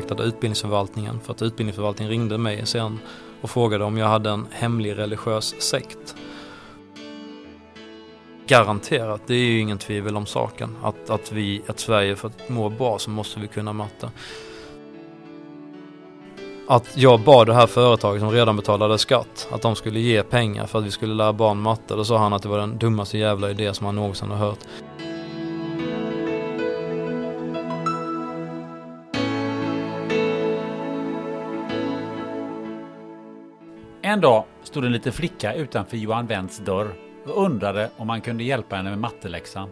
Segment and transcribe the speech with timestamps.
[0.00, 2.98] kontaktade utbildningsförvaltningen för att utbildningsförvaltningen ringde mig sen
[3.40, 6.16] och frågade om jag hade en hemlig religiös sekt.
[8.46, 10.76] Garanterat, det är ju ingen tvivel om saken.
[10.82, 14.10] Att, att, vi, att Sverige för att må bra så måste vi kunna matte.
[16.68, 20.66] Att jag bad det här företaget som redan betalade skatt att de skulle ge pengar
[20.66, 21.94] för att vi skulle lära barn matte.
[21.94, 24.58] Då sa han att det var den dummaste jävla idé som han någonsin har hört.
[34.06, 36.94] En dag stod en liten flicka utanför Johan Wendts dörr
[37.26, 39.70] och undrade om han kunde hjälpa henne med matteläxan.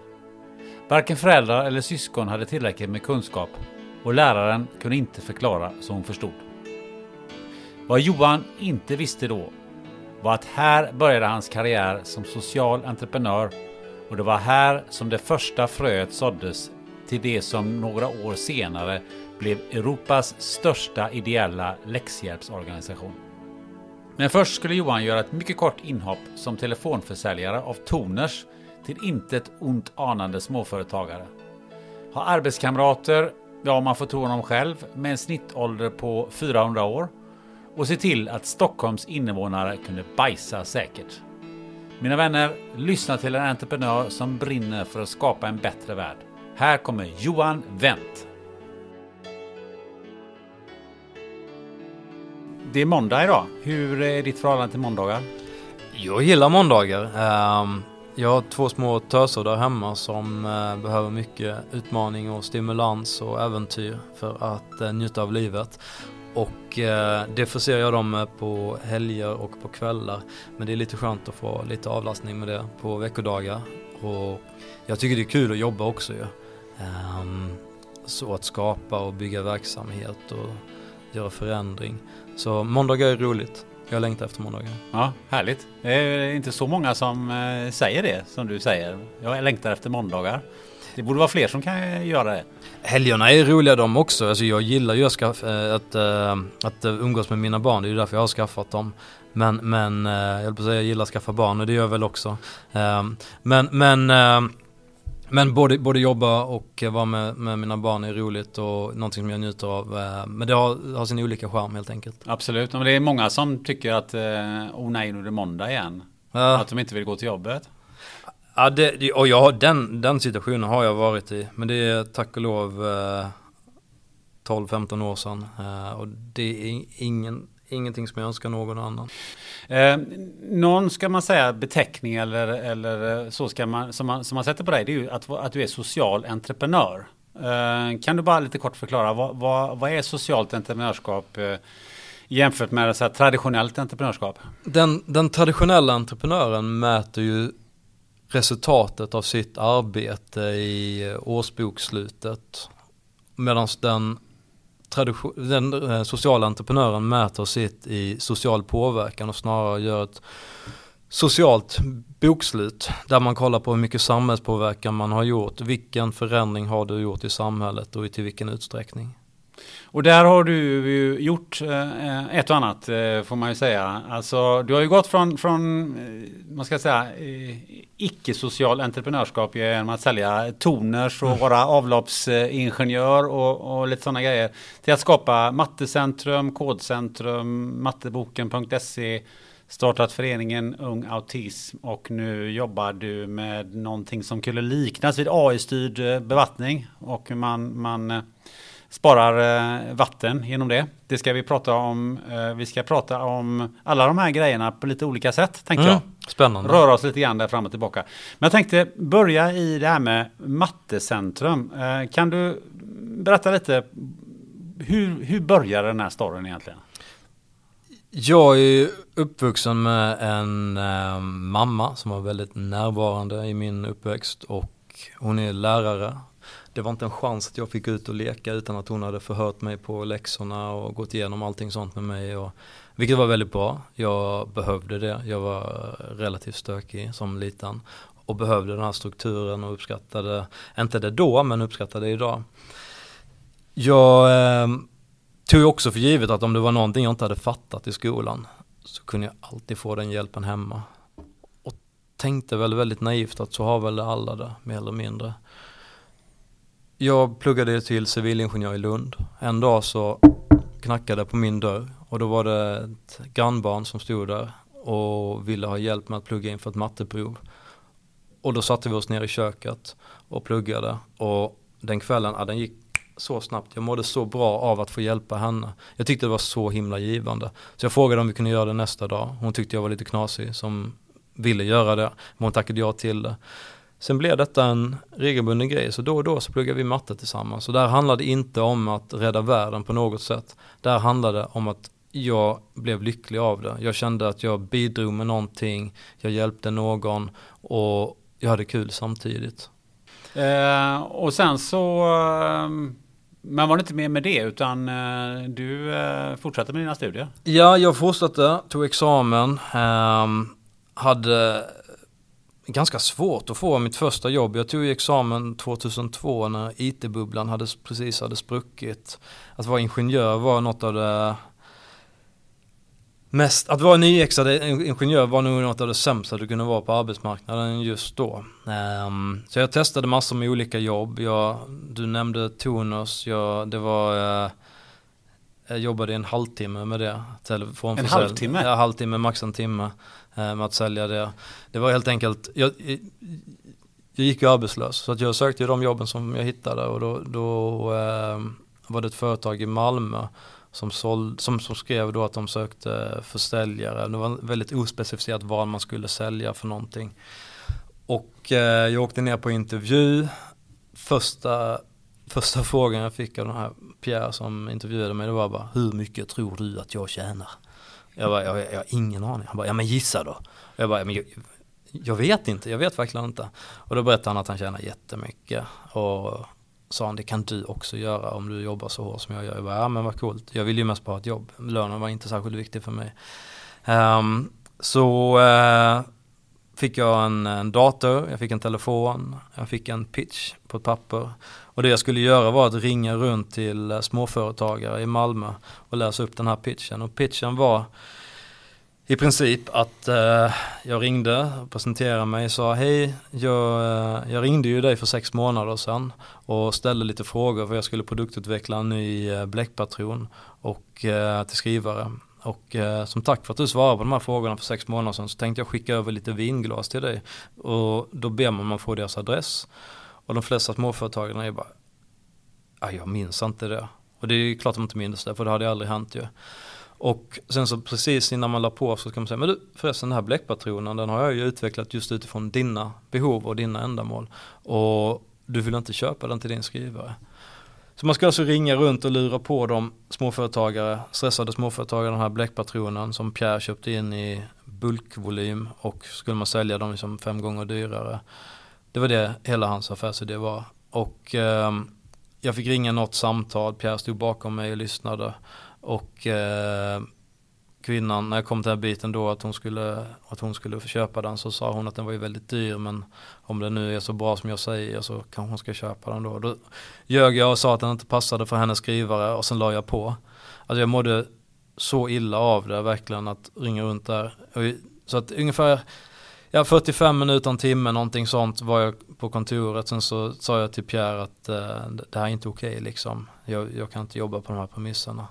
[0.88, 3.48] Varken föräldrar eller syskon hade tillräckligt med kunskap
[4.04, 6.32] och läraren kunde inte förklara så hon förstod.
[7.86, 9.50] Vad Johan inte visste då
[10.20, 13.50] var att här började hans karriär som social entreprenör
[14.10, 16.70] och det var här som det första fröet såddes
[17.08, 19.00] till det som några år senare
[19.38, 23.12] blev Europas största ideella läxhjälpsorganisation.
[24.16, 28.44] Men först skulle Johan göra ett mycket kort inhopp som telefonförsäljare av toners
[28.86, 31.26] till intet ont anande småföretagare.
[32.12, 33.30] Ha arbetskamrater,
[33.62, 37.08] ja man får tro honom själv, med en snittålder på 400 år
[37.76, 41.20] och se till att Stockholms invånare kunde bajsa säkert.
[41.98, 46.16] Mina vänner, lyssna till en entreprenör som brinner för att skapa en bättre värld.
[46.56, 48.33] Här kommer Johan Wendt.
[52.74, 53.46] Det är måndag idag.
[53.62, 55.22] Hur är ditt förhållande till måndagar?
[55.92, 57.02] Jag gillar måndagar.
[57.16, 57.82] Ehm,
[58.14, 63.42] jag har två små töser där hemma som eh, behöver mycket utmaning och stimulans och
[63.42, 65.80] äventyr för att eh, njuta av livet.
[66.34, 70.20] Och eh, det förser jag dem med på helger och på kvällar.
[70.56, 73.60] Men det är lite skönt att få lite avlastning med det på veckodagar.
[74.02, 74.40] Och
[74.86, 76.24] jag tycker det är kul att jobba också ju.
[76.78, 77.56] Ehm,
[78.06, 80.74] så att skapa och bygga verksamhet och
[81.12, 81.98] göra förändring.
[82.36, 83.66] Så måndagar är roligt.
[83.88, 84.68] Jag längtar efter måndagar.
[84.92, 85.66] Ja, härligt.
[85.82, 88.98] Det är inte så många som eh, säger det som du säger.
[89.22, 90.40] Jag längtar efter måndagar.
[90.94, 92.44] Det borde vara fler som kan göra det.
[92.82, 94.28] Helgerna är roliga de också.
[94.28, 97.82] Alltså jag gillar ju att, eh, att, eh, att umgås med mina barn.
[97.82, 98.92] Det är ju därför jag har skaffat dem.
[99.32, 100.04] Men, men
[100.44, 102.36] jag säga jag gillar att skaffa barn och det gör jag väl också.
[103.42, 104.06] Men, men,
[105.34, 109.30] men både, både jobba och vara med, med mina barn är roligt och någonting som
[109.30, 109.98] jag njuter av.
[109.98, 112.22] eh, Men det har, har sin olika charm helt enkelt.
[112.26, 114.20] Absolut, men det är många som tycker att eh,
[114.74, 116.02] oh nej, nu är det måndag igen.
[116.32, 116.58] Ja.
[116.60, 117.68] Att de inte vill gå till jobbet.
[118.56, 121.46] Ja, det, och jag, den, den situationen har jag varit i.
[121.54, 123.26] Men det är tack och lov eh,
[124.46, 125.46] 12-15 år sedan.
[125.58, 129.08] Eh, och det är in- ingen, ingenting som jag önskar någon annan.
[129.68, 129.96] Eh,
[130.50, 134.44] någon ska man säga beteckning eller, eller eh, så ska man, som, man, som man
[134.44, 137.06] sätter på dig, det är ju att, att du är social entreprenör.
[137.34, 141.54] Eh, kan du bara lite kort förklara, vad, vad, vad är socialt entreprenörskap eh,
[142.28, 144.38] jämfört med så här, traditionellt entreprenörskap?
[144.64, 147.52] Den, den traditionella entreprenören mäter ju
[148.28, 152.68] resultatet av sitt arbete i eh, årsbokslutet.
[153.36, 154.18] Medan den,
[155.36, 160.22] den eh, sociala entreprenören mäter sitt i social påverkan och snarare gör ett
[161.08, 161.78] socialt
[162.20, 165.60] bokslut där man kollar på hur mycket samhällspåverkan man har gjort.
[165.60, 169.10] Vilken förändring har du gjort i samhället och till vilken utsträckning.
[169.94, 170.54] Och där har du
[170.90, 174.02] ju gjort eh, ett och annat eh, får man ju säga.
[174.08, 175.88] Alltså du har ju gått från, från
[176.48, 177.06] man eh, ska säga,
[177.96, 181.40] icke-social entreprenörskap genom att sälja toners och mm.
[181.40, 184.50] vara avloppsingenjör och, och lite sådana grejer.
[184.84, 189.22] Till att skapa Mattecentrum, Kodcentrum, matteboken.se
[189.68, 196.22] startat föreningen Ung Autism och nu jobbar du med någonting som skulle liknas vid AI-styrd
[196.22, 198.22] bevattning och man, man
[198.94, 200.86] sparar eh, vatten genom det.
[201.06, 202.18] Det ska vi prata om.
[202.30, 205.92] Eh, vi ska prata om alla de här grejerna på lite olika sätt, tänker mm,
[205.92, 206.30] jag.
[206.30, 206.72] Spännande.
[206.72, 208.04] Röra oss lite grann där fram och tillbaka.
[208.38, 211.72] Men jag tänkte börja i det här med Mattecentrum.
[211.72, 212.62] Eh, kan du
[213.02, 213.84] berätta lite,
[214.78, 216.78] hur, hur började den här storyn egentligen?
[218.10, 224.70] Jag är uppvuxen med en äh, mamma som var väldigt närvarande i min uppväxt och
[225.18, 226.16] hon är lärare
[226.74, 229.20] det var inte en chans att jag fick ut och leka utan att hon hade
[229.20, 232.36] förhört mig på läxorna och gått igenom allting sånt med mig.
[232.36, 232.50] Och,
[232.96, 233.82] vilket var väldigt bra.
[233.94, 235.22] Jag behövde det.
[235.26, 235.62] Jag var
[236.18, 237.80] relativt stökig som liten
[238.26, 240.46] och behövde den här strukturen och uppskattade,
[240.78, 242.42] inte det då, men uppskattade det idag.
[243.74, 244.30] Jag
[244.62, 244.68] eh,
[245.50, 248.46] tog också för givet att om det var någonting jag inte hade fattat i skolan
[248.84, 250.82] så kunde jag alltid få den hjälpen hemma.
[251.62, 251.74] Och
[252.16, 255.34] tänkte väl väldigt naivt att så har väl alla det, mer eller mindre.
[256.98, 259.16] Jag pluggade till civilingenjör i Lund.
[259.38, 260.18] En dag så
[260.80, 265.48] knackade det på min dörr och då var det ett grannbarn som stod där och
[265.48, 267.38] ville ha hjälp med att plugga inför ett matteprov.
[268.42, 269.96] Och då satte vi oss ner i köket
[270.28, 272.72] och pluggade och den kvällen, ja, den gick
[273.16, 273.70] så snabbt.
[273.74, 275.72] Jag mådde så bra av att få hjälpa henne.
[275.96, 277.50] Jag tyckte det var så himla givande.
[277.76, 279.36] Så jag frågade om vi kunde göra det nästa dag.
[279.40, 280.92] Hon tyckte jag var lite knasig som
[281.34, 282.12] ville göra det.
[282.36, 283.36] Men hon tackade ja till det.
[284.04, 287.64] Sen blev detta en regelbunden grej, så då och då så pluggade vi matte tillsammans.
[287.64, 290.56] Så där handlade det inte om att rädda världen på något sätt.
[290.80, 293.76] Där handlade det om att jag blev lycklig av det.
[293.80, 297.30] Jag kände att jag bidrog med någonting, jag hjälpte någon
[297.60, 299.70] och jag hade kul samtidigt.
[300.34, 302.68] Eh, och sen så, eh,
[303.40, 307.28] men var det inte mer med det utan eh, du eh, fortsatte med dina studier?
[307.44, 310.48] Ja, jag fortsatte, tog examen, ehm,
[310.94, 311.64] hade
[312.66, 314.56] ganska svårt att få mitt första jobb.
[314.56, 319.18] Jag tog examen 2002 när IT-bubblan hade, precis hade spruckit.
[319.56, 321.36] Att vara ingenjör var något av det
[323.30, 326.92] mest, att vara nyexad ingenjör var nog något av det sämsta du kunde vara på
[326.92, 328.44] arbetsmarknaden just då.
[329.06, 331.18] Um, så jag testade massor med olika jobb.
[331.18, 331.58] Jag,
[331.90, 334.50] du nämnde Tonus, jag, det var uh,
[335.66, 337.22] jag jobbade en halvtimme med det.
[337.98, 338.62] En halvtimme?
[338.62, 339.90] Ja, halvtimme, max en timme.
[340.34, 341.32] Eh, med att sälja det.
[341.70, 342.72] Det var helt enkelt, jag,
[344.12, 347.00] jag gick ju arbetslös så att jag sökte ju de jobben som jag hittade och
[347.00, 348.40] då, då eh,
[348.86, 350.28] var det ett företag i Malmö
[350.72, 354.08] som, såld, som, som skrev då att de sökte försäljare.
[354.08, 357.14] Det var väldigt ospecificerat vad man skulle sälja för någonting.
[358.06, 360.28] Och eh, jag åkte ner på intervju.
[360.94, 361.78] Första,
[362.26, 365.92] första frågan jag fick av den här Pierre som intervjuade mig det var bara hur
[365.92, 367.48] mycket tror du att jag tjänar?
[368.14, 369.46] Jag bara, jag, jag har ingen aning.
[369.46, 370.38] Han bara, ja men gissa då.
[370.76, 371.24] Jag bara, men jag,
[371.90, 373.48] jag vet inte, jag vet verkligen inte.
[373.64, 375.64] Och då berättade han att han tjänar jättemycket.
[375.92, 376.46] Och
[376.90, 379.54] sa han, det kan du också göra om du jobbar så hårt som jag gör.
[379.54, 380.54] Jag bara, ja men vad coolt.
[380.54, 381.52] Jag vill ju mest bara ha ett jobb.
[381.56, 383.14] Lönen var inte särskilt viktig för mig.
[383.86, 386.00] Um, så uh,
[386.76, 390.82] fick jag en, en, dator, jag fick en telefon, jag fick en pitch på ett
[390.82, 391.30] papper.
[391.46, 395.96] Och det jag skulle göra var att ringa runt till eh, småföretagare i Malmö och
[395.96, 397.02] läsa upp den här pitchen.
[397.02, 397.84] Och pitchen var
[399.06, 400.52] i princip att eh,
[400.84, 405.32] jag ringde, presenterade mig och sa hej, jag, eh, jag, ringde ju dig för sex
[405.32, 406.12] månader sedan
[406.46, 410.28] och ställde lite frågor för jag skulle produktutveckla en ny eh, bläckpatron
[410.60, 412.10] och eh, till skrivare.
[412.44, 415.12] Och eh, som tack för att du svarade på de här frågorna för sex månader
[415.12, 417.22] sedan så tänkte jag skicka över lite vinglas till dig.
[417.56, 419.68] Och då ber man om man få deras adress.
[420.26, 421.66] Och de flesta småföretagarna är bara,
[422.78, 423.88] ah, jag minns inte det.
[424.20, 426.26] Och det är klart de inte minns det, för det hade aldrig hänt ju.
[426.98, 430.08] Och sen så precis innan man la på så ska man säga, men du förresten
[430.08, 434.30] den här bläckpatronen den har jag ju utvecklat just utifrån dina behov och dina ändamål.
[434.64, 437.14] Och du vill inte köpa den till din skrivare.
[438.04, 442.28] Så man ska alltså ringa runt och lura på de småföretagare, stressade småföretagare den här
[442.28, 447.64] bläckpatronen som Pierre köpte in i bulkvolym och skulle man sälja dem liksom fem gånger
[447.64, 448.20] dyrare.
[448.92, 450.64] Det var det hela hans affärsidé var.
[450.90, 451.72] Och eh,
[452.40, 455.34] jag fick ringa något samtal, Pierre stod bakom mig och lyssnade.
[455.80, 457.02] Och eh,
[457.84, 460.80] kvinnan, när jag kom till den här biten då att hon skulle, att hon skulle
[460.80, 463.04] få köpa den så sa hon att den var ju väldigt dyr men
[463.42, 466.22] om den nu är så bra som jag säger så kanske hon ska köpa den
[466.22, 466.38] då.
[466.38, 466.56] Då
[467.06, 469.86] ljög jag och sa att den inte passade för hennes skrivare och sen la jag
[469.86, 470.14] på.
[470.66, 471.26] Alltså jag mådde
[471.76, 474.34] så illa av det verkligen att ringa runt där.
[475.06, 475.80] Så att ungefär
[476.54, 479.88] Ja 45 minuter, en timme, någonting sånt var jag på kontoret.
[479.88, 483.28] Sen så sa jag till Pierre att eh, det här är inte okej okay, liksom.
[483.44, 485.28] Jag, jag, kan inte jobba på de här premisserna.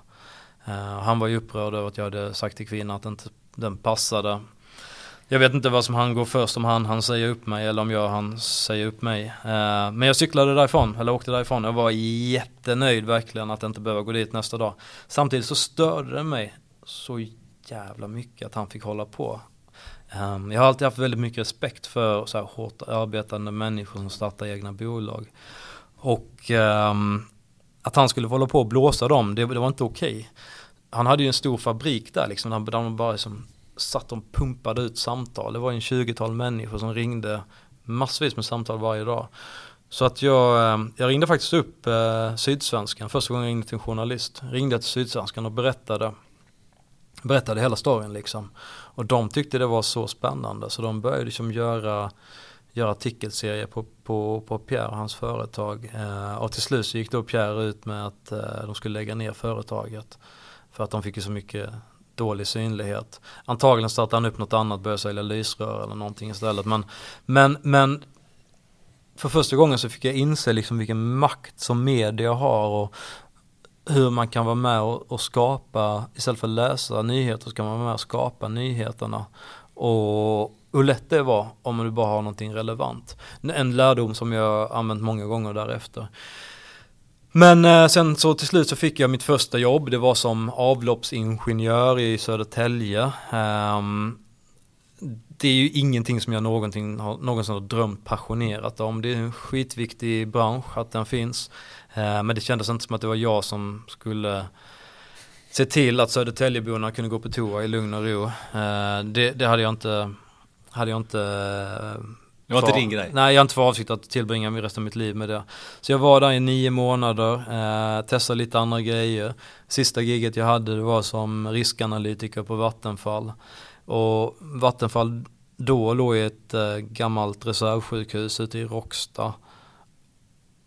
[0.68, 3.76] Uh, han var ju upprörd över att jag hade sagt till kvinnan att inte den
[3.76, 4.40] passade.
[5.28, 7.82] Jag vet inte vad som han går först, om han, han säger upp mig eller
[7.82, 9.24] om jag han säger upp mig.
[9.24, 11.64] Uh, men jag cyklade därifrån, eller åkte därifrån.
[11.64, 14.74] Jag var jättenöjd verkligen att inte behöva gå dit nästa dag.
[15.06, 16.54] Samtidigt så störde det mig
[16.84, 17.26] så
[17.66, 19.40] jävla mycket att han fick hålla på.
[20.20, 24.10] Um, jag har alltid haft väldigt mycket respekt för så här, hårt arbetande människor som
[24.10, 25.26] startar egna bolag.
[25.96, 27.26] Och um,
[27.84, 30.16] att han skulle hålla på och blåsa dem, det, det var inte okej.
[30.16, 30.24] Okay.
[30.90, 34.82] Han hade ju en stor fabrik där liksom, där de bara liksom satt och pumpade
[34.82, 35.52] ut samtal.
[35.52, 37.40] Det var en 20-tal människor som ringde
[37.82, 39.28] massvis med samtal varje dag.
[39.88, 43.74] Så att jag, eh, jag ringde faktiskt upp eh, Sydsvenskan, första gången jag ringde till
[43.74, 44.42] en journalist.
[44.50, 46.12] Ringde till Sydsvenskan och berättade,
[47.22, 48.50] berättade hela storyn liksom.
[48.96, 52.10] Och de tyckte det var så spännande så de började liksom göra,
[52.74, 55.90] göra artikelserie på, på, på Pierre och hans företag.
[55.94, 59.14] Eh, och till slut så gick då Pierre ut med att eh, de skulle lägga
[59.14, 60.18] ner företaget.
[60.72, 61.70] För att de fick ju så mycket
[62.14, 63.20] dålig synlighet.
[63.44, 66.66] Antagligen startade han upp något annat, började sälja lysrör eller någonting istället.
[66.66, 66.84] Men,
[67.26, 68.04] men, men
[69.16, 72.94] för första gången så fick jag inse liksom vilken makt som media har och
[73.86, 77.66] hur man kan vara med och, och, skapa, istället för att läsa nyheter så kan
[77.66, 79.26] man vara med och skapa nyheterna.
[79.74, 83.16] Och hur lätt det var om du bara har någonting relevant.
[83.54, 86.08] En lärdom som jag använt många gånger därefter.
[87.32, 90.50] Men eh, sen så till slut så fick jag mitt första jobb, det var som
[90.50, 93.12] avloppsingenjör i Södertälje.
[93.30, 94.18] Ehm,
[95.38, 99.02] det är ju ingenting som jag någonting någonsin har drömt passionerat om.
[99.02, 101.50] Det är en skitviktig bransch att den finns.
[101.94, 104.46] Ehm, men det kändes inte som att det var jag som skulle
[105.50, 108.30] se till att Södertäljeborna kunde gå på toa i lugn och ro.
[108.52, 110.14] Ehm, det, det hade jag inte,
[110.74, 111.18] hade jag inte
[112.46, 113.10] det var inte din grej?
[113.12, 115.42] Nej, jag har inte för avsikt att tillbringa resten av mitt liv med det.
[115.80, 119.34] Så jag var där i nio månader, eh, testade lite andra grejer.
[119.68, 123.32] Sista giget jag hade det var som riskanalytiker på Vattenfall.
[123.84, 125.24] Och Vattenfall
[125.56, 129.32] då låg i ett eh, gammalt reservsjukhus ute i Råcksta.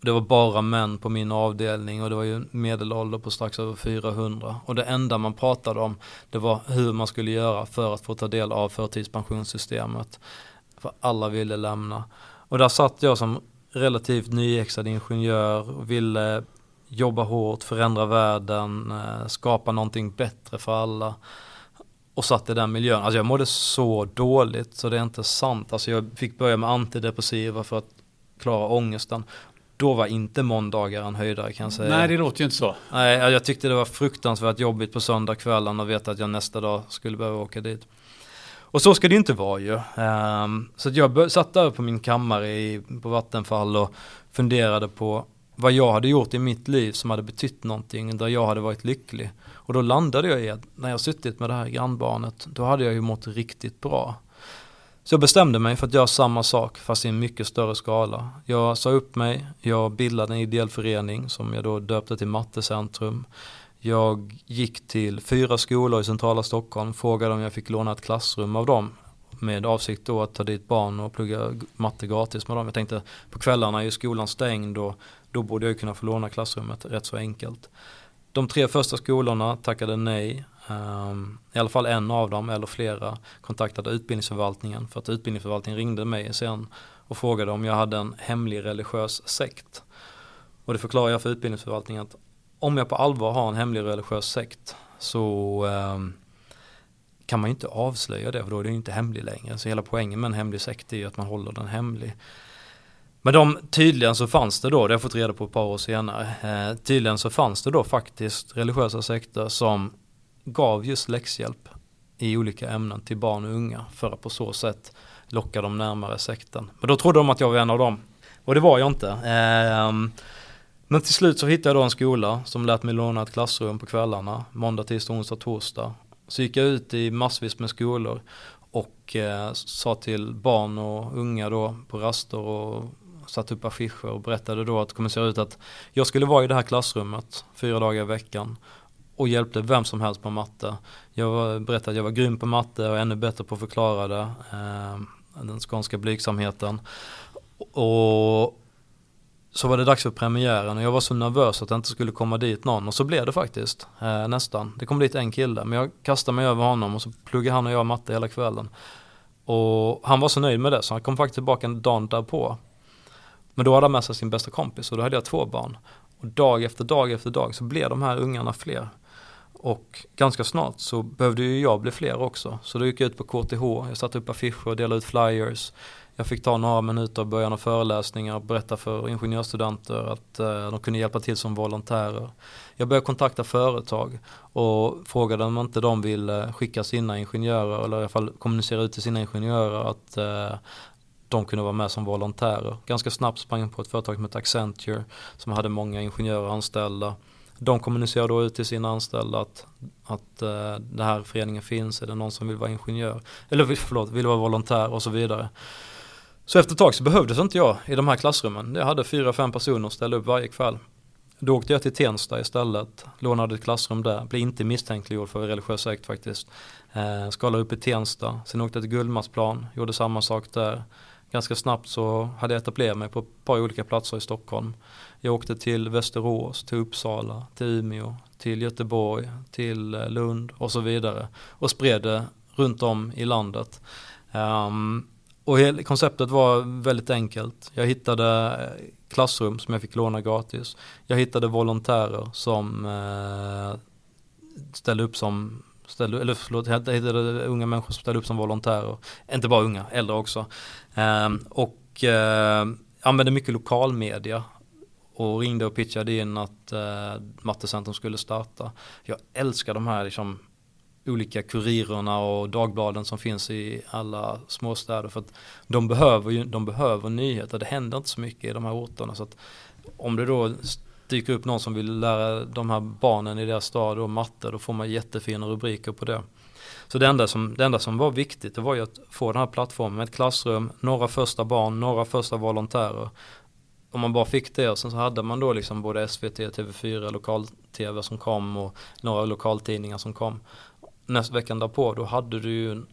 [0.00, 3.74] Det var bara män på min avdelning och det var ju medelålder på strax över
[3.74, 4.56] 400.
[4.64, 5.96] Och det enda man pratade om
[6.30, 10.20] det var hur man skulle göra för att få ta del av förtidspensionssystemet.
[10.78, 12.04] För alla ville lämna.
[12.48, 13.40] Och där satt jag som
[13.70, 16.42] relativt nyexad ingenjör och ville
[16.88, 21.14] jobba hårt, förändra världen, eh, skapa någonting bättre för alla.
[22.14, 23.02] Och satt i den miljön.
[23.02, 25.72] Alltså jag mådde så dåligt så det är inte sant.
[25.72, 27.88] Alltså jag fick börja med antidepressiva för att
[28.38, 29.24] klara ångesten.
[29.78, 31.96] Då var inte måndagar en höjdare kan jag säga.
[31.96, 32.76] Nej det låter ju inte så.
[32.92, 36.82] Nej jag tyckte det var fruktansvärt jobbigt på söndagskvällen och veta att jag nästa dag
[36.88, 37.86] skulle behöva åka dit.
[38.70, 39.80] Och så ska det ju inte vara ju.
[39.96, 43.94] Um, så jag satt där på min kammare i, på Vattenfall och
[44.32, 48.46] funderade på vad jag hade gjort i mitt liv som hade betytt någonting, där jag
[48.46, 49.30] hade varit lycklig.
[49.52, 52.84] Och då landade jag i att när jag suttit med det här grannbarnet, då hade
[52.84, 54.16] jag ju mått riktigt bra.
[55.08, 58.30] Så jag bestämde mig för att göra samma sak fast i en mycket större skala.
[58.44, 63.24] Jag sa upp mig, jag bildade en ideell förening som jag då döpte till Mattecentrum.
[63.78, 68.56] Jag gick till fyra skolor i centrala Stockholm, frågade om jag fick låna ett klassrum
[68.56, 68.90] av dem
[69.30, 72.66] med avsikt då att ta dit barn och plugga matte gratis med dem.
[72.66, 74.94] Jag tänkte på kvällarna är skolan stängd och
[75.32, 77.70] då borde jag kunna få låna klassrummet rätt så enkelt.
[78.32, 80.44] De tre första skolorna tackade nej.
[80.70, 86.04] Um, I alla fall en av dem eller flera kontaktade utbildningsförvaltningen för att utbildningsförvaltningen ringde
[86.04, 86.66] mig sen
[87.08, 89.82] och frågade om jag hade en hemlig religiös sekt.
[90.64, 92.16] Och det förklarar jag för utbildningsförvaltningen att
[92.58, 96.14] om jag på allvar har en hemlig religiös sekt så um,
[97.26, 99.58] kan man ju inte avslöja det för då är det inte hemlig längre.
[99.58, 102.14] Så hela poängen med en hemlig sekt är ju att man håller den hemlig.
[103.22, 105.64] Men de, tydligen så fanns det då, det har jag fått reda på ett par
[105.64, 109.92] år senare, eh, tydligen så fanns det då faktiskt religiösa sekter som
[110.52, 111.68] gav just läxhjälp
[112.18, 114.92] i olika ämnen till barn och unga för att på så sätt
[115.28, 116.70] locka dem närmare sekten.
[116.80, 118.00] Men då trodde de att jag var en av dem.
[118.44, 119.10] Och det var jag inte.
[119.10, 120.12] Ehm,
[120.86, 123.78] men till slut så hittade jag då en skola som lät mig låna ett klassrum
[123.78, 125.94] på kvällarna, måndag, tisdag, onsdag, torsdag.
[126.28, 128.22] Så gick jag ut i massvis med skolor
[128.70, 132.84] och eh, sa till barn och unga då på raster och
[133.26, 135.58] satte upp affischer och berättade då att det kommer se ut att
[135.92, 138.56] jag skulle vara i det här klassrummet fyra dagar i veckan
[139.18, 140.76] och hjälpte vem som helst på matte.
[141.12, 144.08] Jag var, berättade att jag var grym på matte och ännu bättre på att förklara
[144.08, 144.28] det.
[144.52, 144.98] Eh,
[145.42, 146.80] den skånska blygsamheten.
[147.72, 148.60] Och
[149.50, 152.12] så var det dags för premiären och jag var så nervös att det inte skulle
[152.12, 154.74] komma dit någon och så blev det faktiskt eh, nästan.
[154.78, 157.66] Det kom dit en kille men jag kastade mig över honom och så pluggade han
[157.66, 158.68] och jag matte hela kvällen.
[159.44, 162.56] Och han var så nöjd med det så han kom faktiskt tillbaka dagen därpå.
[163.54, 165.76] Men då hade han med sig sin bästa kompis och då hade jag två barn.
[166.20, 168.88] Och dag efter dag efter dag så blev de här ungarna fler.
[169.58, 172.58] Och ganska snart så behövde ju jag bli fler också.
[172.62, 175.72] Så då gick jag ut på KTH, jag satte upp affischer och delade ut flyers.
[176.16, 180.70] Jag fick ta några minuter i början av föreläsningar och berätta för ingenjörsstudenter att eh,
[180.70, 182.30] de kunde hjälpa till som volontärer.
[182.76, 184.18] Jag började kontakta företag
[184.52, 188.92] och frågade om inte de ville skicka sina ingenjörer eller i alla fall kommunicera ut
[188.92, 190.58] till sina ingenjörer att eh,
[191.28, 192.76] de kunde vara med som volontärer.
[192.86, 195.04] Ganska snabbt sprang jag på ett företag som hette Accenture
[195.36, 197.14] som hade många ingenjörer anställda.
[197.58, 199.66] De kommunicerar då ut till sina anställda att,
[200.04, 204.10] att eh, den här föreningen finns, är det någon som vill vara ingenjör, eller förlåt,
[204.10, 205.48] vill vara volontär och så vidare.
[206.46, 208.74] Så efter ett tag så behövdes inte jag i de här klassrummen.
[208.74, 210.78] Jag hade fyra, fem personer ställa upp varje kväll.
[211.38, 215.80] Då åkte jag till Tensta istället, lånade ett klassrum där, blev inte misstänkliggjord för religiös
[215.80, 216.48] sekt faktiskt.
[216.92, 220.82] Eh, skalade upp i Tensta, sen åkte jag till Gullmarsplan, gjorde samma sak där.
[221.30, 224.74] Ganska snabbt så hade jag etablerat mig på ett par olika platser i Stockholm.
[225.20, 230.80] Jag åkte till Västerås, till Uppsala, till Umeå, till Göteborg, till eh, Lund och så
[230.80, 231.28] vidare.
[231.36, 233.80] Och spred det runt om i landet.
[234.32, 235.08] Um,
[235.44, 237.70] och konceptet var väldigt enkelt.
[237.74, 240.76] Jag hittade eh, klassrum som jag fick låna gratis.
[241.06, 243.80] Jag hittade volontärer som eh,
[244.72, 248.96] ställde upp som ställde, eller förlåt, jag hittade unga människor som ställde upp som volontärer.
[249.32, 250.46] Inte bara unga, äldre också.
[250.94, 252.66] Eh, och eh,
[253.02, 254.44] använde mycket lokalmedia
[255.18, 258.72] och ringde och pitchade in att eh, Mattecentrum skulle starta.
[259.02, 260.38] Jag älskar de här liksom,
[261.06, 265.08] olika kurirerna och dagbladen som finns i alla småstäder.
[265.08, 265.32] För att
[265.66, 269.14] de behöver, ju, de behöver nyheter, det händer inte så mycket i de här orterna.
[269.14, 269.36] Så att
[269.96, 270.52] om det då
[271.08, 274.58] dyker upp någon som vill lära de här barnen i deras stad och matte, då
[274.58, 276.22] får man jättefina rubriker på det.
[276.88, 279.40] Så det enda, som, det enda som var viktigt det var ju att få den
[279.40, 283.08] här plattformen med ett klassrum, några första barn, några första volontärer.
[283.90, 287.12] Om man bara fick det och sen så hade man då liksom både SVT, TV4,
[287.12, 290.40] lokal-TV som kom och några lokaltidningar som kom
[291.06, 292.86] nästa veckan därpå då hade du ju en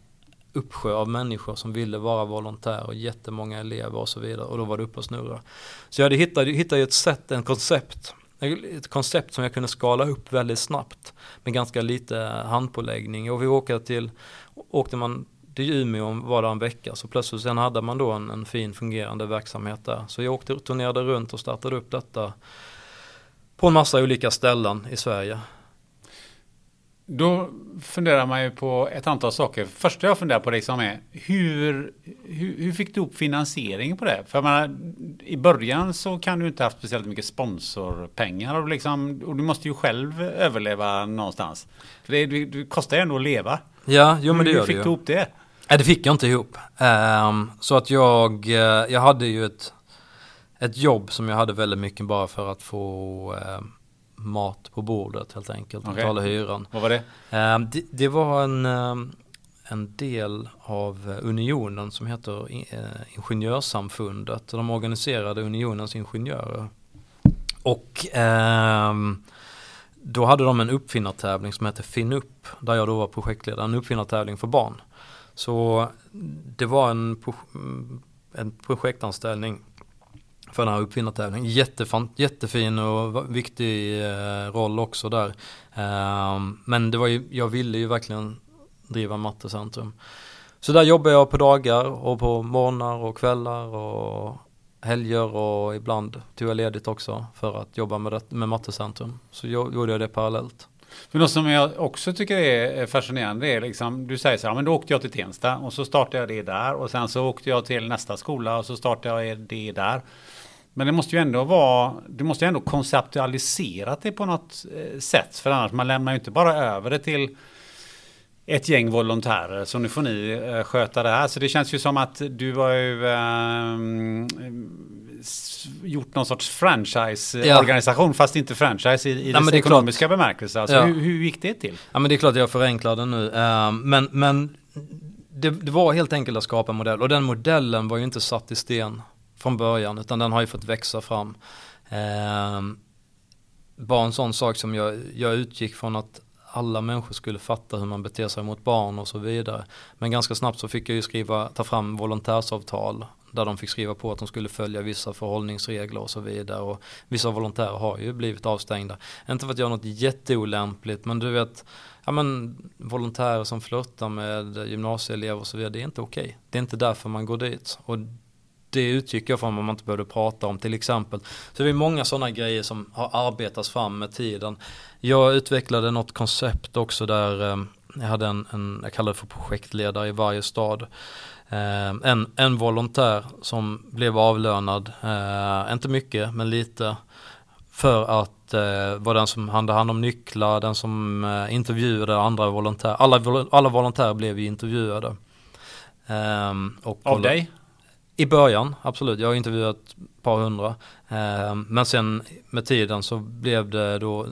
[0.52, 4.64] uppsjö av människor som ville vara volontär och jättemånga elever och så vidare och då
[4.64, 5.42] var det uppe och snurra.
[5.88, 10.04] Så jag hade hittat, hittat ett sätt, en koncept, ett koncept som jag kunde skala
[10.04, 14.10] upp väldigt snabbt med ganska lite handpåläggning och vi åkte till,
[14.70, 15.26] åkte man
[15.56, 18.74] till Umeå var det en vecka så plötsligt sen hade man då en, en fin
[18.74, 20.04] fungerande verksamhet där.
[20.08, 22.32] Så jag åkte, turnerade runt och startade upp detta
[23.56, 25.38] på en massa olika ställen i Sverige.
[27.06, 27.50] Då
[27.82, 29.64] funderar man ju på ett antal saker.
[29.64, 31.92] Första jag funderar på liksom är hur,
[32.24, 34.24] hur, hur fick du upp finansiering på det?
[34.26, 34.76] För menar,
[35.24, 39.68] i början så kan du inte haft speciellt mycket sponsorpengar och, liksom, och du måste
[39.68, 41.66] ju själv överleva någonstans.
[42.04, 43.58] För det, det, det kostar ju ändå att leva.
[43.84, 45.28] Ja, jo men det hur, gör hur fick det du ihop det?
[45.68, 46.56] Nej, det fick jag inte ihop.
[46.78, 48.54] Um, så att jag, uh,
[48.92, 49.72] jag hade ju ett,
[50.58, 53.66] ett jobb som jag hade väldigt mycket bara för att få uh,
[54.14, 55.84] mat på bordet helt enkelt.
[55.84, 55.94] Okay.
[55.94, 56.66] Betala hyran.
[56.70, 57.02] Vad var det?
[57.54, 59.12] Um, det, det, var en, um,
[59.64, 64.48] en del av Unionen som heter uh, Ingenjörssamfundet.
[64.48, 66.68] De organiserade Unionens ingenjörer.
[67.62, 69.24] Och um,
[70.02, 72.46] då hade de en uppfinnartävling som hette Finup.
[72.60, 73.64] Där jag då var projektledare.
[73.64, 74.80] En uppfinnartävling för barn.
[75.36, 75.88] Så
[76.56, 77.22] det var en,
[77.54, 79.60] mm, en projektanställning
[80.52, 81.50] för den här uppfinnartävlingen.
[81.50, 85.34] Jättefan, jättefin och viktig eh, roll också där.
[85.74, 88.40] Ehm, men det var ju, jag ville ju verkligen
[88.88, 89.92] driva Mattecentrum.
[90.60, 94.36] Så där jobbar jag på dagar och på morgnar och kvällar och
[94.80, 99.18] helger och ibland tog jag ledigt också för att jobba med, det, med Mattecentrum.
[99.30, 100.68] Så jag, gjorde jag det parallellt.
[101.10, 104.64] För något som jag också tycker är fascinerande är liksom, du säger så här, men
[104.64, 107.50] då åkte jag till Tensta och så startade jag det där och sen så åkte
[107.50, 110.02] jag till nästa skola och så startade jag det där.
[110.74, 114.98] Men det måste ju ändå vara, du måste ju ändå konceptualisera det på något eh,
[114.98, 115.38] sätt.
[115.38, 117.36] För annars man lämnar ju inte bara över det till
[118.46, 119.64] ett gäng volontärer.
[119.64, 121.28] Så nu får ni eh, sköta det här.
[121.28, 123.78] Så det känns ju som att du har ju eh,
[125.82, 128.08] gjort någon sorts franchise-organisation.
[128.08, 128.12] Ja.
[128.12, 130.18] Fast inte franchise i, i ja, dess ekonomiska klart.
[130.18, 130.60] bemärkelse.
[130.60, 130.84] Alltså, ja.
[130.84, 131.78] hur, hur gick det till?
[131.92, 133.30] Ja men det är klart jag förenklar det nu.
[133.30, 134.56] Uh, men men
[135.28, 137.02] det, det var helt enkelt att skapa en modell.
[137.02, 139.02] Och den modellen var ju inte satt i sten
[139.38, 141.34] från början utan den har ju fått växa fram.
[141.88, 142.62] Eh,
[143.76, 146.20] bara en sån sak som jag, jag utgick från att
[146.56, 149.64] alla människor skulle fatta hur man beter sig mot barn och så vidare.
[149.98, 153.94] Men ganska snabbt så fick jag ju skriva, ta fram volontärsavtal där de fick skriva
[153.94, 156.60] på att de skulle följa vissa förhållningsregler och så vidare.
[156.60, 158.96] Och vissa volontärer har ju blivit avstängda.
[159.28, 161.64] Inte för att göra något jätteolämpligt men du vet,
[162.04, 166.24] ja men volontärer som flörtar med gymnasieelever och så vidare, det är inte okej.
[166.24, 166.34] Okay.
[166.50, 167.78] Det är inte därför man går dit.
[167.84, 167.98] Och
[168.70, 171.20] det utgick jag från vad man inte behövde prata om till exempel.
[171.52, 174.56] Så det är många sådana grejer som har arbetats fram med tiden.
[175.00, 177.56] Jag utvecklade något koncept också där eh,
[178.00, 180.82] jag hade en, en, jag kallar det för projektledare i varje stad.
[181.48, 186.96] Eh, en, en volontär som blev avlönad, eh, inte mycket men lite,
[187.70, 192.50] för att eh, vara den som hade hand om nycklar, den som eh, intervjuade andra
[192.50, 192.94] volontärer.
[192.94, 195.16] Alla, alla volontärer blev ju intervjuade.
[196.06, 196.52] Eh,
[197.02, 197.50] Av dig?
[198.16, 199.20] I början, absolut.
[199.20, 200.74] Jag har intervjuat ett par hundra.
[201.08, 204.26] Eh, men sen med tiden så blev det då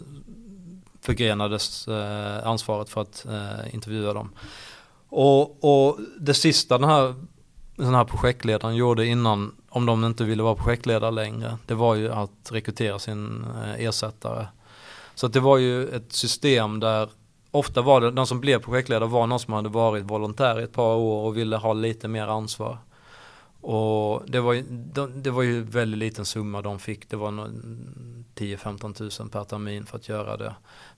[1.00, 4.30] förgrenades eh, ansvaret för att eh, intervjua dem.
[5.08, 7.14] Och, och det sista den här,
[7.76, 12.12] den här projektledaren gjorde innan, om de inte ville vara projektledare längre, det var ju
[12.12, 14.46] att rekrytera sin eh, ersättare.
[15.14, 17.08] Så att det var ju ett system där
[17.50, 20.72] ofta var det, den som blev projektledare var någon som hade varit volontär i ett
[20.72, 22.78] par år och ville ha lite mer ansvar.
[23.66, 24.62] Och det var, ju,
[25.14, 27.08] det var ju väldigt liten summa de fick.
[27.08, 27.30] Det var
[28.34, 30.54] 10-15 tusen per termin för att göra det.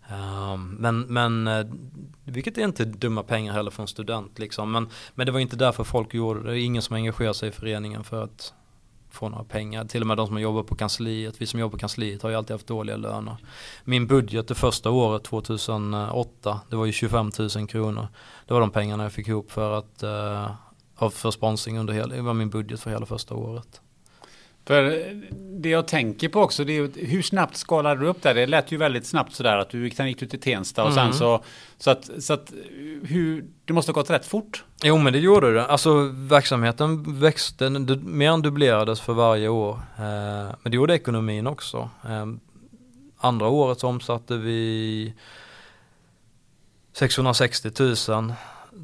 [0.09, 1.67] Ehm, men, men, eh,
[2.25, 4.73] vilket är inte dumma pengar heller för en student liksom.
[4.73, 6.51] Men, men det var inte därför folk gjorde det.
[6.51, 8.55] Det är ingen som engagerar sig i föreningen för att
[9.11, 9.85] få några pengar.
[9.85, 11.35] Till och med de som jobbar på kansliet.
[11.39, 13.37] Vi som jobbar på kansliet har ju alltid haft dåliga löner.
[13.85, 18.09] Min budget det första året 2008 det var ju 25 000 kronor.
[18.47, 20.51] Det var de pengarna jag fick ihop för att eh,
[21.03, 23.81] uh, för sponsring under hela, det var min budget för hela första året.
[24.67, 25.07] För
[25.61, 28.33] det jag tänker på också, det är hur snabbt skalade du upp det?
[28.33, 31.05] Det lät ju väldigt snabbt sådär att du gick, gick du till Tensta och mm.
[31.05, 31.45] sen så,
[31.79, 32.53] så att, så att
[33.03, 34.65] hur, det måste ha gått rätt fort?
[34.83, 35.67] Jo men det gjorde det.
[35.67, 39.73] Alltså verksamheten växte, mer än dubblerades för varje år.
[39.99, 41.91] Eh, men det gjorde ekonomin också.
[42.05, 42.27] Eh,
[43.17, 45.15] andra året så omsatte vi
[46.93, 47.71] 660
[48.09, 48.35] 000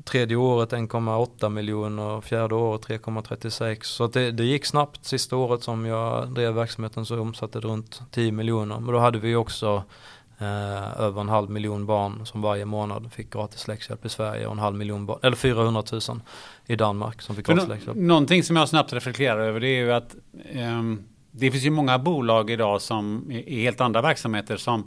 [0.04, 3.82] tredje året 1,8 miljoner, fjärde året 3,36.
[3.82, 5.04] Så det, det, gick snabbt.
[5.04, 8.80] Sista året som jag drev verksamheten så omsatte det runt 10 miljoner.
[8.80, 9.82] Men då hade vi också
[10.38, 14.52] eh, över en halv miljon barn som varje månad fick gratis läxhjälp i Sverige och
[14.52, 16.00] en halv miljon barn, eller 400 000
[16.66, 17.96] i Danmark som fick gratis läxhjälp.
[17.96, 20.14] Någonting som jag snabbt reflekterar över det är ju att
[20.54, 24.86] um, det finns ju många bolag idag som är helt andra verksamheter som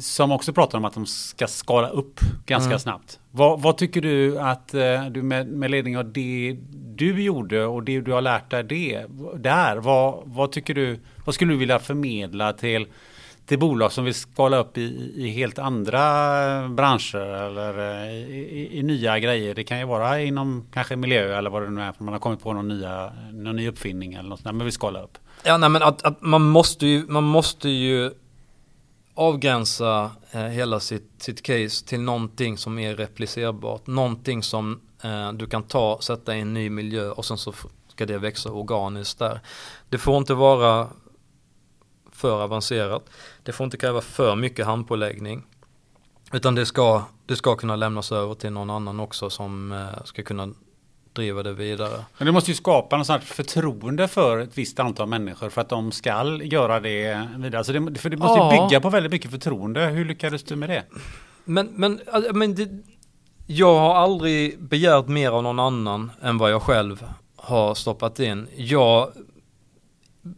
[0.00, 2.78] som också pratar om att de ska skala upp ganska mm.
[2.78, 3.18] snabbt.
[3.34, 6.56] Vad, vad, tycker du att eh, du med, med ledning av det
[6.94, 11.34] du gjorde och det du har lärt dig det, där, vad, vad tycker du, vad
[11.34, 12.86] skulle du vilja förmedla till,
[13.46, 15.98] till bolag som vill skala upp i, i helt andra
[16.68, 19.54] branscher eller eh, i, i, i, nya grejer?
[19.54, 22.20] Det kan ju vara inom kanske miljö eller vad det nu är, för man har
[22.20, 25.18] kommit på någon, nya, någon ny uppfinning eller något sånt där, men vill skala upp.
[25.44, 28.10] Ja, nej men att, att man måste ju, man måste ju
[29.14, 33.86] avgränsa eh, hela sitt, sitt case till någonting som är replicerbart.
[33.86, 37.54] Någonting som eh, du kan ta, sätta i en ny miljö och sen så
[37.88, 39.40] ska det växa organiskt där.
[39.88, 40.88] Det får inte vara
[42.12, 43.10] för avancerat.
[43.42, 45.46] Det får inte kräva för mycket handpåläggning.
[46.32, 50.22] Utan det ska, det ska kunna lämnas över till någon annan också som eh, ska
[50.22, 50.52] kunna
[51.12, 52.04] driva det vidare.
[52.18, 55.68] Men det måste ju skapa någon sorts förtroende för ett visst antal människor för att
[55.68, 57.58] de ska göra det vidare.
[57.58, 58.54] Alltså det, för det måste ja.
[58.54, 59.86] ju bygga på väldigt mycket förtroende.
[59.86, 60.84] Hur lyckades du med det?
[61.44, 62.00] Men, men,
[62.32, 62.68] men det,
[63.46, 67.04] jag har aldrig begärt mer av någon annan än vad jag själv
[67.36, 68.48] har stoppat in.
[68.56, 69.12] Jag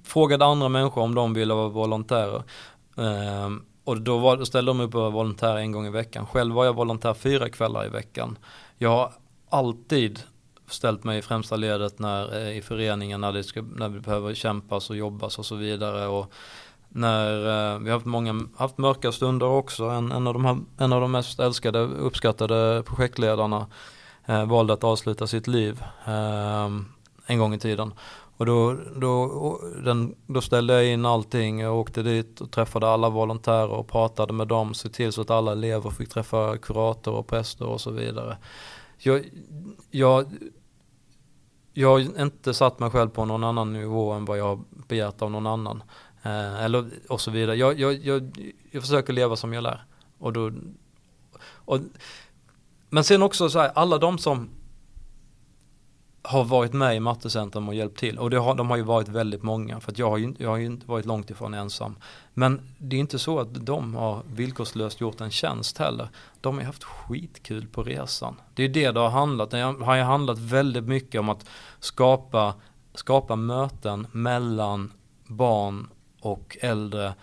[0.05, 2.43] frågade andra människor om de ville vara volontärer.
[2.95, 6.27] Um, och då, var, ställde de upp och var volontär en gång i veckan.
[6.27, 8.39] Själv var jag volontär fyra kvällar i veckan.
[8.79, 9.13] Jag har
[9.49, 10.21] alltid
[10.67, 14.35] ställt mig i främsta ledet när, eh, i föreningen när, det ska, när vi behöver
[14.35, 16.07] kämpas och jobbas och så vidare.
[16.07, 16.33] Och
[16.89, 19.85] när eh, vi har haft många, haft mörka stunder också.
[19.85, 23.67] En, en, av, de här, en av de mest älskade, uppskattade projektledarna
[24.27, 26.71] eh, valde att avsluta sitt liv eh,
[27.27, 27.95] en gång i tiden.
[28.37, 33.09] Och då, då, den, då ställde jag in allting, jag åkte dit och träffade alla
[33.09, 37.27] volontärer och pratade med dem, se till så att alla elever fick träffa kurator och
[37.27, 38.37] präster och så vidare
[39.07, 39.31] jag,
[39.91, 40.27] jag,
[41.73, 45.23] jag har inte satt mig själv på någon annan nivå än vad jag har begärt
[45.23, 45.83] av någon annan.
[46.23, 47.57] Eh, eller och så vidare.
[47.57, 49.85] Jag, jag, jag, jag försöker leva som jag lär.
[50.19, 50.53] Och då,
[51.45, 51.81] och,
[52.91, 54.49] men sen också så här, alla de som
[56.27, 58.19] har varit med i Mattecentrum och hjälpt till.
[58.19, 60.49] Och det har, de har ju varit väldigt många för att jag har, ju, jag
[60.49, 61.97] har ju inte varit långt ifrån ensam.
[62.35, 66.09] Men det är inte så att de har villkorslöst gjort en tjänst heller.
[66.41, 68.41] De har haft skitkul på resan.
[68.55, 71.47] Det är det det har handlat Det har ju handlat väldigt mycket om att
[71.81, 72.55] skapa,
[72.95, 74.93] skapa möten mellan
[75.27, 75.89] barn
[76.21, 77.15] och äldre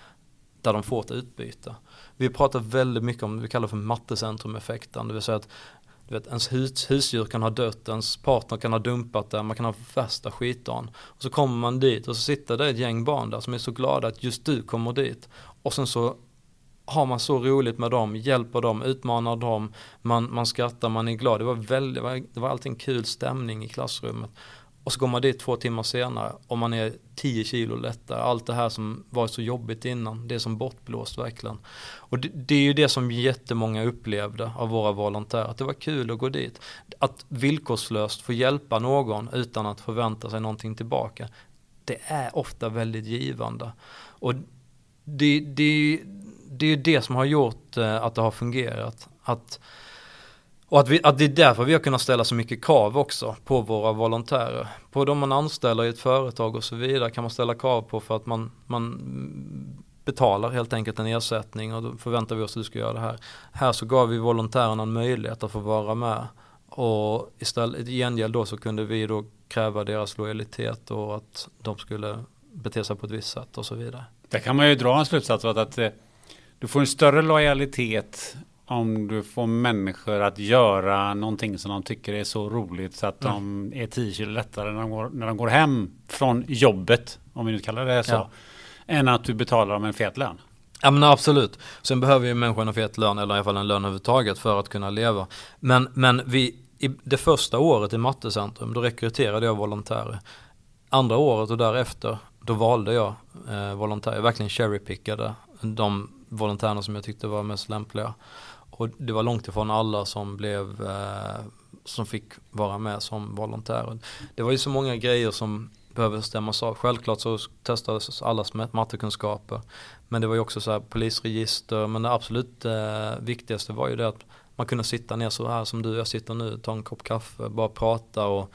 [0.62, 1.76] där de får ett utbyte.
[2.18, 5.48] Vi pratar väldigt mycket om, vi kallar det för mattecentrum-effekten, det vill säga att
[6.12, 9.56] du vet, ens hus, husdjur kan ha dött, ens partner kan ha dumpat det, man
[9.56, 10.90] kan ha värsta skitdagen.
[10.98, 13.58] Och så kommer man dit och så sitter det ett gäng barn där som är
[13.58, 15.30] så glada att just du kommer dit.
[15.64, 16.16] Och sen så
[16.86, 21.14] har man så roligt med dem, hjälper dem, utmanar dem, man, man skrattar, man är
[21.14, 21.40] glad.
[21.40, 24.30] Det var väldigt, det var, det var alltid en kul stämning i klassrummet.
[24.84, 28.22] Och så går man dit två timmar senare och man är 10 kilo lättare.
[28.22, 31.58] Allt det här som var så jobbigt innan, det är som bortblåst verkligen.
[31.84, 35.74] Och det, det, är ju det som jättemånga upplevde av våra volontärer, att det var
[35.74, 36.62] kul att gå dit.
[37.00, 41.30] Att villkorslöst få hjälpa någon utan att förvänta sig någonting tillbaka,
[41.86, 43.72] det är ofta väldigt givande.
[43.94, 44.34] Och
[45.04, 46.00] det, det,
[46.50, 49.10] det är det som har gjort eh, att det har fungerat.
[49.24, 49.60] Att
[50.72, 53.36] och att, vi, att det är därför vi har kunnat ställa så mycket krav också
[53.46, 54.68] på våra volontärer.
[54.92, 58.00] På de man anställer i ett företag och så vidare kan man ställa krav på
[58.00, 59.02] för att man, man
[60.06, 63.00] betalar helt enkelt en ersättning och då förväntar vi oss att du ska göra det
[63.00, 63.18] här.
[63.52, 66.28] Här så gav vi volontärerna en möjlighet att få vara med.
[66.70, 71.78] Och istället, i gengäld då så kunde vi då kräva deras lojalitet och att de
[71.78, 74.04] skulle bete sig på ett visst sätt och så vidare.
[74.30, 75.88] Där kan man ju dra en slutsats av att eh,
[76.60, 78.36] du får en större lojalitet
[78.72, 83.24] om du får människor att göra någonting som de tycker är så roligt så att
[83.24, 83.70] mm.
[83.72, 87.46] de är 10 kilo lättare när de, går, när de går hem från jobbet, om
[87.46, 88.30] vi nu kallar det så, ja.
[88.88, 90.42] än att du betalar dem en fet lön.
[90.82, 91.60] Ja men absolut.
[91.82, 94.60] Sen behöver ju människan en fet lön eller i alla fall en lön överhuvudtaget för
[94.60, 95.28] att kunna leva.
[95.60, 100.20] Men, men vi, i det första året i Mattecentrum då rekryterade jag volontärer.
[100.90, 103.14] Andra året och därefter då valde jag
[103.50, 104.16] eh, volontärer.
[104.16, 108.14] Jag verkligen cherrypickade de volontärerna som jag tyckte var mest lämpliga.
[108.72, 111.46] Och det var långt ifrån alla som blev eh,
[111.86, 114.00] som fick vara med som volontärer.
[114.36, 116.76] Det var ju så många grejer som behöver stämmas av.
[116.76, 119.62] Självklart så testades allas mattekunskaper.
[120.08, 121.88] Men det var ju också så här polisregister.
[121.88, 125.66] Men det absolut eh, viktigaste var ju det att man kunde sitta ner så här
[125.66, 128.52] som du jag sitter nu, ta en kopp kaffe, bara prata och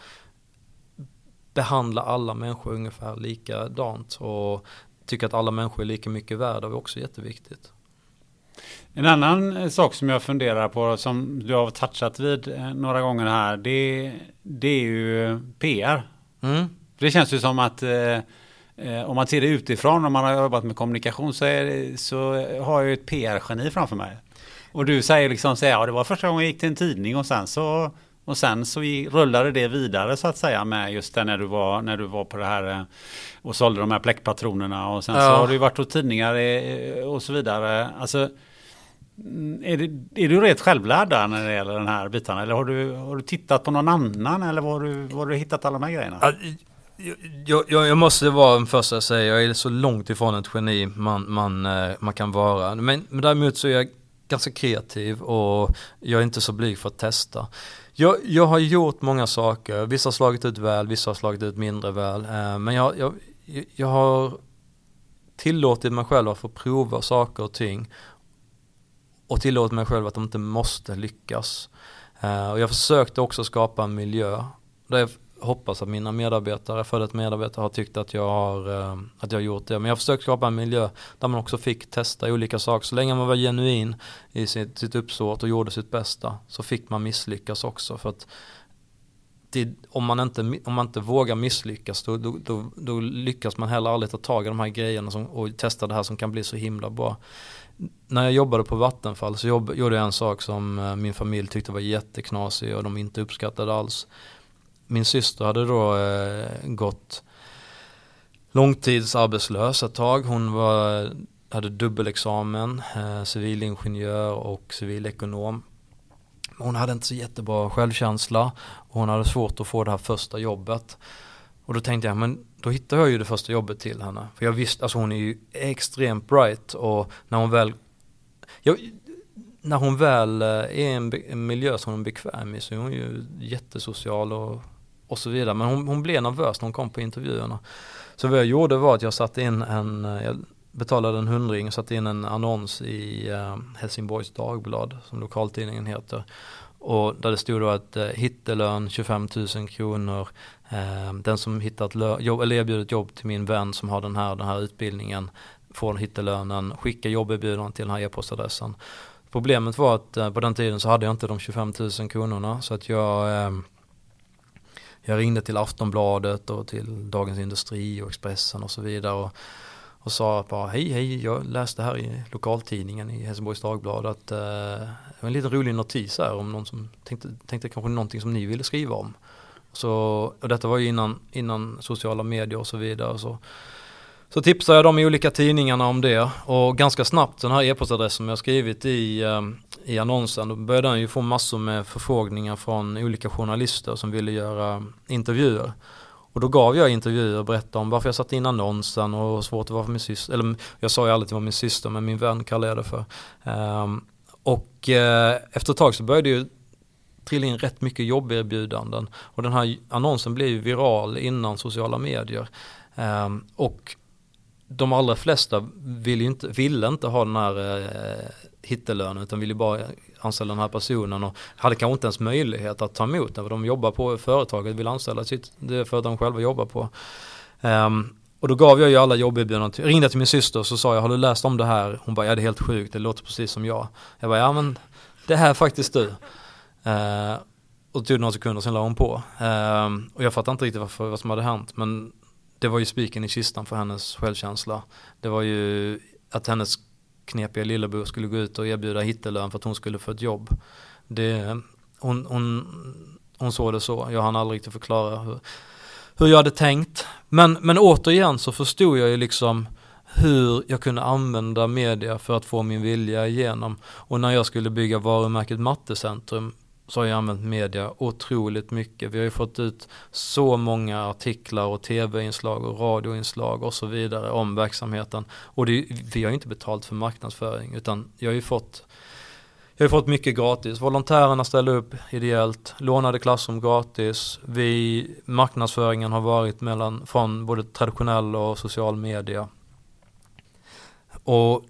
[1.54, 4.16] behandla alla människor ungefär likadant.
[4.20, 4.66] Och
[5.06, 7.72] tycka att alla människor är lika mycket värda var också jätteviktigt.
[8.94, 13.00] En annan eh, sak som jag funderar på som du har touchat vid eh, några
[13.00, 16.08] gånger här det, det är ju PR.
[16.42, 16.66] Mm.
[16.98, 18.18] Det känns ju som att eh,
[18.76, 22.32] eh, om man ser det utifrån om man har jobbat med kommunikation så, det, så
[22.62, 24.16] har jag ju ett PR-geni framför mig.
[24.72, 27.16] Och du säger liksom så ja det var första gången jag gick till en tidning
[27.16, 27.90] och sen så
[28.24, 31.82] och sen så rullade det vidare så att säga med just det när du var,
[31.82, 32.86] när du var på det här
[33.42, 35.20] och sålde de här pläckpatronerna och sen ja.
[35.20, 36.34] så har du varit hos tidningar
[37.06, 37.88] och så vidare.
[37.98, 38.28] Alltså
[39.18, 42.38] Mm, är, det, är du rätt självlärd där när det gäller den här biten?
[42.38, 44.42] Eller har du, har du tittat på någon annan?
[44.42, 46.34] Eller var har du, var har du hittat alla de här grejerna?
[47.46, 50.50] Jag, jag, jag, måste vara den första att säga, jag är så långt ifrån ett
[50.54, 52.74] geni man, man, eh, man kan vara.
[52.74, 53.88] Men, men däremot så är jag
[54.28, 57.46] ganska kreativ och jag är inte så blyg för att testa.
[57.92, 61.56] Jag, jag har gjort många saker, vissa har slagit ut väl, vissa har slagit ut
[61.56, 62.24] mindre väl.
[62.24, 63.14] Eh, men jag, jag,
[63.74, 64.38] jag har
[65.36, 67.88] tillåtit mig själv att få prova saker och ting
[69.26, 71.68] och tillåter mig själv att de inte måste lyckas.
[72.24, 74.44] Uh, och jag försökte också skapa en miljö
[74.86, 75.08] där jag
[75.40, 79.44] hoppas att mina medarbetare, före medarbetare har tyckt att jag har, uh, att jag har
[79.44, 79.78] gjort det.
[79.78, 82.86] Men jag försökte skapa en miljö där man också fick testa olika saker.
[82.86, 83.96] Så länge man var genuin
[84.32, 87.98] i sitt, sitt uppsåt och gjorde sitt bästa så fick man misslyckas också.
[87.98, 88.26] För att
[89.50, 93.68] det, om, man inte, om man inte vågar misslyckas då, då, då, då, lyckas man
[93.68, 96.32] heller aldrig ta tag i de här grejerna som, och testa det här som kan
[96.32, 97.16] bli så himla bra
[98.08, 101.48] när jag jobbade på Vattenfall så jobb, gjorde jag en sak som eh, min familj
[101.48, 104.06] tyckte var jätteknasig och de inte uppskattade alls.
[104.86, 107.22] Min syster hade då eh, gått
[108.52, 110.20] långtidsarbetslös ett tag.
[110.20, 111.10] Hon var,
[111.48, 115.62] hade dubbelexamen, eh, civilingenjör och civilekonom.
[116.58, 118.52] Hon hade inte så jättebra självkänsla
[118.88, 120.98] och hon hade svårt att få det här första jobbet.
[121.66, 124.28] Och då tänkte jag, men då hittade jag ju det första jobbet till henne.
[124.34, 127.72] För jag visste, alltså hon är ju extremt bright och när hon väl,
[128.62, 128.90] jag,
[129.60, 132.74] när hon väl eh, är i en, en, miljö som hon är bekväm i så
[132.74, 134.62] är hon ju jättesocial och,
[135.06, 135.54] och så vidare.
[135.54, 137.58] Men hon, hon blev nervös när hon kom på intervjuerna.
[138.16, 141.66] Så vad jag gjorde var att jag satte in en, eh, jag betalade en hundring
[141.66, 146.24] och satte in en annons i eh, Helsingborgs Dagblad som lokaltidningen heter.
[146.78, 150.28] Och där det stod då att eh, hittelön 25 000 kronor.
[150.68, 154.36] Ehm, den som hittat jobb, eller erbjudit jobb till min vän som har den här,
[154.36, 155.30] den här utbildningen
[155.70, 158.74] får hittelönen, skicka jobberbjudandet till den här e-postadressen.
[159.30, 162.62] Problemet var att eh, på den tiden så hade jag inte de 25 000 kronorna
[162.62, 163.64] så att jag ehm,
[165.08, 169.30] jag ringde till Aftonbladet och till Dagens Industri och Expressen och så vidare och,
[169.98, 174.38] och sa bara hej hej jag läste här i lokaltidningen i Helsingborgs Dagblad att eh,
[174.38, 178.32] det var en liten rolig notis här om någon som tänkte, tänkte kanske någonting som
[178.32, 179.14] ni ville skriva om.
[179.76, 179.90] Så,
[180.40, 183.18] och detta var ju innan, innan sociala medier och så vidare.
[183.18, 183.38] Så,
[184.28, 188.16] så tipsade jag de i olika tidningarna om det och ganska snabbt den här e-postadressen
[188.16, 189.40] som jag skrivit i, eh,
[189.84, 194.32] i annonsen, då började den ju få massor med förfrågningar från olika journalister som ville
[194.32, 195.72] göra intervjuer.
[196.32, 199.66] Och då gav jag intervjuer och berättade om varför jag satte in annonsen och svårt
[199.66, 201.90] det var för min syster, eller jag sa ju aldrig att det var min syster
[201.90, 203.04] men min vän kallade jag det för.
[203.82, 204.04] Um,
[204.42, 206.46] och eh, efter ett tag så började ju
[207.28, 212.48] trilla in rätt mycket jobberbjudanden och den här annonsen blev ju viral innan sociala medier.
[212.94, 213.96] Um, och
[214.68, 218.28] de allra flesta ville inte, ville inte ha den här eh,
[218.62, 219.80] hittelönen utan ville bara
[220.20, 223.50] anställa den här personen och hade kanske inte ens möjlighet att ta emot den för
[223.50, 226.88] de jobbar på företaget, vill anställa sitt, det att de själva jobbar på.
[227.60, 230.76] Um, och då gav jag ju alla jobberbjudanden, jag ringde till min syster och så
[230.76, 232.00] sa jag, har du läst om det här?
[232.04, 233.88] Hon bara, ja det är helt sjukt, det låter precis som jag.
[234.20, 234.78] Jag bara, ja men
[235.26, 236.12] det här är faktiskt du.
[236.86, 237.38] Uh,
[237.92, 239.22] och det tog några sekunder, sen la hon på.
[239.40, 242.12] Uh, och jag fattade inte riktigt varför, vad som hade hänt, men
[242.58, 244.82] det var ju spiken i kistan för hennes självkänsla.
[245.20, 246.76] Det var ju att hennes
[247.24, 250.60] knepiga lillebror skulle gå ut och erbjuda hittelön för att hon skulle få ett jobb.
[251.08, 251.60] Det,
[251.98, 252.66] hon, hon,
[253.38, 255.38] hon såg det så, jag hann aldrig riktigt förklara hur,
[256.16, 257.06] hur jag hade tänkt.
[257.28, 259.68] Men, men återigen så förstod jag ju liksom
[260.04, 263.76] hur jag kunde använda media för att få min vilja igenom.
[263.86, 266.52] Och när jag skulle bygga varumärket Mattecentrum
[266.88, 269.10] så har jag använt media otroligt mycket.
[269.10, 274.30] Vi har ju fått ut så många artiklar och tv-inslag och radioinslag och så vidare
[274.30, 275.24] om verksamheten.
[275.32, 278.82] Och det, vi har ju inte betalt för marknadsföring utan jag har ju fått
[279.78, 280.80] jag har fått mycket gratis.
[280.80, 284.38] Volontärerna ställde upp ideellt, lånade klassrum gratis.
[284.44, 289.48] Vi, marknadsföringen har varit mellan, från både traditionell och social media.
[291.24, 291.64] Och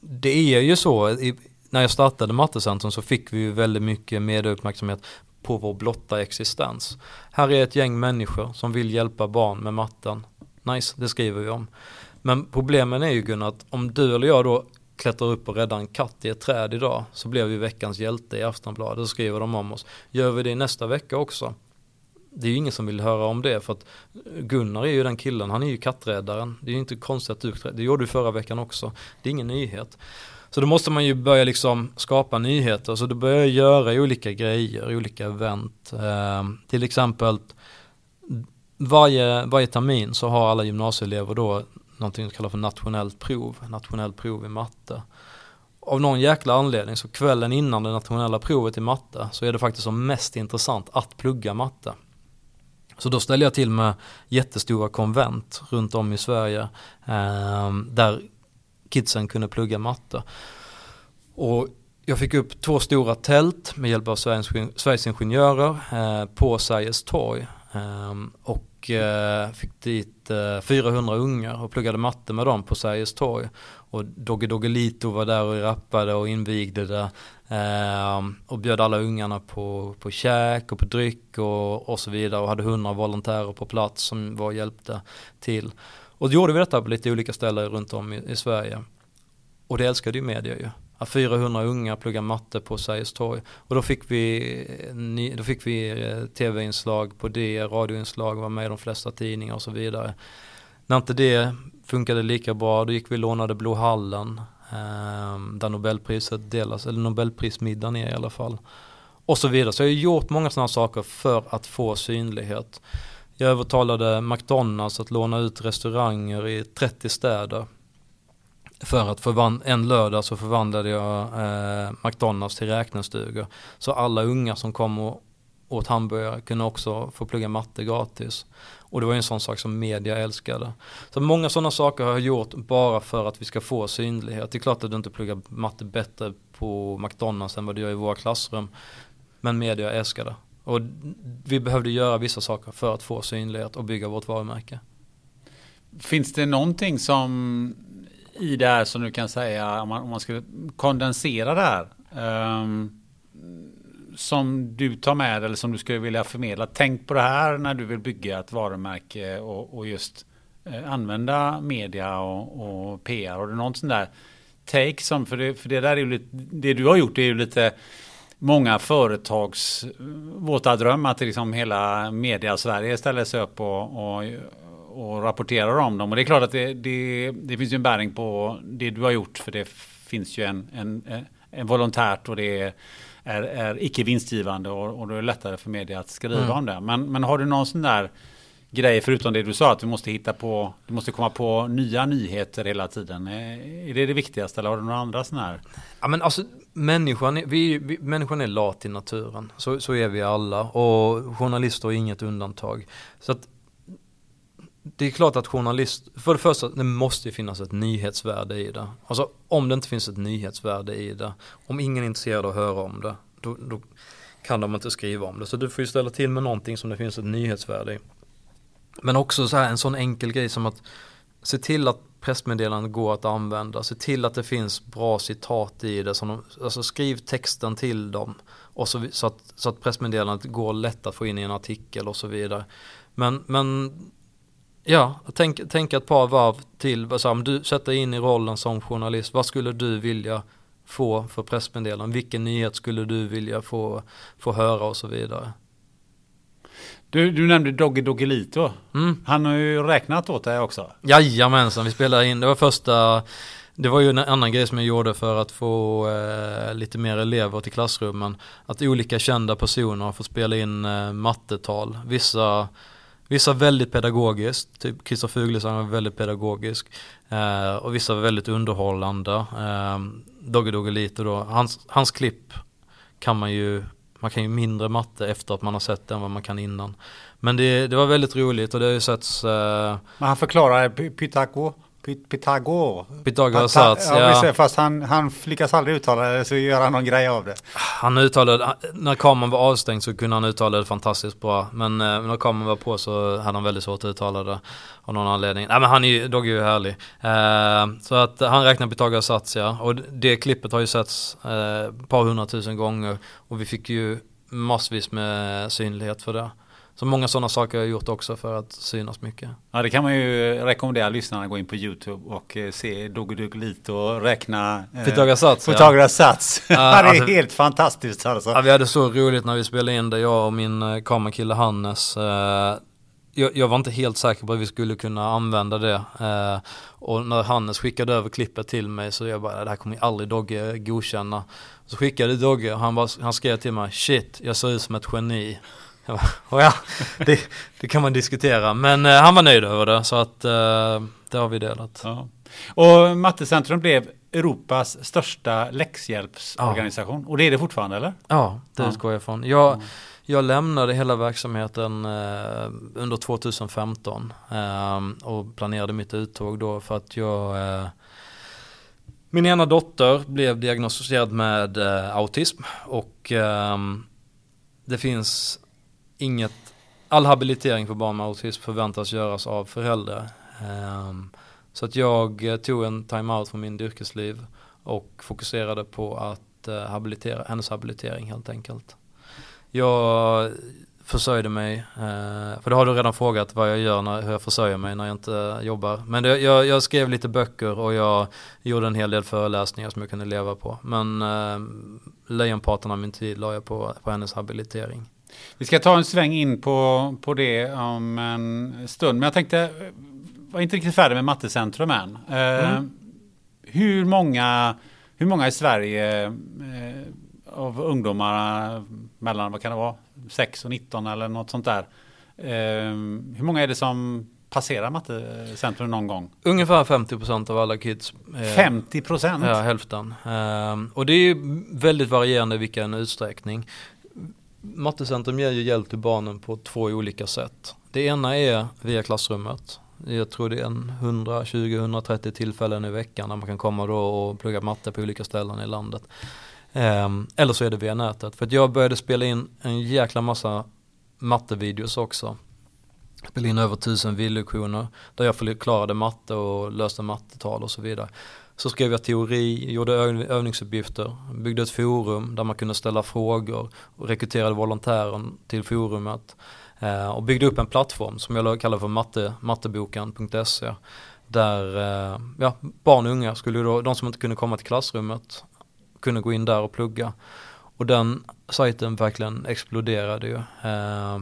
[0.00, 1.34] det är ju så, i,
[1.70, 5.06] när jag startade Mattecentrum så fick vi ju väldigt mycket medieuppmärksamhet
[5.42, 6.98] på vår blotta existens.
[7.32, 10.26] Här är ett gäng människor som vill hjälpa barn med matten.
[10.62, 11.66] Nice, det skriver vi om.
[12.22, 14.64] Men problemen är ju Gunnar att om du eller jag då
[14.96, 18.36] klättrar upp och räddar en katt i ett träd idag så blir vi veckans hjälte
[18.36, 19.86] i Aftonbladet och skriver de om oss.
[20.10, 21.54] Gör vi det nästa vecka också?
[22.30, 23.84] Det är ju ingen som vill höra om det för att
[24.38, 26.58] Gunnar är ju den killen, han är ju katträddaren.
[26.62, 28.92] Det är ju inte konstigt att du, det gjorde du förra veckan också.
[29.22, 29.98] Det är ingen nyhet.
[30.50, 32.94] Så då måste man ju börja liksom skapa nyheter.
[32.96, 35.92] Så då börjar jag göra olika grejer, olika event.
[35.92, 37.38] Eh, till exempel
[38.76, 41.62] varje, varje termin så har alla gymnasieelever då
[41.96, 45.02] någonting som kallas för nationellt prov, nationellt prov i matte.
[45.80, 49.58] Av någon jäkla anledning så kvällen innan det nationella provet i matte så är det
[49.58, 51.92] faktiskt som mest intressant att plugga matte.
[52.98, 53.94] Så då ställer jag till med
[54.28, 56.68] jättestora konvent runt om i Sverige
[57.06, 58.22] eh, där
[58.90, 60.22] kidsen kunde plugga matte.
[61.34, 61.68] Och
[62.04, 67.02] jag fick upp två stora tält med hjälp av Sveriges, Sveriges Ingenjörer eh, på Sergels
[67.02, 67.46] torg.
[67.72, 73.14] Eh, och eh, fick dit eh, 400 ungar och pluggade matte med dem på Sergels
[73.14, 73.48] torg.
[73.66, 77.10] Och Dogge Doggelito var där och rappade och invigde det.
[77.48, 82.40] Eh, och bjöd alla ungarna på, på käk och på dryck och, och så vidare
[82.40, 85.00] och hade 100 volontärer på plats som var och hjälpte
[85.40, 85.72] till.
[86.20, 88.78] Och då gjorde vi detta på lite olika ställen runt om i, i Sverige.
[89.66, 90.68] Och det älskade ju media ju.
[91.06, 93.42] 400 unga pluggar matte på Sergels torg.
[93.48, 94.52] Och då fick vi,
[95.30, 99.54] eh, då fick vi eh, tv-inslag på det, radioinslag, var med i de flesta tidningar
[99.54, 100.14] och så vidare.
[100.86, 101.54] När inte det
[101.86, 104.40] funkade lika bra, då gick vi och lånade Blå hallen.
[104.70, 108.58] Eh, där Nobelpriset delas, eller Nobelprismiddagen är i alla fall.
[109.26, 109.72] Och så vidare.
[109.72, 112.80] Så jag har gjort många sådana saker för att få synlighet.
[113.40, 117.66] Jag övertalade McDonalds att låna ut restauranger i 30 städer.
[118.80, 123.46] För att förvand- en lördag så förvandlade jag eh, McDonalds till räknestugor.
[123.78, 125.22] Så alla unga som kom och
[125.68, 128.46] åt hamburgare kunde också få plugga matte gratis.
[128.78, 130.72] Och det var ju en sån sak som media älskade.
[131.10, 134.52] Så många sådana saker har jag gjort bara för att vi ska få synlighet.
[134.52, 137.90] Det är klart att du inte pluggar matte bättre på McDonalds än vad du gör
[137.90, 138.68] i våra klassrum.
[139.40, 140.34] Men media älskar det.
[140.70, 140.80] Och
[141.44, 144.80] vi behövde göra vissa saker för att få synlighet och bygga vårt varumärke.
[145.98, 147.74] Finns det någonting som
[148.40, 150.42] i det här som du kan säga, om man, om man skulle
[150.76, 151.88] kondensera det här,
[152.62, 153.02] um,
[154.16, 156.66] som du tar med eller som du skulle vilja förmedla?
[156.66, 160.26] Tänk på det här när du vill bygga ett varumärke och, och just
[160.64, 163.34] eh, använda media och, och PR.
[163.34, 164.08] Har du någon sån där
[164.64, 167.22] take som, för det, för det där är ju lite, det du har gjort är
[167.22, 167.72] ju lite
[168.42, 169.84] många företags
[170.34, 174.24] våta dröm att liksom hela media Sverige ställer sig upp och, och,
[174.88, 176.10] och rapporterar om dem.
[176.10, 179.02] Och det är klart att det, det, det finns ju en bäring på det du
[179.02, 179.68] har gjort för det
[180.06, 181.02] finns ju en, en,
[181.50, 182.72] en volontärt och det är,
[183.24, 186.50] är, är icke vinstgivande och, och då är det lättare för media att skriva mm.
[186.50, 186.80] om det.
[186.80, 188.10] Men, men har du någon sån där
[188.70, 192.06] grej förutom det du sa att du måste hitta på, du måste komma på nya
[192.06, 193.28] nyheter hela tiden.
[193.28, 195.60] Är det det viktigaste eller har du några andra sådana här?
[196.00, 199.52] Ja men alltså människan, är, vi, vi, människan är lat i naturen.
[199.56, 202.86] Så, så är vi alla och journalister är inget undantag.
[203.20, 203.48] Så att
[204.82, 208.88] det är klart att journalist, för det första, det måste finnas ett nyhetsvärde i det.
[209.06, 211.32] Alltså om det inte finns ett nyhetsvärde i det,
[211.66, 213.80] om ingen är intresserad av att höra om det, då, då
[214.42, 215.46] kan de inte skriva om det.
[215.46, 217.98] Så du får ju ställa till med någonting som det finns ett nyhetsvärde i.
[219.02, 220.82] Men också så här en sån enkel grej som att
[221.42, 226.02] se till att pressmeddelandet går att använda, se till att det finns bra citat i
[226.02, 228.34] det, som de, alltså skriv texten till dem
[228.74, 232.08] och så, så, att, så att pressmeddelandet går lätt att få in i en artikel
[232.08, 232.64] och så vidare.
[233.14, 233.92] Men, men
[234.84, 238.80] ja, tänk, tänk ett par varv till, så om du sätter in i rollen som
[238.80, 240.42] journalist, vad skulle du vilja
[240.84, 244.02] få för pressmeddelanden, vilken nyhet skulle du vilja få,
[244.38, 245.52] få höra och så vidare.
[247.10, 248.70] Du, du nämnde Doggy Doggelito.
[248.94, 249.22] Mm.
[249.26, 250.90] Han har ju räknat åt dig också.
[251.02, 253.22] Jajamensan, vi spelade in, det var första
[253.82, 257.18] det var ju en annan grej som jag gjorde för att få eh, lite mer
[257.18, 258.36] elever till klassrummen.
[258.66, 261.98] Att olika kända personer har fått spela in eh, mattetal.
[262.06, 262.68] Vissa,
[263.28, 266.86] vissa väldigt pedagogiskt, typ Christer Fuglesang var väldigt pedagogisk.
[267.28, 269.32] Eh, och vissa var väldigt underhållande.
[269.34, 269.98] Eh,
[270.40, 272.52] Dogge Doggelito då, hans, hans klipp
[273.18, 273.84] kan man ju
[274.20, 276.96] man kan ju mindre matte efter att man har sett den vad man kan innan.
[277.40, 279.44] Men det, det var väldigt roligt och det har ju setts...
[279.44, 279.96] Eh...
[280.18, 281.74] Men han förklarar Pythagoras?
[282.04, 283.06] Pythagor.
[283.24, 284.46] Pythagoras sats, ja.
[284.46, 284.52] ja.
[284.52, 287.54] Fast han, han lyckas aldrig uttala det så gör han någon grej av det.
[287.74, 291.66] Han uttalade, när kameran var avstängd så kunde han uttala det fantastiskt bra.
[291.72, 294.60] Men eh, när kameran var på så hade han väldigt svårt att uttala det
[295.02, 295.66] av någon anledning.
[295.68, 296.96] Nej men han är ju, Dogge är ju härlig.
[297.20, 299.78] Eh, så att han räknar Pythagoras sats ja.
[299.80, 303.18] Och det klippet har ju setts eh, ett par hundratusen gånger.
[303.48, 306.50] Och vi fick ju massvis med synlighet för det.
[307.00, 309.50] Så många sådana saker har jag gjort också för att synas mycket.
[309.72, 313.08] Ja det kan man ju rekommendera lyssnarna att gå in på YouTube och eh, se
[313.08, 315.66] Doggy lite och räkna eh, Pythagoras sats.
[315.66, 316.62] Pythagoras sats.
[316.68, 318.50] Ja, det är alltså, helt fantastiskt alltså.
[318.50, 321.54] Ja, vi hade så roligt när vi spelade in det, jag och min eh, kamerakille
[321.54, 322.16] Hannes.
[323.34, 326.02] Jag, jag, var inte helt säker på att vi skulle kunna använda det.
[326.98, 330.28] och när Hannes skickade över klippet till mig så jag bara, det här kommer aldrig
[330.28, 331.44] Dogge godkänna.
[331.86, 335.06] Så skickade Dogge, han, bara, han skrev till mig, shit, jag ser ut som ett
[335.12, 335.58] geni.
[336.06, 336.20] Och
[336.62, 336.74] ja,
[337.18, 337.40] det,
[337.80, 338.74] det, kan man diskutera.
[338.74, 342.00] Men eh, han var nöjd över det så att eh, det har vi delat.
[342.04, 342.28] Ja.
[342.74, 347.22] Och Mattecentrum blev Europas största läxhjälpsorganisation.
[347.22, 347.30] Ja.
[347.30, 348.14] Och det är det fortfarande eller?
[348.28, 348.88] Ja, det ja.
[348.88, 349.44] utgår jag ifrån.
[349.44, 349.82] Jag,
[350.22, 357.16] jag lämnade hela verksamheten eh, under 2015 eh, och planerade mitt uttåg då för att
[357.16, 357.86] jag eh,
[359.30, 363.32] min ena dotter blev diagnostiserad med eh, autism och
[364.84, 365.58] det finns
[366.22, 366.74] inget,
[367.08, 370.28] all habilitering för barn med autism förväntas göras av föräldrar.
[371.08, 371.30] Um,
[371.72, 374.46] så att jag eh, tog en time-out från min yrkesliv
[374.82, 378.96] och fokuserade på att uh, habilitera, hennes habilitering helt enkelt.
[379.70, 380.50] Jag
[381.04, 384.42] försörjde mig, uh, för det har du redan frågat vad jag gör när, hur jag
[384.42, 386.02] försörjer mig när jag inte jobbar.
[386.06, 388.26] Men det, jag, jag, skrev lite böcker och jag
[388.62, 390.78] gjorde en hel del föreläsningar som jag kunde leva på.
[390.82, 391.60] Men uh,
[392.26, 395.06] lejonparten av min tid la jag på, på hennes habilitering.
[395.58, 399.18] Vi ska ta en sväng in på, på det om en stund.
[399.18, 399.70] Men jag tänkte,
[400.50, 402.18] var inte riktigt färdig med Mattecentrum än.
[402.28, 402.90] Eh, mm.
[403.62, 404.74] hur, många,
[405.16, 406.32] hur många i Sverige eh,
[407.46, 408.84] av ungdomar
[409.18, 409.94] mellan, vad kan det vara,
[410.30, 411.86] 6 och 19 eller något sånt där.
[412.36, 412.94] Eh,
[413.36, 416.30] hur många är det som passerar Mattecentrum någon gång?
[416.42, 418.12] Ungefär 50% av alla kids.
[418.56, 419.48] 50%?
[419.48, 420.14] Ja, hälften.
[420.94, 421.36] och det är
[421.78, 423.66] väldigt varierande i vilken utsträckning.
[424.60, 427.74] Mattecentrum ger ju hjälp till barnen på två olika sätt.
[427.90, 429.80] Det ena är via klassrummet.
[430.06, 434.40] Jag tror det är en 120-130 tillfällen i veckan när man kan komma då och
[434.40, 436.02] plugga matte på olika ställen i landet.
[436.72, 438.36] Ehm, eller så är det via nätet.
[438.36, 440.64] För att jag började spela in en jäkla massa
[441.18, 442.36] mattevideos också.
[443.28, 448.08] spelade in över tusen videolektioner där jag förklarade matte och löste mattetal och så vidare.
[448.60, 454.08] Så skrev jag teori, gjorde övningsuppgifter, byggde ett forum där man kunde ställa frågor och
[454.08, 456.36] rekryterade volontären till forumet.
[456.78, 460.74] Eh, och byggde upp en plattform som jag kallar för matte, matteboken.se
[461.26, 465.44] där eh, ja, barn och unga skulle då, de som inte kunde komma till klassrummet
[466.00, 467.12] kunde gå in där och plugga.
[467.76, 470.36] Och den sajten verkligen exploderade ju.
[470.70, 471.20] Eh,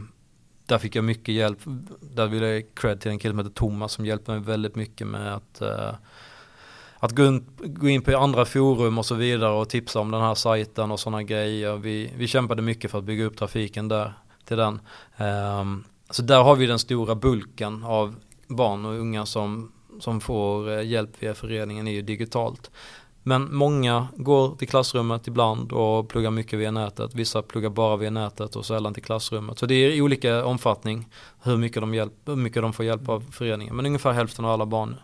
[0.66, 1.58] där fick jag mycket hjälp.
[2.00, 5.06] Där vill jag cred till en kille som heter Thomas som hjälpte mig väldigt mycket
[5.06, 5.94] med att eh,
[6.98, 10.20] att gå in, gå in på andra forum och så vidare och tipsa om den
[10.20, 11.76] här sajten och sådana grejer.
[11.76, 14.12] Vi, vi kämpade mycket för att bygga upp trafiken där
[14.44, 14.80] till den.
[15.60, 18.14] Um, så där har vi den stora bulken av
[18.46, 22.70] barn och unga som, som får eh, hjälp via föreningen är ju digitalt.
[23.22, 27.14] Men många går till klassrummet ibland och pluggar mycket via nätet.
[27.14, 29.58] Vissa pluggar bara via nätet och sällan till klassrummet.
[29.58, 31.08] Så det är i olika omfattning
[31.42, 33.76] hur mycket de, hjälp, hur mycket de får hjälp av föreningen.
[33.76, 34.96] Men ungefär hälften av alla barn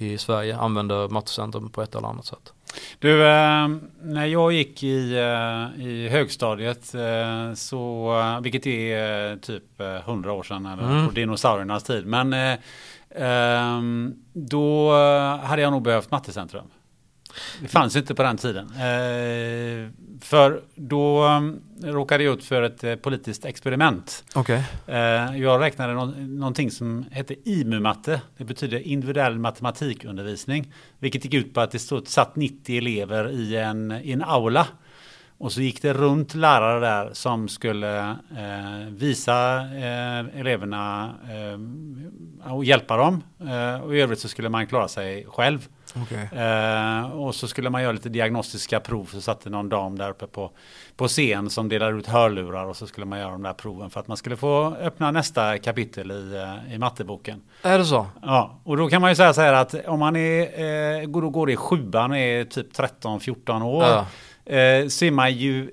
[0.00, 2.52] i Sverige använder Mattecentrum på ett eller annat sätt.
[2.98, 3.68] Du, eh,
[4.02, 10.66] när jag gick i, eh, i högstadiet, eh, så, vilket är typ 100 år sedan,
[10.66, 11.06] eller mm.
[11.06, 12.58] på dinosauriernas tid, men
[13.10, 14.92] ehm, då
[15.42, 16.66] hade jag nog behövt Mattecentrum.
[17.60, 18.66] Det fanns inte på den tiden.
[18.66, 24.24] Eh, för då um, råkade jag ut för ett eh, politiskt experiment.
[24.34, 24.62] Okay.
[24.86, 28.20] Eh, jag räknade no någonting som hette IMU-matte.
[28.36, 30.72] Det betyder individuell matematikundervisning.
[30.98, 34.66] Vilket gick ut på att det stod, satt 90 elever i en, i en aula.
[35.38, 38.16] Och så gick det runt lärare där som skulle
[38.90, 39.60] visa
[40.34, 41.14] eleverna
[42.44, 43.22] och hjälpa dem.
[43.82, 45.68] Och i övrigt så skulle man klara sig själv.
[45.96, 46.38] Okay.
[46.40, 49.04] Eh, och så skulle man göra lite diagnostiska prov.
[49.12, 50.50] Så satt det någon dam där uppe på,
[50.96, 52.66] på scen som delade ut hörlurar.
[52.66, 55.58] Och så skulle man göra de där proven för att man skulle få öppna nästa
[55.58, 57.42] kapitel i, eh, i matteboken.
[57.62, 58.06] Är det så?
[58.22, 61.22] Ja, och då kan man ju säga så här att om man är, eh, går,
[61.22, 63.84] går i sjuan och är typ 13-14 år.
[63.84, 64.06] Ja
[64.50, 65.70] eh, så är man ju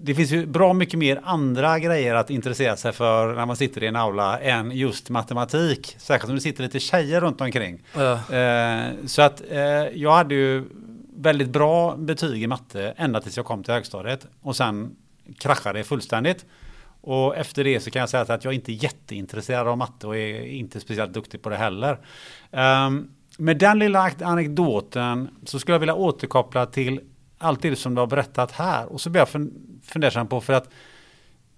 [0.00, 3.82] det finns ju bra mycket mer andra grejer att intressera sig för när man sitter
[3.82, 5.96] i en aula än just matematik.
[5.98, 7.82] Särskilt om det sitter lite tjejer runt omkring.
[7.94, 8.36] Ja.
[8.36, 9.58] Eh, så att eh,
[9.94, 10.64] jag hade ju
[11.16, 14.26] väldigt bra betyg i matte ända tills jag kom till högstadiet.
[14.42, 14.96] Och sen
[15.38, 16.44] kraschade det fullständigt.
[17.00, 20.16] Och efter det så kan jag säga att jag inte är jätteintresserad av matte och
[20.16, 21.98] är inte speciellt duktig på det heller.
[22.50, 27.00] Um, med den lilla anekdoten så skulle jag vilja återkoppla till
[27.38, 28.92] allt det som du har berättat här.
[28.92, 29.48] Och så blir jag
[29.82, 30.68] fundersam på för att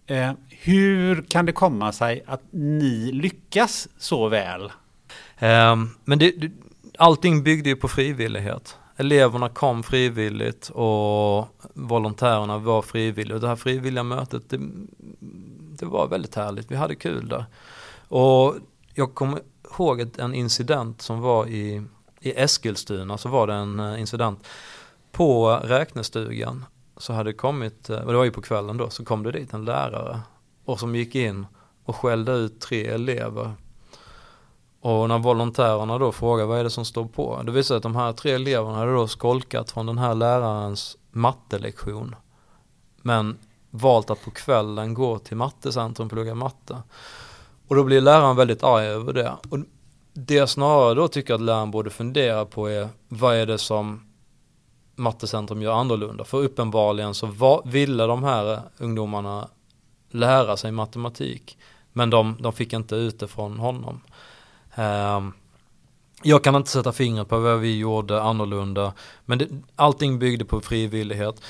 [0.06, 4.72] eh, hur kan det komma sig att ni lyckas så väl?
[5.40, 6.50] Um, men det, det,
[6.98, 8.76] allting byggde ju på frivillighet.
[8.96, 13.34] Eleverna kom frivilligt och volontärerna var frivilliga.
[13.34, 14.60] Och det här frivilliga mötet, det,
[15.78, 16.70] det var väldigt härligt.
[16.70, 17.44] Vi hade kul där.
[18.08, 18.56] Och
[18.94, 21.82] jag kommer ihåg en incident som var i,
[22.20, 24.46] i Eskilstuna, så var det en eh, incident
[25.12, 26.64] på räknestugan
[26.96, 29.32] så hade det kommit, eh, och det var ju på kvällen då, så kom det
[29.32, 30.20] dit en lärare
[30.64, 31.46] och som gick in
[31.84, 33.52] och skällde ut tre elever.
[34.80, 37.42] Och när volontärerna då frågade vad är det som står på?
[37.42, 40.96] Det visade sig att de här tre eleverna hade då skolkat från den här lärarens
[41.10, 42.14] mattelektion.
[43.02, 43.38] Men
[43.70, 46.82] valt att på kvällen gå till mattecentrum och plugga matte.
[47.68, 49.32] Och då blir läraren väldigt arg över det.
[49.50, 49.58] Och
[50.12, 54.09] det jag snarare då tycker att läraren borde fundera på är vad är det som
[55.00, 56.24] Mattecentrum gör annorlunda.
[56.24, 59.48] För uppenbarligen så var, ville de här ungdomarna
[60.10, 61.58] lära sig matematik.
[61.92, 64.00] Men de, de fick inte ut det från honom.
[64.76, 65.32] Um,
[66.22, 68.92] jag kan inte sätta fingret på vad vi gjorde annorlunda.
[69.24, 71.42] Men det, allting byggde på frivillighet.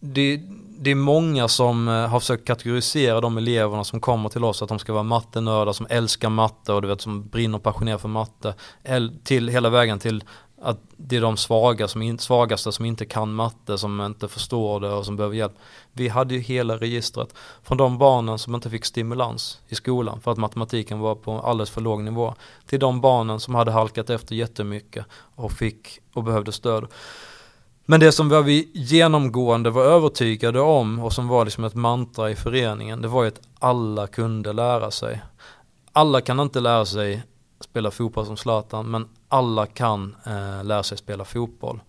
[0.00, 0.40] Det,
[0.78, 4.68] det, är många som eh, har försökt kategorisera de eleverna som kommer till oss att
[4.68, 8.54] de ska vara mattenördar som älskar matte och du vet som brinner passionerat för matte.
[9.24, 10.24] Till hela vägen till
[10.62, 14.80] att det är de svaga som in, svagaste som inte kan matte, som inte förstår
[14.80, 15.52] det och som behöver hjälp.
[15.92, 17.34] Vi hade ju hela registret.
[17.62, 21.70] Från de barnen som inte fick stimulans i skolan för att matematiken var på alldeles
[21.70, 22.34] för låg nivå.
[22.66, 26.86] Till de barnen som hade halkat efter jättemycket och fick och behövde stöd.
[27.84, 32.36] Men det som vi genomgående var övertygade om och som var liksom ett mantra i
[32.36, 35.22] föreningen, det var ju att alla kunde lära sig.
[35.92, 37.22] Alla kan inte lära sig
[37.60, 41.80] spela fotboll som Zlatan, men alla kan eh, lära sig spela fotboll.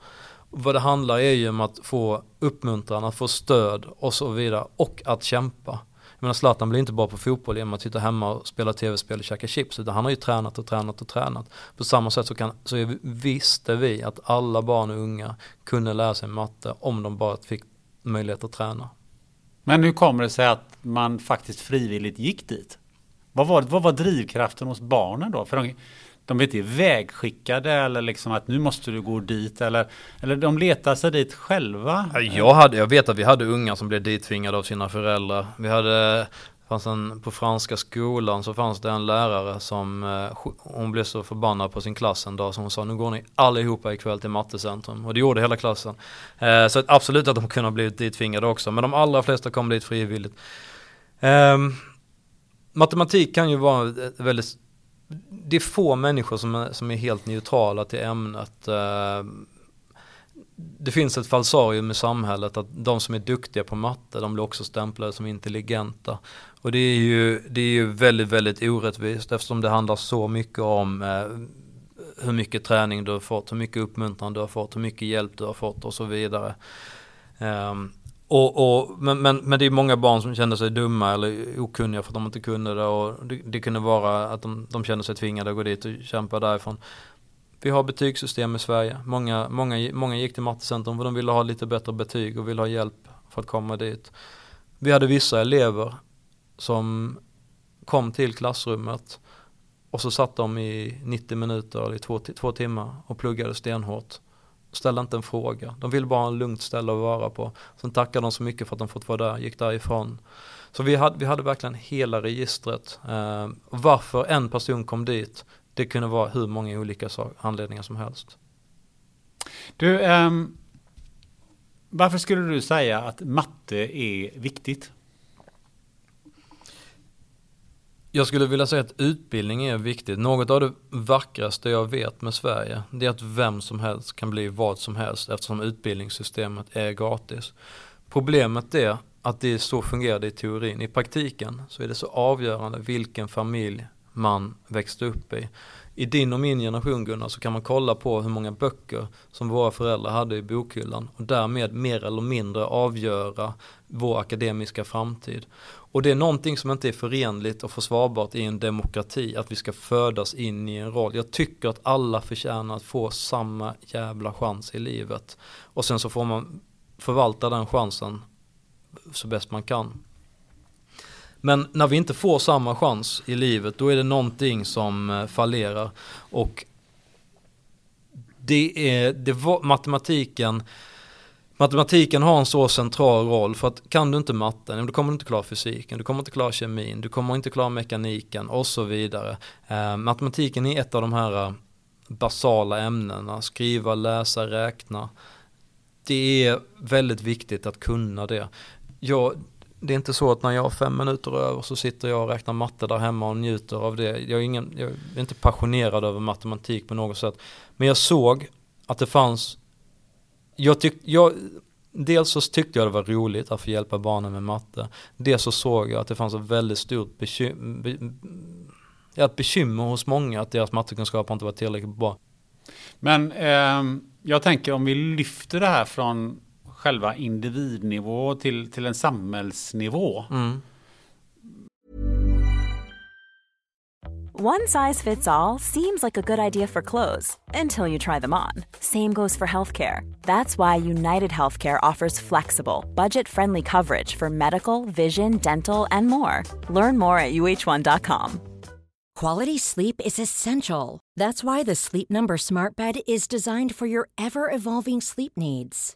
[0.50, 4.66] Vad det handlar är ju om att få uppmuntran, att få stöd och så vidare
[4.76, 5.80] och att kämpa.
[6.22, 9.20] Jag menar Zlatan blir inte bara på fotboll genom att sitta hemma och spela tv-spel
[9.20, 11.50] och käka chips utan han har ju tränat och tränat och tränat.
[11.78, 16.14] På samma sätt så, kan, så visste vi att alla barn och unga kunde lära
[16.14, 17.64] sig matte om de bara fick
[18.02, 18.90] möjlighet att träna.
[19.64, 22.78] Men hur kommer det sig att man faktiskt frivilligt gick dit?
[23.34, 25.46] Vad var, vad var drivkraften hos barnen då?
[25.46, 25.76] För de,
[26.26, 29.88] de blir inte vägskickade eller liksom att nu måste du gå dit eller,
[30.20, 32.10] eller de letar sig dit själva.
[32.32, 35.46] Jag, hade, jag vet att vi hade unga som blev dittvingade av sina föräldrar.
[35.58, 36.28] Vi hade
[36.72, 41.24] fanns en, på franska skolan så fanns det en lärare som eh, hon blev så
[41.24, 44.30] förbannad på sin klass en dag så hon sa nu går ni allihopa ikväll till
[44.30, 45.96] mattecentrum och det gjorde hela klassen.
[46.40, 49.70] Eh, så absolut att de kunde ha blivit dittvingade också men de allra flesta kom
[49.70, 50.36] dit frivilligt.
[51.20, 51.74] Ehm,
[52.74, 54.58] Matematik kan ju vara väldigt
[55.30, 58.68] det är få människor som är, som är helt neutrala till ämnet.
[58.68, 59.24] Eh,
[60.56, 64.44] det finns ett falsarium i samhället att de som är duktiga på matte, de blir
[64.44, 66.18] också stämplade som intelligenta.
[66.62, 70.60] Och det är ju, det är ju väldigt, väldigt orättvist eftersom det handlar så mycket
[70.60, 74.82] om eh, hur mycket träning du har fått, hur mycket uppmuntran du har fått, hur
[74.82, 76.56] mycket hjälp du har fått och så vidare.
[77.40, 77.92] Um,
[78.32, 82.02] och, och, men, men, men det är många barn som känner sig dumma eller okunniga
[82.02, 85.04] för att de inte kunde det och det, det kunde vara att de, de kände
[85.04, 86.78] sig tvingade att gå dit och kämpa därifrån.
[87.62, 88.98] Vi har betygssystem i Sverige.
[89.06, 92.62] Många, många, många gick till Mattecentrum för de ville ha lite bättre betyg och ville
[92.62, 94.12] ha hjälp för att komma dit.
[94.80, 95.96] Vi hade vissa elever
[96.58, 97.18] som
[97.86, 99.20] kom till klassrummet
[99.92, 104.20] och så satt de i 90 minuter eller i två, två timmar och pluggade stenhårt.
[104.72, 105.76] Ställde inte en fråga.
[105.80, 107.52] De ville bara ha en lugnt ställe att vara på.
[107.78, 110.20] Sen tackade de så mycket för att de fått vara där, gick därifrån.
[110.72, 113.00] Så vi hade, vi hade verkligen hela registret.
[113.10, 118.38] Eh, varför en person kom dit, det kunde vara hur många olika anledningar som helst.
[119.78, 120.58] Du, um,
[121.90, 124.92] varför skulle du säga att matte är viktigt?
[128.14, 130.20] Jag skulle vilja säga att utbildning är viktigt.
[130.20, 134.30] Något av det vackraste jag vet med Sverige, det är att vem som helst kan
[134.30, 137.54] bli vad som helst eftersom utbildningssystemet är gratis.
[138.10, 140.82] Problemet är att det är så fungerar det i teorin.
[140.82, 145.50] I praktiken så är det så avgörande vilken familj man växte upp i.
[145.96, 149.50] I din och min generation Gunnar så kan man kolla på hur många böcker som
[149.50, 153.54] våra föräldrar hade i bokhyllan och därmed mer eller mindre avgöra
[153.88, 155.46] vår akademiska framtid.
[155.64, 159.56] Och det är någonting som inte är förenligt och försvarbart i en demokrati, att vi
[159.56, 161.16] ska födas in i en roll.
[161.16, 165.38] Jag tycker att alla förtjänar att få samma jävla chans i livet.
[165.74, 166.62] Och sen så får man
[166.98, 168.22] förvalta den chansen
[169.12, 170.04] så bäst man kan.
[171.42, 175.28] Men när vi inte får samma chans i livet, då är det någonting som eh,
[175.28, 175.90] fallerar.
[176.16, 176.66] Och
[178.38, 180.64] det är, det var, matematiken,
[181.58, 185.14] matematiken har en så central roll för att kan du inte matten, då kommer du
[185.14, 188.84] inte klara fysiken, du kommer inte klara kemin, du kommer inte klara mekaniken och så
[188.84, 189.38] vidare.
[189.68, 191.54] Eh, matematiken är ett av de här eh,
[192.08, 195.10] basala ämnena, skriva, läsa, räkna.
[196.04, 198.48] Det är väldigt viktigt att kunna det.
[199.00, 199.34] Jag,
[199.84, 202.30] det är inte så att när jag har fem minuter över så sitter jag och
[202.30, 204.20] räknar matte där hemma och njuter av det.
[204.20, 207.34] Jag är, ingen, jag är inte passionerad över matematik på något sätt.
[207.78, 208.50] Men jag såg
[208.86, 209.58] att det fanns,
[210.56, 211.34] jag tyck, jag,
[211.92, 214.88] dels så tyckte jag det var roligt att få hjälpa barnen med matte.
[215.18, 218.14] Dels så såg jag att det fanns ett väldigt stort bekymmer, be,
[219.24, 222.18] ett bekymmer hos många att deras mattekunskaper inte var tillräckligt bra.
[223.00, 223.84] Men eh,
[224.24, 226.40] jag tänker om vi lyfter det här från
[226.82, 230.26] själva individnivå till, till en samhällsnivå.
[230.32, 230.62] Mm.
[234.44, 238.34] One size fits all seems like a good idea for clothes until you try them
[238.34, 238.52] on.
[238.80, 240.02] Same goes for healthcare.
[240.24, 246.42] That's why United Healthcare offers flexible, budget friendly coverage for medical, vision, dental, and more.
[246.70, 248.42] Learn more at uh1.com.
[249.16, 251.00] Quality sleep is essential.
[251.16, 255.96] That's why the Sleep Number Smart Bed is designed for your ever evolving sleep needs.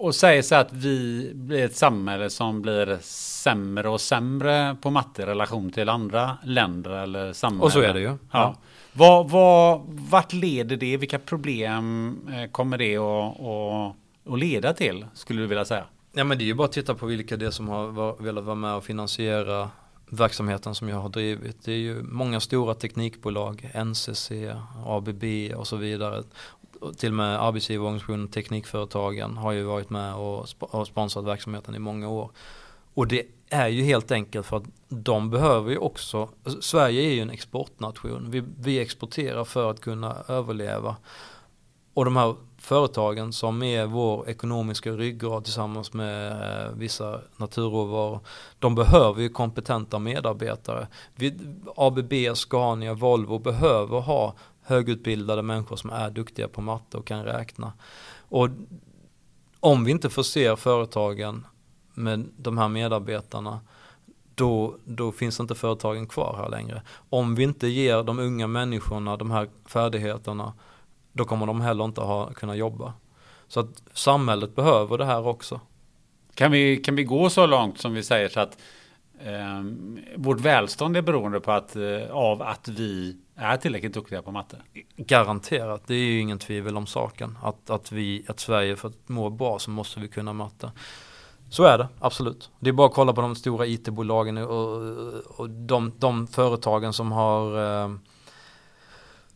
[0.00, 5.22] och säger så att vi blir ett samhälle som blir sämre och sämre på matte
[5.22, 7.64] i relation till andra länder eller samhällen.
[7.64, 8.06] Och så är det ju.
[8.06, 8.16] Ja.
[8.32, 8.54] Ja.
[8.92, 10.96] Vad, vad, vart leder det?
[10.96, 15.06] Vilka problem eh, kommer det att, att, att leda till?
[15.14, 15.84] Skulle du vilja säga?
[16.12, 18.44] Ja men det är ju bara att titta på vilka det är som har velat
[18.44, 19.70] vara med och finansiera
[20.10, 21.64] verksamheten som jag har drivit.
[21.64, 24.30] Det är ju många stora teknikbolag, NCC,
[24.86, 25.24] ABB
[25.56, 26.22] och så vidare.
[26.96, 31.78] Till och med arbetsgivarorganisationen Teknikföretagen har ju varit med och, sp- och sponsrat verksamheten i
[31.78, 32.30] många år.
[32.94, 37.14] Och det är ju helt enkelt för att de behöver ju också, alltså, Sverige är
[37.14, 38.30] ju en exportnation.
[38.30, 40.96] Vi, vi exporterar för att kunna överleva.
[41.94, 48.20] Och de här företagen som är vår ekonomiska ryggrad tillsammans med eh, vissa naturråvaror.
[48.58, 50.88] De behöver ju kompetenta medarbetare.
[51.14, 51.38] Vi,
[51.76, 57.72] ABB, Scania, Volvo behöver ha högutbildade människor som är duktiga på matte och kan räkna.
[58.28, 58.48] Och
[59.60, 61.46] om vi inte förser företagen
[61.94, 63.60] med de här medarbetarna
[64.34, 66.82] då, då finns inte företagen kvar här längre.
[67.10, 70.52] Om vi inte ger de unga människorna de här färdigheterna
[71.12, 72.92] då kommer de heller inte ha, kunna jobba.
[73.48, 75.60] Så att samhället behöver det här också.
[76.34, 78.58] Kan vi, kan vi gå så långt som vi säger så att
[79.24, 79.62] eh,
[80.16, 84.56] vårt välstånd är beroende på att, eh, av att vi är tillräckligt duktiga på matte?
[84.96, 87.38] Garanterat, det är ju ingen tvivel om saken.
[87.42, 90.72] Att, att, vi, att Sverige för att må bra så måste vi kunna matte.
[91.50, 92.50] Så är det, absolut.
[92.58, 94.76] Det är bara att kolla på de stora IT-bolagen och,
[95.40, 97.90] och de, de företagen som har eh,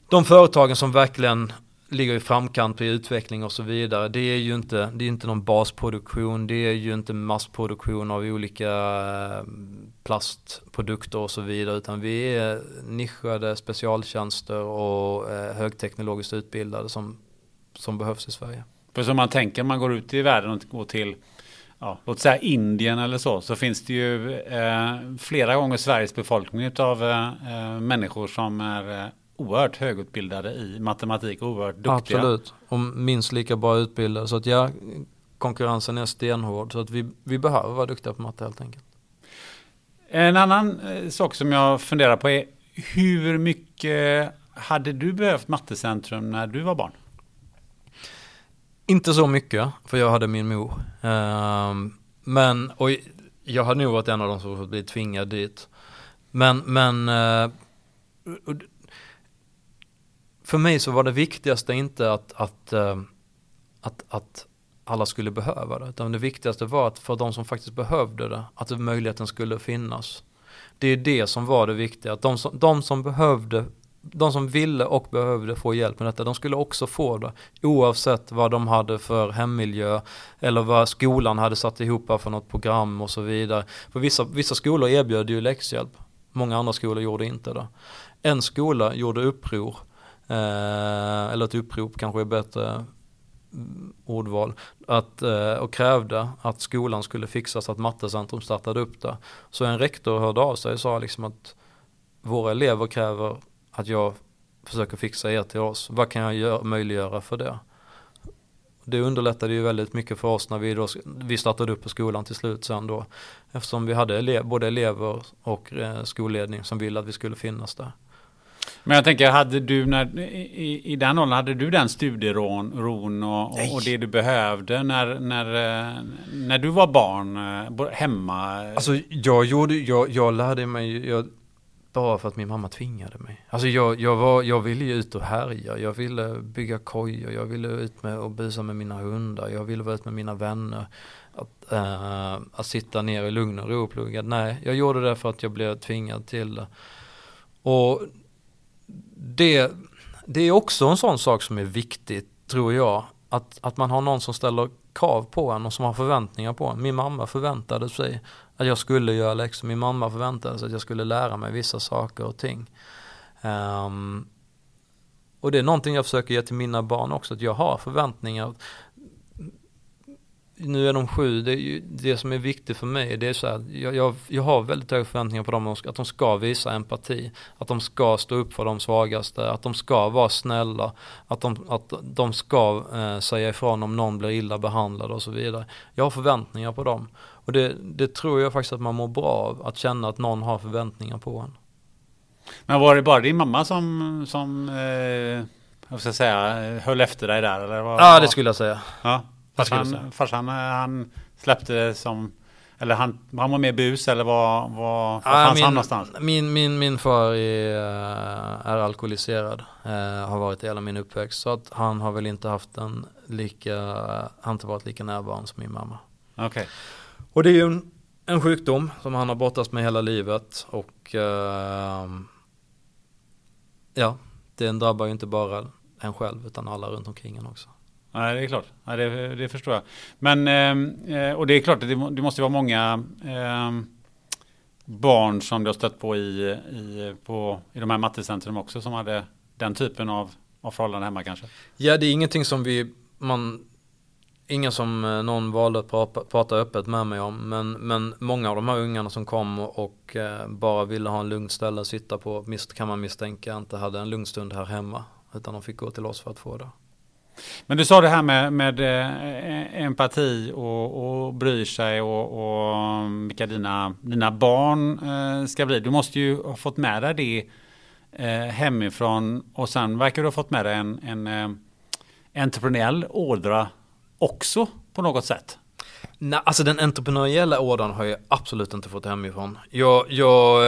[0.09, 1.53] de företagen som verkligen
[1.95, 4.09] ligger i framkant i utveckling och så vidare.
[4.09, 8.23] Det är ju inte, det är inte någon basproduktion, det är ju inte massproduktion av
[8.23, 9.45] olika eh,
[10.05, 11.77] plastprodukter och så vidare.
[11.77, 17.17] Utan vi är nischade specialtjänster och eh, högteknologiskt utbildade som,
[17.75, 18.65] som behövs i Sverige.
[18.95, 21.17] För som man tänker, man går ut i världen och går till
[21.79, 26.71] ja, låt säga Indien eller så, så finns det ju eh, flera gånger Sveriges befolkning
[26.79, 32.19] av eh, eh, människor som är eh, oerhört högutbildade i matematik och oerhört duktiga.
[32.19, 34.29] Absolut, och minst lika bra utbildade.
[34.29, 34.71] Så att ja,
[35.39, 36.73] konkurrensen är stenhård.
[36.73, 38.85] Så att vi, vi behöver vara duktiga på matte helt enkelt.
[40.09, 46.31] En annan eh, sak som jag funderar på är hur mycket hade du behövt Mattecentrum
[46.31, 46.93] när du var barn?
[48.87, 50.73] Inte så mycket, för jag hade min mor.
[51.03, 52.91] Ehm, men, och
[53.45, 55.69] jag hade nog varit en av de som fått bli tvingad dit.
[56.31, 57.51] Men, men eh,
[60.45, 63.01] för mig så var det viktigaste inte att, att, eh,
[63.81, 64.47] att, att
[64.85, 65.89] alla skulle behöva det.
[65.89, 70.25] Utan det viktigaste var att för de som faktiskt behövde det, att möjligheten skulle finnas.
[70.79, 72.13] Det är det som var det viktiga.
[72.13, 73.65] Att de som, de som behövde,
[74.01, 77.33] de som ville och behövde få hjälp med detta, de skulle också få det.
[77.63, 80.01] Oavsett vad de hade för hemmiljö
[80.41, 83.65] eller vad skolan hade satt ihop för något program och så vidare.
[83.93, 85.97] För vissa, vissa skolor erbjöd ju läxhjälp.
[86.33, 87.67] Många andra skolor gjorde inte det.
[88.23, 89.77] En skola gjorde uppror
[90.29, 92.85] Eh, eller ett upprop kanske är bättre
[93.53, 94.53] mm, ordval.
[94.87, 99.17] Att, eh, och krävde att skolan skulle fixa så att Mattecentrum startade upp det.
[99.51, 101.55] Så en rektor hörde av sig och sa liksom att
[102.23, 103.37] våra elever kräver
[103.71, 104.15] att jag
[104.65, 105.91] försöker fixa er till oss.
[105.91, 107.59] Vad kan jag gör, möjliggöra för det?
[108.85, 112.25] Det underlättade ju väldigt mycket för oss när vi, då, vi startade upp på skolan
[112.25, 113.07] till slut sen då.
[113.53, 117.75] Eftersom vi hade ele, både elever och eh, skolledning som ville att vi skulle finnas
[117.75, 117.93] där.
[118.85, 123.23] Men jag tänker, hade du när, i, i den åldern, hade du den studieron ron
[123.23, 126.03] och, och det du behövde när, när, eh,
[126.33, 127.37] när du var barn
[127.79, 128.73] eh, hemma?
[128.75, 131.29] Alltså jag gjorde, jag, jag lärde mig, jag,
[131.93, 133.45] bara för att min mamma tvingade mig.
[133.51, 137.45] Alltså jag, jag, var, jag ville ju ut och härja, jag ville bygga kojor, jag
[137.45, 140.87] ville ut med och busa med mina hundar, jag ville vara ut med mina vänner.
[141.35, 145.17] Att, eh, att sitta ner i lugn och ro och plugga, nej, jag gjorde det
[145.17, 146.67] för att jag blev tvingad till det.
[147.63, 148.03] Och
[149.17, 149.73] det,
[150.27, 153.05] det är också en sån sak som är viktigt, tror jag.
[153.29, 156.67] Att, att man har någon som ställer krav på en och som har förväntningar på
[156.67, 156.83] en.
[156.83, 158.21] Min mamma förväntade sig
[158.57, 159.69] att jag skulle göra läxor.
[159.69, 162.71] Min mamma förväntade sig att jag skulle lära mig vissa saker och ting.
[163.43, 164.29] Um,
[165.41, 168.55] och det är någonting jag försöker ge till mina barn också, att jag har förväntningar.
[170.57, 173.33] Nu är de sju, det, är ju, det som är viktigt för mig det är
[173.33, 176.73] så här, jag, jag, jag har väldigt höga förväntningar på dem, att de ska visa
[176.73, 180.93] empati, att de ska stå upp för de svagaste, att de ska vara snälla,
[181.27, 185.31] att de, att de ska eh, säga ifrån om någon blir illa behandlad och så
[185.31, 185.65] vidare.
[185.95, 187.09] Jag har förväntningar på dem.
[187.17, 190.43] Och det, det tror jag faktiskt att man mår bra av, att känna att någon
[190.43, 191.57] har förväntningar på en.
[192.67, 195.47] Men var det bara din mamma som, som eh,
[195.89, 197.61] jag ska säga, höll efter dig där?
[197.61, 198.81] Eller vad, Ja, det skulle jag säga.
[199.03, 199.23] Ja.
[199.55, 202.33] Farsan, farsan han släppte som
[202.79, 206.11] eller han, han var med bus eller var, var, var Ja, fanns min, han någonstans?
[206.21, 211.41] Min, min, min far är, eh, är alkoholiserad, eh, har varit hela min uppväxt.
[211.41, 215.47] Så att han har väl inte haft en lika, han har inte varit lika närvarande
[215.47, 215.99] som min mamma.
[216.37, 216.69] Okej.
[217.33, 217.91] Och det är ju en,
[218.27, 222.09] en sjukdom som han har brottats med hela livet och eh,
[223.95, 224.17] ja,
[224.55, 225.67] den drabbar ju inte bara
[226.01, 227.69] en själv utan alla runt omkring en också.
[228.15, 228.67] Nej, det är klart.
[228.85, 229.83] Nej, det, det förstår jag.
[230.19, 233.71] Men, ehm, eh, och det är klart, det, det måste vara många eh,
[234.85, 238.93] barn som du har stött på i, i, på, i de här mattecentrum också som
[238.93, 239.25] hade
[239.57, 241.47] den typen av, av förhållanden hemma kanske.
[241.77, 243.65] Ja, det är ingenting som vi, man,
[244.47, 247.49] ingen som eh, någon valde att prata, prata öppet med mig om.
[247.49, 251.29] Men, men många av de här ungarna som kom och eh, bara ville ha en
[251.29, 252.45] lugn ställe att sitta på,
[252.75, 255.05] kan man misstänka inte hade en lugn stund här hemma.
[255.35, 256.69] Utan de fick gå till oss för att få det.
[257.67, 262.77] Men du sa det här med, med eh, empati och, och bryr sig och, och
[262.77, 265.81] mm, vilka dina, dina barn eh, ska bli.
[265.81, 267.47] Du måste ju ha fått med dig det
[268.25, 271.59] eh, hemifrån och sen verkar du ha fått med dig en, en
[272.35, 273.69] entreprenöriell ådra
[274.19, 275.59] också på något sätt.
[276.19, 279.59] Nej, alltså den entreprenöriella ådran har jag absolut inte fått hemifrån.
[279.71, 280.63] Jag, jag,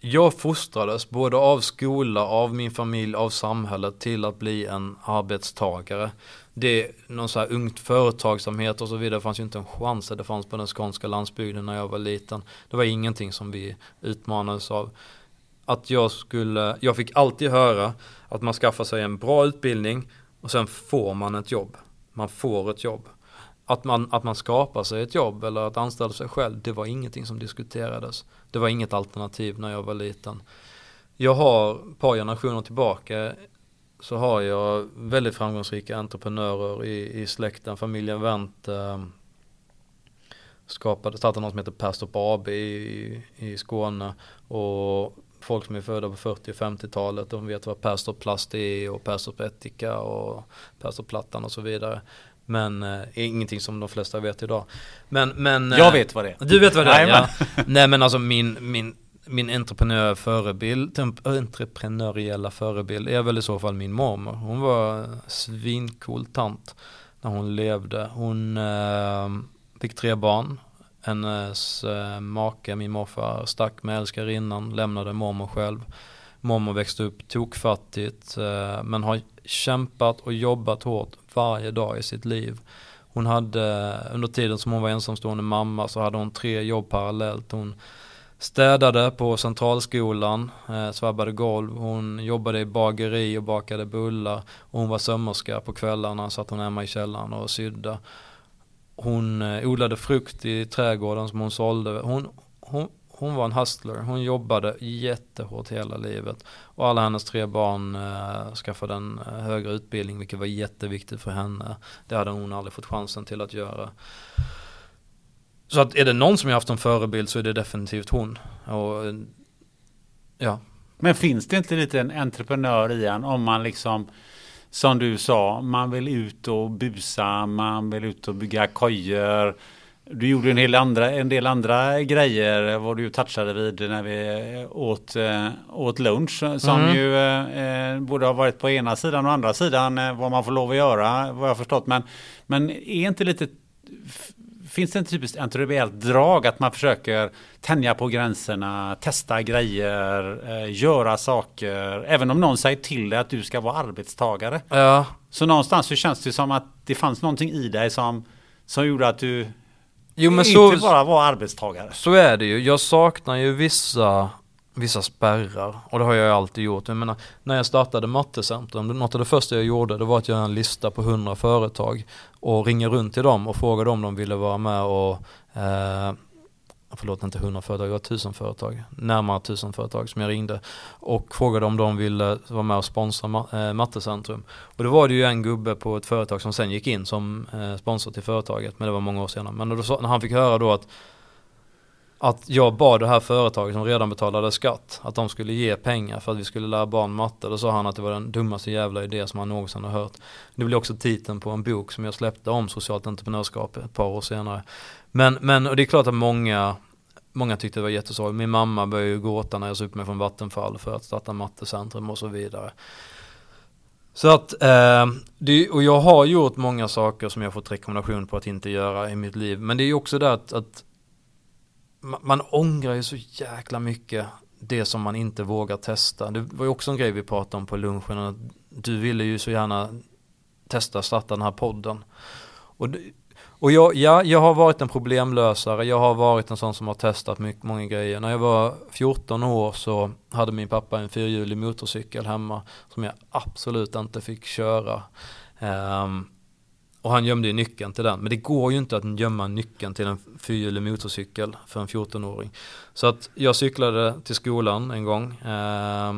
[0.00, 6.10] jag fostrades både av skola, av min familj, av samhället till att bli en arbetstagare.
[6.54, 10.08] Det, någon så här ungt företagsamhet och så vidare fanns ju inte en chans.
[10.08, 12.42] Det fanns på den skånska landsbygden när jag var liten.
[12.70, 14.90] Det var ingenting som vi utmanades av.
[15.64, 17.92] Att jag skulle, jag fick alltid höra
[18.28, 20.08] att man skaffar sig en bra utbildning
[20.40, 21.76] och sen får man ett jobb.
[22.12, 23.08] Man får ett jobb
[23.68, 26.86] att man, att man skapar sig ett jobb eller att anställa sig själv, det var
[26.86, 28.24] ingenting som diskuterades.
[28.50, 30.42] Det var inget alternativ när jag var liten.
[31.16, 33.32] Jag har ett par generationer tillbaka
[34.00, 37.76] så har jag väldigt framgångsrika entreprenörer i, i släkten.
[37.76, 39.04] Familjen Wendt eh,
[40.66, 44.14] skapade, startade något som heter Perstorp AB i, i Skåne.
[44.48, 48.90] Och folk som är födda på 40 och 50-talet, de vet vad Perstorp Plast är
[48.90, 50.44] och Perstorp Etika och
[50.78, 52.00] Perstorp Plattan och så vidare.
[52.50, 54.64] Men eh, ingenting som de flesta vet idag.
[55.08, 56.46] Men, men Jag eh, vet vad det är.
[56.46, 57.08] Du vet vad det är?
[57.08, 57.28] Ja.
[57.66, 63.74] Nej men alltså min, min, min entreprenör förebild, entreprenöriella förebild är väl i så fall
[63.74, 64.32] min mormor.
[64.32, 66.74] Hon var svincool tant
[67.20, 68.10] när hon levde.
[68.12, 69.28] Hon eh,
[69.80, 70.60] fick tre barn.
[71.02, 75.80] Hennes eh, make, min morfar, stack med älskarinnan, lämnade mormor själv.
[76.40, 82.24] Mormor växte upp tokfattigt eh, men har kämpat och jobbat hårt varje dag i sitt
[82.24, 82.60] liv.
[83.12, 86.88] Hon hade, eh, under tiden som hon var ensamstående mamma så hade hon tre jobb
[86.88, 87.52] parallellt.
[87.52, 87.74] Hon
[88.38, 94.42] städade på centralskolan, eh, svabbade golv, hon jobbade i bageri och bakade bullar.
[94.58, 97.98] Och hon var sömmerska på kvällarna, satt hon hemma i källaren och sydde.
[98.96, 101.90] Hon eh, odlade frukt i trädgården som hon sålde.
[101.90, 102.28] Hon,
[102.60, 106.44] hon, hon var en hustler, hon jobbade jättehårt hela livet.
[106.48, 111.30] Och alla hennes tre barn eh, skaffade en eh, högre utbildning vilket var jätteviktigt för
[111.30, 111.76] henne.
[112.08, 113.90] Det hade hon aldrig fått chansen till att göra.
[115.68, 118.38] Så att är det någon som jag haft som förebild så är det definitivt hon.
[118.64, 119.14] Och, eh,
[120.38, 120.60] ja.
[120.98, 124.08] Men finns det inte lite en entreprenör i en om man liksom
[124.70, 129.56] som du sa, man vill ut och busa, man vill ut och bygga kojor.
[130.10, 134.66] Du gjorde en, hel andra, en del andra grejer vad du touchade vid när vi
[134.70, 136.96] åt, äh, åt lunch som Mm.
[136.96, 140.70] ju äh, borde ha varit på ena sidan och andra sidan vad man får lov
[140.70, 141.86] att göra vad jag förstått.
[141.86, 142.02] Men,
[142.46, 143.48] men är inte lite
[144.70, 147.30] Finns det en typiskt entreprenöriellt drag att man försöker
[147.60, 153.30] tänja på gränserna, testa grejer, eh, göra saker, även om någon säger till dig att
[153.30, 154.60] du ska vara arbetstagare.
[154.68, 158.24] Ja, Så någonstans så känns det som att det fanns någonting i dig som,
[158.66, 159.46] som gjorde att du
[160.18, 161.90] jo men inte så, bara var arbetstagare.
[161.92, 162.58] så är det ju.
[162.58, 164.30] Jag saknar ju vissa,
[164.74, 166.88] vissa spärrar och det har jag ju alltid gjort.
[166.88, 170.28] Jag menar, när jag startade Mattecentrum, något av det första jag gjorde det var att
[170.28, 172.06] göra en lista på 100 företag
[172.40, 175.12] och ringa runt till dem och fråga om de ville vara med och
[175.52, 176.12] eh,
[176.90, 180.60] förlåt inte 100 företag, det var 1000 företag, närmare 1000 företag som jag ringde
[180.90, 184.42] och frågade om de ville vara med och sponsra eh, Mattecentrum.
[184.50, 187.46] Och då var det ju en gubbe på ett företag som sen gick in som
[187.52, 189.54] eh, sponsor till företaget, men det var många år senare.
[189.54, 190.88] Men då, när han fick höra då att
[192.18, 196.20] att jag bad det här företaget som redan betalade skatt att de skulle ge pengar
[196.20, 197.48] för att vi skulle lära barn matte.
[197.48, 200.12] Då sa han att det var den dummaste jävla idé som han någonsin har hört.
[200.54, 204.04] Det blir också titeln på en bok som jag släppte om socialt entreprenörskap ett par
[204.04, 204.62] år senare.
[205.10, 206.76] Men, men och det är klart att många
[207.32, 208.38] Många tyckte det var jättesorgligt.
[208.38, 211.32] Min mamma började ju gråta när jag sa upp mig från Vattenfall för att starta
[211.32, 212.70] mattecentrum och så vidare.
[214.14, 215.06] Så att, eh,
[215.38, 219.10] det, och jag har gjort många saker som jag fått rekommendation på att inte göra
[219.10, 219.60] i mitt liv.
[219.60, 220.84] Men det är ju också det att, att
[222.00, 224.26] man, man ångrar ju så jäkla mycket
[224.60, 226.30] det som man inte vågar testa.
[226.30, 228.18] Det var ju också en grej vi pratade om på lunchen.
[228.18, 228.36] Att
[228.68, 229.88] du ville ju så gärna
[230.68, 232.04] testa starta den här podden.
[232.50, 232.88] Och,
[233.40, 235.84] och jag, ja, jag har varit en problemlösare.
[235.84, 238.20] Jag har varit en sån som har testat mycket, många grejer.
[238.20, 243.12] När jag var 14 år så hade min pappa en fyrhjulig motorcykel hemma som jag
[243.30, 245.02] absolut inte fick köra.
[245.60, 246.28] Um,
[247.02, 248.20] och han gömde ju nyckeln till den.
[248.20, 252.50] Men det går ju inte att gömma nyckeln till en fyrhjulig motorcykel för en 14-åring.
[252.94, 255.34] Så att jag cyklade till skolan en gång.
[255.36, 256.14] Eh,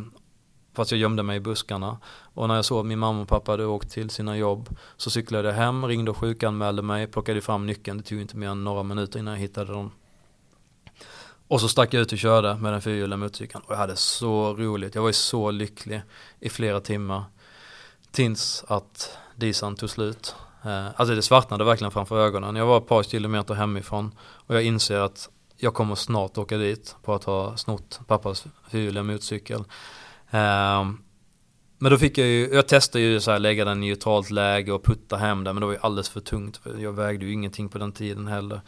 [0.74, 1.98] fast jag gömde mig i buskarna.
[2.34, 5.10] Och när jag såg att min mamma och pappa hade åkt till sina jobb så
[5.10, 7.98] cyklade jag hem, ringde och sjukanmälde mig, plockade fram nyckeln.
[7.98, 9.90] Det tog inte mer än några minuter innan jag hittade dem.
[11.48, 13.64] Och så stack jag ut och körde med den fyrhjuliga motorcykeln.
[13.66, 14.94] Och jag hade så roligt.
[14.94, 16.02] Jag var ju så lycklig
[16.40, 17.24] i flera timmar.
[18.10, 20.34] Tills att disan tog slut.
[20.64, 22.56] Eh, alltså det svartnade verkligen framför ögonen.
[22.56, 24.14] Jag var ett par kilometer hemifrån
[24.46, 29.02] och jag inser att jag kommer snart åka dit på att ha snott pappas fyrhjuliga
[29.02, 29.64] motorcykel.
[30.30, 30.98] Ehm,
[31.78, 34.72] men då fick jag ju, jag testade ju så här lägga den i neutralt läge
[34.72, 36.56] och putta hem den men det var ju alldeles för tungt.
[36.56, 38.60] För jag vägde ju ingenting på den tiden heller.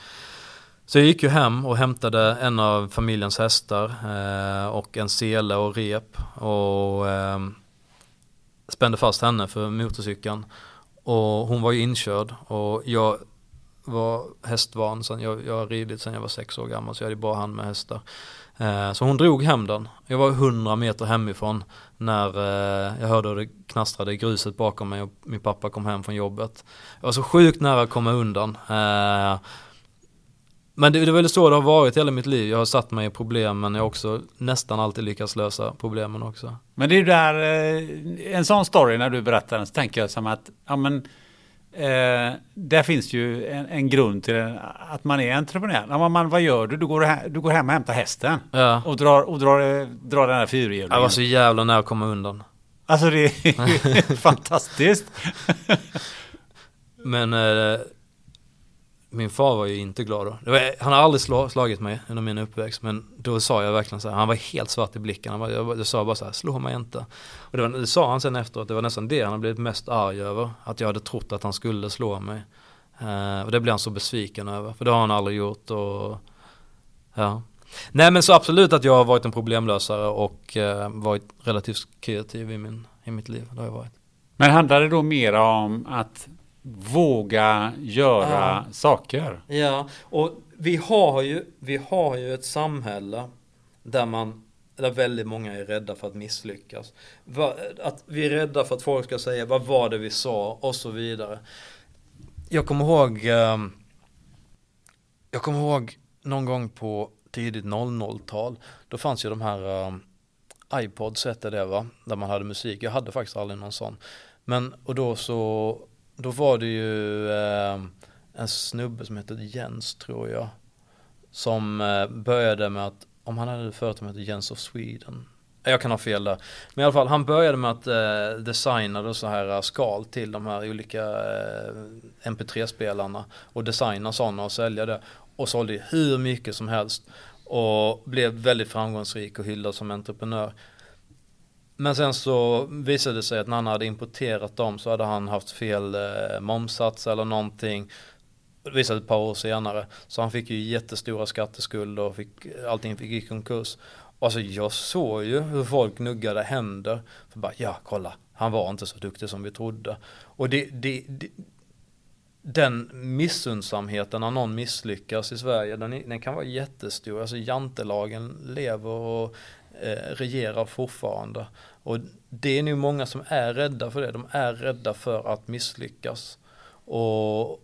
[0.87, 5.57] Så jag gick ju hem och hämtade en av familjens hästar eh, och en sele
[5.57, 7.41] och rep och eh,
[8.69, 10.47] spände fast henne för motorcykeln.
[11.05, 13.19] Och hon var ju inkörd och jag
[13.85, 17.07] var hästvan, sen jag, jag har ridit sen jag var sex år gammal så jag
[17.07, 18.01] hade bara hand med hästar.
[18.57, 19.89] Eh, så hon drog hem den.
[20.07, 21.65] Jag var hundra meter hemifrån
[21.97, 25.87] när eh, jag hörde hur det knastrade i gruset bakom mig och min pappa kom
[25.87, 26.65] hem från jobbet.
[27.01, 28.57] Jag var så sjukt nära att komma undan.
[28.69, 29.39] Eh,
[30.75, 32.51] men det, det är väl så det har varit hela mitt liv.
[32.51, 36.23] Jag har satt mig i problem men jag har också nästan alltid lyckats lösa problemen
[36.23, 36.57] också.
[36.75, 40.01] Men det är ju där, eh, en sån story när du berättar den så tänker
[40.01, 41.09] jag som att, ja men
[41.75, 44.59] Eh, där finns ju en, en grund till en,
[44.91, 45.87] att man är entreprenör.
[45.89, 46.77] Ja, man, vad gör du?
[46.77, 48.39] Du går, du går hem och hämtar hästen.
[48.51, 48.83] Ja.
[48.87, 50.89] Och drar, och drar, drar den här fyrhjulingen.
[50.91, 52.43] Jag var så jävla nära att komma undan.
[52.87, 55.05] Alltså det är fantastiskt.
[56.97, 57.81] Men eh,
[59.13, 60.51] min far var ju inte glad då.
[60.51, 64.01] Var, han har aldrig slå, slagit mig under min uppväxt men då sa jag verkligen
[64.01, 65.33] så här, han var helt svart i blicken.
[65.33, 66.99] Han var, jag, jag sa bara så här, slå mig inte.
[67.37, 69.59] Och det, var, det sa han sen efteråt, det var nästan det han har blivit
[69.59, 70.51] mest arg över.
[70.65, 72.43] Att jag hade trott att han skulle slå mig.
[73.03, 75.71] Uh, och det blev han så besviken över, för det har han aldrig gjort.
[75.71, 76.19] Och,
[77.15, 77.43] ja.
[77.91, 82.51] Nej men så absolut att jag har varit en problemlösare och uh, varit relativt kreativ
[82.51, 83.49] i, min, i mitt liv.
[83.51, 83.93] Det har jag varit.
[84.37, 86.29] Men handlar det då mer om att
[86.63, 88.73] våga göra ja.
[88.73, 89.43] saker.
[89.47, 93.25] Ja, och vi har, ju, vi har ju ett samhälle
[93.83, 94.45] där man
[94.77, 96.93] där väldigt många är rädda för att misslyckas.
[97.83, 100.75] Att vi är rädda för att folk ska säga vad var det vi sa och
[100.75, 101.39] så vidare.
[102.49, 103.73] Jag kommer ihåg ehm,
[105.31, 108.59] Jag kommer ihåg någon gång på tidigt 00-tal
[108.89, 110.03] Då fanns ju de här um,
[110.75, 112.83] iPods hette det va, där man hade musik.
[112.83, 113.97] Jag hade faktiskt aldrig någon sån.
[114.45, 115.79] Men och då så
[116.17, 117.81] då var det ju eh,
[118.35, 120.49] en snubbe som hette Jens tror jag.
[121.31, 125.27] Som eh, började med att, om han hade företag som hette Jens of Sweden.
[125.65, 126.37] Jag kan ha fel där.
[126.75, 130.05] Men i alla fall, han började med att eh, designa då så här eh, skal
[130.05, 131.73] till de här olika eh,
[132.25, 133.25] MP3-spelarna.
[133.33, 135.01] Och designa sådana och sälja det.
[135.37, 137.03] Och sålde hur mycket som helst.
[137.45, 140.53] Och blev väldigt framgångsrik och hyllad som entreprenör.
[141.83, 145.29] Men sen så visade det sig att när han hade importerat dem så hade han
[145.29, 147.91] haft fel eh, momsats eller någonting.
[148.63, 149.87] Det visade ett par år senare.
[150.07, 152.31] Så han fick ju jättestora skatteskulder och fick,
[152.69, 153.79] allting fick i konkurs.
[154.19, 157.03] Alltså jag såg ju hur folk nuggade händer.
[157.29, 159.97] För bara, ja kolla, han var inte så duktig som vi trodde.
[160.23, 161.29] Och det, det, det
[162.43, 167.21] den missundsamheten när någon misslyckas i Sverige, den, den kan vara jättestor.
[167.21, 169.37] Alltså jantelagen lever och
[170.15, 171.47] regerar fortfarande.
[171.83, 171.99] Och
[172.29, 174.13] det är nu många som är rädda för det.
[174.13, 176.39] De är rädda för att misslyckas.
[176.85, 177.61] Och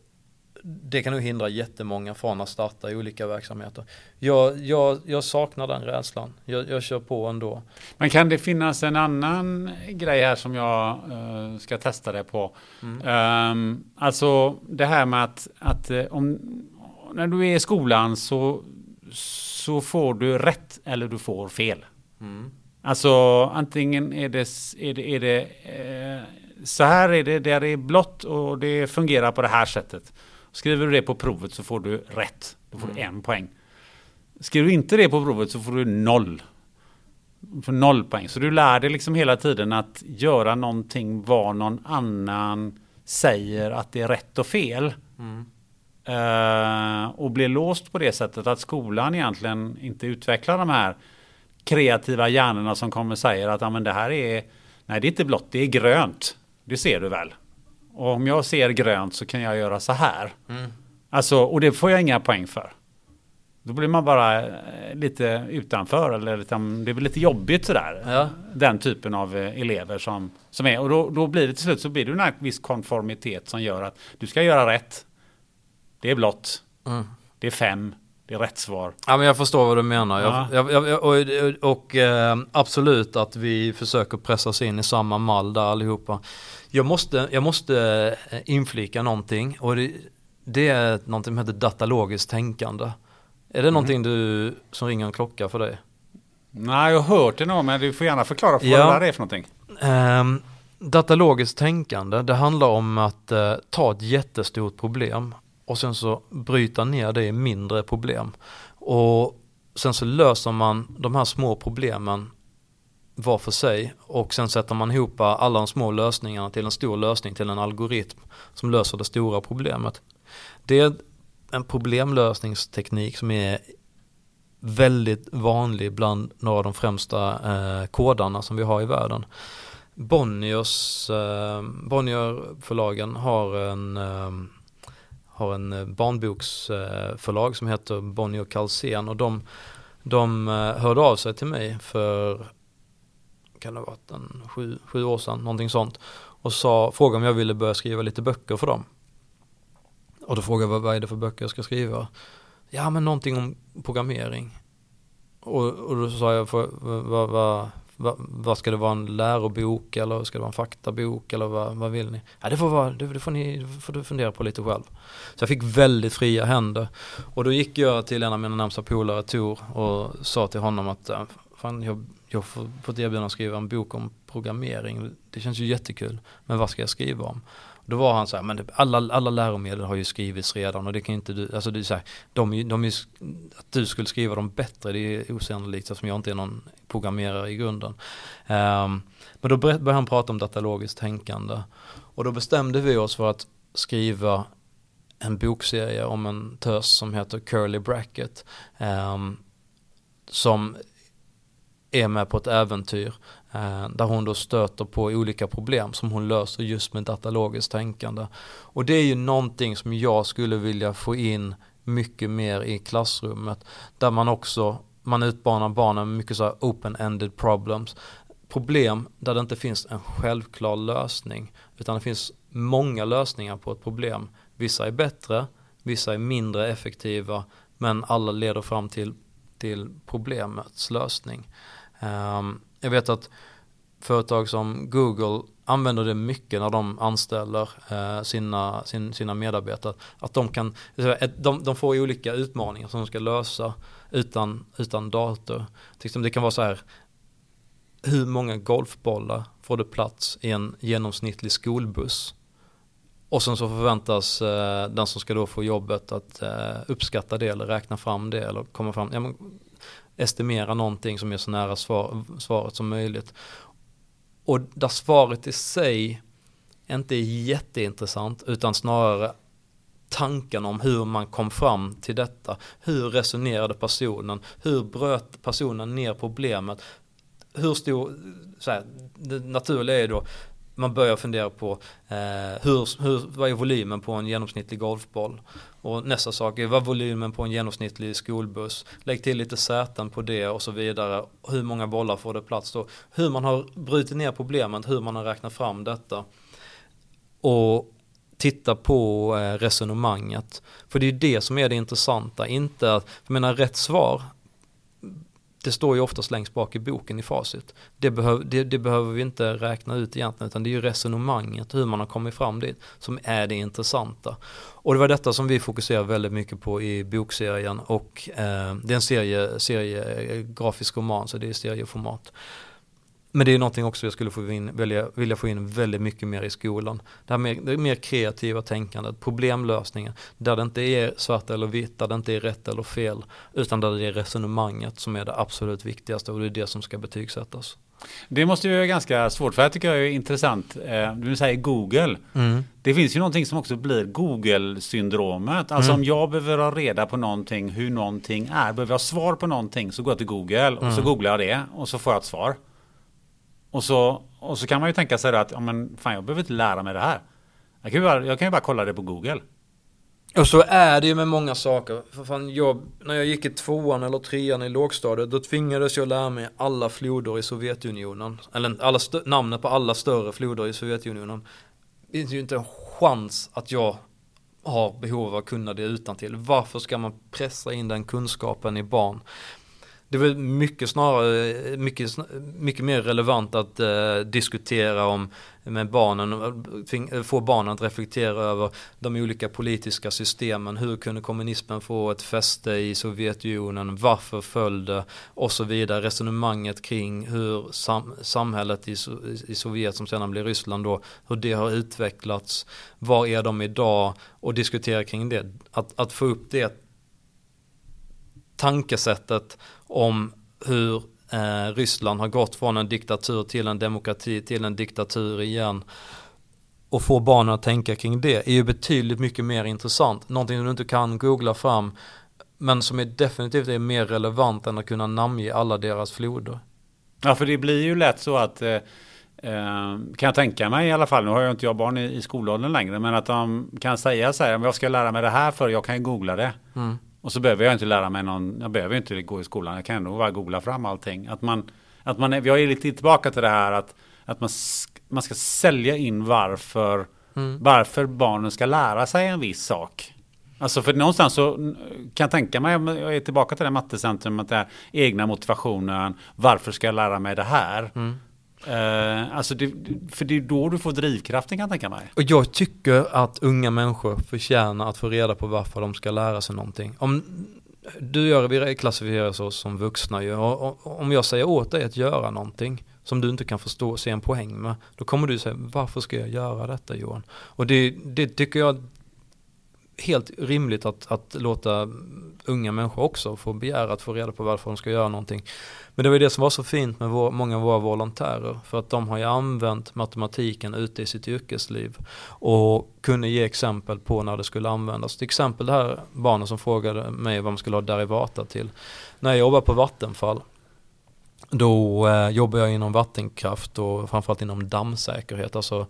[0.62, 3.84] det kan nog hindra jättemånga från att starta i olika verksamheter.
[4.18, 6.34] Jag, jag, jag saknar den rädslan.
[6.44, 7.62] Jag, jag kör på ändå.
[7.96, 12.56] Men kan det finnas en annan grej här som jag uh, ska testa det på?
[12.82, 13.52] Mm.
[13.52, 16.38] Um, alltså det här med att, att uh, om,
[17.14, 18.62] när du är i skolan så,
[19.12, 21.84] så får du rätt eller du får fel.
[22.20, 22.50] Mm.
[22.82, 24.48] Alltså antingen är det,
[24.78, 26.22] är det, är det eh,
[26.64, 30.12] så här är det, där är blått och det fungerar på det här sättet.
[30.52, 32.56] Skriver du det på provet så får du rätt.
[32.70, 32.96] Då får mm.
[32.96, 33.48] du en poäng.
[34.40, 36.42] Skriver du inte det på provet så får du noll.
[37.62, 38.28] För noll poäng.
[38.28, 43.92] Så du lär dig liksom hela tiden att göra någonting vad någon annan säger att
[43.92, 44.94] det är rätt och fel.
[45.18, 45.44] Mm.
[46.04, 50.96] Eh, och blir låst på det sättet att skolan egentligen inte utvecklar de här
[51.68, 54.44] kreativa hjärnorna som kommer och säger att ja, men det här är,
[54.86, 56.36] nej det är inte blått, det är grönt.
[56.64, 57.34] Det ser du väl?
[57.94, 60.32] Och om jag ser grönt så kan jag göra så här.
[60.48, 60.72] Mm.
[61.10, 62.72] Alltså, och det får jag inga poäng för.
[63.62, 68.02] Då blir man bara eh, lite utanför eller liksom, det blir lite jobbigt sådär.
[68.06, 68.28] Ja.
[68.54, 70.80] Den typen av eh, elever som, som är.
[70.80, 73.82] Och då, då blir det till slut så blir det en viss konformitet som gör
[73.82, 75.06] att du ska göra rätt.
[76.00, 76.62] Det är blått.
[76.86, 77.04] Mm.
[77.38, 77.94] Det är fem.
[78.29, 78.93] Det är rätt svar.
[79.07, 80.20] Ja men jag förstår vad du menar.
[80.20, 80.49] Ja.
[80.53, 85.18] Jag, jag, jag, och och eh, absolut att vi försöker pressa oss in i samma
[85.18, 86.20] mall där allihopa.
[86.70, 87.76] Jag måste, jag måste
[88.31, 89.93] eh, inflika någonting och det,
[90.45, 92.91] det är någonting som heter datalogiskt tänkande.
[93.55, 95.79] Är det någonting du, som ringer en klocka för dig?
[96.51, 98.87] Nej, jag har hört det nog, men du får gärna förklara för Ja.
[98.87, 99.47] vad det där är för någonting.
[99.83, 100.43] Um,
[100.91, 105.35] datalogiskt tänkande, det handlar om att eh, ta ett jättestort problem
[105.68, 108.32] och sen så bryta ner det i mindre problem.
[108.78, 109.40] Och
[109.74, 112.30] sen så löser man de här små problemen
[113.14, 116.96] var för sig och sen sätter man ihop alla de små lösningarna till en stor
[116.96, 118.18] lösning till en algoritm
[118.54, 120.02] som löser det stora problemet.
[120.64, 120.92] Det är
[121.52, 123.58] en problemlösningsteknik som är
[124.60, 129.24] väldigt vanlig bland några av de främsta eh, kodarna som vi har i världen.
[129.94, 134.30] Bonniers, eh, Bonnier-förlagen har en, eh,
[135.39, 139.43] har en eh, barnboksförlag som heter Bonnier Carlsen och de,
[140.03, 142.47] de eh, hörde av sig till mig för,
[143.59, 146.01] kan det ha varit en sju, sju år sedan, någonting sånt.
[146.43, 148.84] Och sa, frågade om jag ville börja skriva lite böcker för dem.
[150.26, 152.09] Och då frågade jag vad, är det för böcker jag ska skriva?
[152.70, 154.59] Ja men någonting om programmering.
[155.41, 157.70] Och, och då sa jag, vad, vad,
[158.01, 161.76] vad, vad ska det vara en lärobok eller ska det vara en faktabok eller vad,
[161.76, 162.20] vad vill ni?
[162.40, 164.82] Ja det får vara, det, det får ni det får du fundera på lite själv.
[165.34, 166.88] Så jag fick väldigt fria händer.
[167.34, 170.88] Och då gick jag till en av mina närmsta polare Tor och sa till honom
[170.88, 171.11] att
[171.57, 175.11] fan, jag, jag har fått erbjudande att skriva en bok om programmering.
[175.30, 176.20] Det känns ju jättekul.
[176.44, 177.40] Men vad ska jag skriva om?
[177.89, 181.01] Då var han så här, men alla, alla läromedel har ju skrivits redan och det
[181.01, 182.93] kan ju inte du, alltså det är så här, de, de är,
[183.57, 187.51] att du skulle skriva dem bättre det är osannolikt eftersom jag inte är någon programmerare
[187.51, 187.95] i grunden.
[188.47, 189.03] Um,
[189.34, 193.47] men då började han prata om datalogiskt tänkande och då bestämde vi oss för att
[193.74, 194.45] skriva
[195.18, 198.45] en bokserie om en tös som heter Curly Bracket.
[198.78, 199.36] Um,
[200.26, 200.76] som
[201.91, 203.14] är med på ett äventyr
[203.53, 208.26] Eh, där hon då stöter på olika problem som hon löser just med datalogiskt tänkande.
[208.46, 213.64] Och det är ju någonting som jag skulle vilja få in mycket mer i klassrummet
[213.99, 217.96] där man också man utmanar barnen med mycket så här open-ended problems.
[218.49, 223.82] Problem där det inte finns en självklar lösning utan det finns många lösningar på ett
[223.82, 224.28] problem.
[224.57, 225.46] Vissa är bättre,
[225.82, 227.44] vissa är mindre effektiva
[227.78, 229.14] men alla leder fram till,
[229.59, 231.49] till problemets lösning.
[232.03, 233.31] Um, jag vet att
[234.01, 239.95] företag som Google använder det mycket när de anställer eh, sina, sin, sina medarbetare.
[240.18, 240.74] Att de kan,
[241.37, 243.74] de, de får olika utmaningar som de ska lösa
[244.11, 245.66] utan, utan dator.
[245.99, 246.81] Det kan vara så här,
[248.03, 252.35] hur många golfbollar får det plats i en genomsnittlig skolbuss?
[253.29, 257.49] Och sen så förväntas eh, den som ska då få jobbet att eh, uppskatta det
[257.49, 259.37] eller räkna fram det eller komma fram, ja, men,
[260.18, 263.34] estimera någonting som är så nära svar, svaret som möjligt.
[264.44, 266.22] Och där svaret i sig
[266.86, 269.32] inte är jätteintressant utan snarare
[270.08, 272.57] tanken om hur man kom fram till detta.
[272.80, 274.40] Hur resonerade personen?
[274.62, 276.82] Hur bröt personen ner problemet?
[277.54, 278.18] Hur stor,
[278.58, 278.84] så här,
[279.14, 280.24] det naturliga är då
[280.78, 281.72] man börjar fundera på
[282.08, 285.40] eh, hur, hur, vad är volymen på en genomsnittlig golfboll?
[285.80, 288.84] Och nästa sak är vad är volymen på en genomsnittlig skolbuss?
[289.05, 291.25] Lägg till lite säten på det och så vidare.
[291.49, 292.87] Hur många bollar får det plats då?
[293.11, 296.25] Hur man har brutit ner problemet, hur man har räknat fram detta.
[297.41, 297.92] Och
[298.37, 300.63] titta på eh, resonemanget.
[300.88, 304.22] För det är det som är det intressanta, inte att, jag menar rätt svar,
[305.64, 307.75] det står ju oftast längst bak i boken i facit.
[307.97, 311.75] Det, behöv, det, det behöver vi inte räkna ut egentligen, utan det är ju resonemanget,
[311.75, 314.37] hur man har kommit fram dit, som är det intressanta.
[314.57, 318.93] Och det var detta som vi fokuserar väldigt mycket på i bokserien och eh, det
[318.93, 322.33] är en serie, serie eh, grafisk roman, så det är serieformat.
[323.30, 326.29] Men det är någonting också jag skulle få in, vilja, vilja få in väldigt mycket
[326.29, 327.03] mer i skolan.
[327.26, 331.99] Det här mer, det mer kreativa tänkandet, problemlösningen, där det inte är svart eller vitt,
[331.99, 335.37] där det inte är rätt eller fel, utan där det är resonemanget som är det
[335.37, 337.76] absolut viktigaste och det är det som ska betygsättas.
[338.29, 340.76] Det måste ju vara ganska svårt, för jag tycker jag är intressant.
[340.87, 342.17] Eh, du säger Google.
[342.34, 342.64] Mm.
[342.83, 345.72] Det finns ju någonting som också blir Google-syndromet.
[345.72, 346.00] Alltså mm.
[346.00, 349.92] om jag behöver ha reda på någonting, hur någonting är, behöver jag svar på någonting
[349.92, 350.96] så går jag till Google och mm.
[350.96, 352.55] så googlar jag det och så får jag ett svar.
[353.70, 356.40] Och så, och så kan man ju tänka sig att ja, men fan, jag behöver
[356.40, 357.20] inte lära mig det här.
[357.82, 359.40] Jag kan, ju bara, jag kan ju bara kolla det på Google.
[360.36, 362.03] Och så är det ju med många saker.
[362.11, 366.08] För fan, jag, när jag gick i tvåan eller trean i lågstadiet, då tvingades jag
[366.08, 368.40] lära mig alla floder i Sovjetunionen.
[368.53, 371.46] Eller alla namnet på alla större floder i Sovjetunionen.
[372.07, 372.64] Det finns ju inte en
[372.99, 373.96] chans att jag
[374.62, 376.36] har behov av att kunna det utan till.
[376.36, 379.20] Varför ska man pressa in den kunskapen i barn?
[380.09, 382.17] Det var mycket snarare, mycket,
[382.59, 385.30] mycket mer relevant att eh, diskutera om
[385.64, 386.33] med barnen,
[387.13, 390.76] eh, få barnen att reflektera över de olika politiska systemen.
[390.76, 393.97] Hur kunde kommunismen få ett fäste i Sovjetunionen?
[393.97, 395.05] Varför föll det?
[395.26, 396.03] Och så vidare.
[396.03, 398.97] Resonemanget kring hur sam samhället i,
[399.47, 402.67] i Sovjet som sedan blir Ryssland då, hur det har utvecklats.
[402.99, 404.14] Var är de idag?
[404.41, 405.53] Och diskutera kring det.
[405.71, 406.87] Att, att få upp det
[408.59, 410.33] tankesättet om
[410.67, 411.03] hur
[411.33, 415.85] eh, Ryssland har gått från en diktatur till en demokrati till en diktatur igen
[416.91, 420.29] och få barnen att tänka kring det är ju betydligt mycket mer intressant.
[420.29, 421.93] Någonting som du inte kan googla fram
[422.59, 426.59] men som är definitivt är mer relevant än att kunna namnge alla deras floder.
[427.22, 428.75] Ja, för det blir ju lätt så att eh,
[429.43, 432.05] eh kan jag tänka mig i alla fall, nu har jag inte jag barn i,
[432.05, 435.30] i skolåldern längre, men att de kan säga så här, jag ska lära mig det
[435.30, 436.53] här för jag kan googla det.
[436.76, 436.99] Mm.
[437.29, 439.84] Och så behöver jag inte lära mig någon, jag behöver inte gå i skolan, jag
[439.84, 441.26] kan ändå bara googla fram allting.
[441.26, 441.71] Att man,
[442.03, 443.95] att man, vi har lite tillbaka till det här att,
[444.25, 444.50] att man,
[445.09, 447.07] man ska sälja in varför,
[447.37, 447.63] mm.
[447.63, 450.14] varför barnen ska lära sig en viss sak.
[450.59, 451.55] Alltså för någonstans så
[452.14, 456.14] kan jag tänka mig, jag är tillbaka till det mattecentrum, att det är egna motivationen,
[456.37, 457.91] varför ska jag lära mig det här?
[457.95, 458.17] Mm.
[458.67, 459.72] Uh, alltså det,
[460.13, 462.13] för det är då du får drivkraften kan jag tänka mig.
[462.14, 466.41] Och jag tycker att unga människor förtjänar att få reda på varför de ska lära
[466.41, 466.95] sig någonting.
[466.99, 467.22] Om
[468.01, 470.35] du gör, vi klassificeras oss som vuxna ju.
[470.35, 473.91] Och, och, om jag säger åt dig att göra någonting som du inte kan förstå
[473.91, 474.75] och se en poäng med.
[474.97, 477.22] Då kommer du säga, varför ska jag göra detta Johan?
[477.30, 478.85] Och det, det tycker jag
[480.03, 481.88] helt rimligt att, att låta
[482.45, 485.42] unga människor också få begära att få reda på varför de ska göra någonting.
[485.95, 488.58] Men det var ju det som var så fint med vår, många av våra volontärer.
[488.64, 491.96] För att de har ju använt matematiken ute i sitt yrkesliv.
[492.29, 495.16] Och kunde ge exempel på när det skulle användas.
[495.16, 498.70] Till exempel det här barnet som frågade mig vad man skulle ha derivata till.
[499.20, 500.42] När jag jobbar på Vattenfall
[501.50, 505.57] då eh, jobbar jag inom vattenkraft och framförallt inom dammsäkerhet.
[505.57, 505.87] Alltså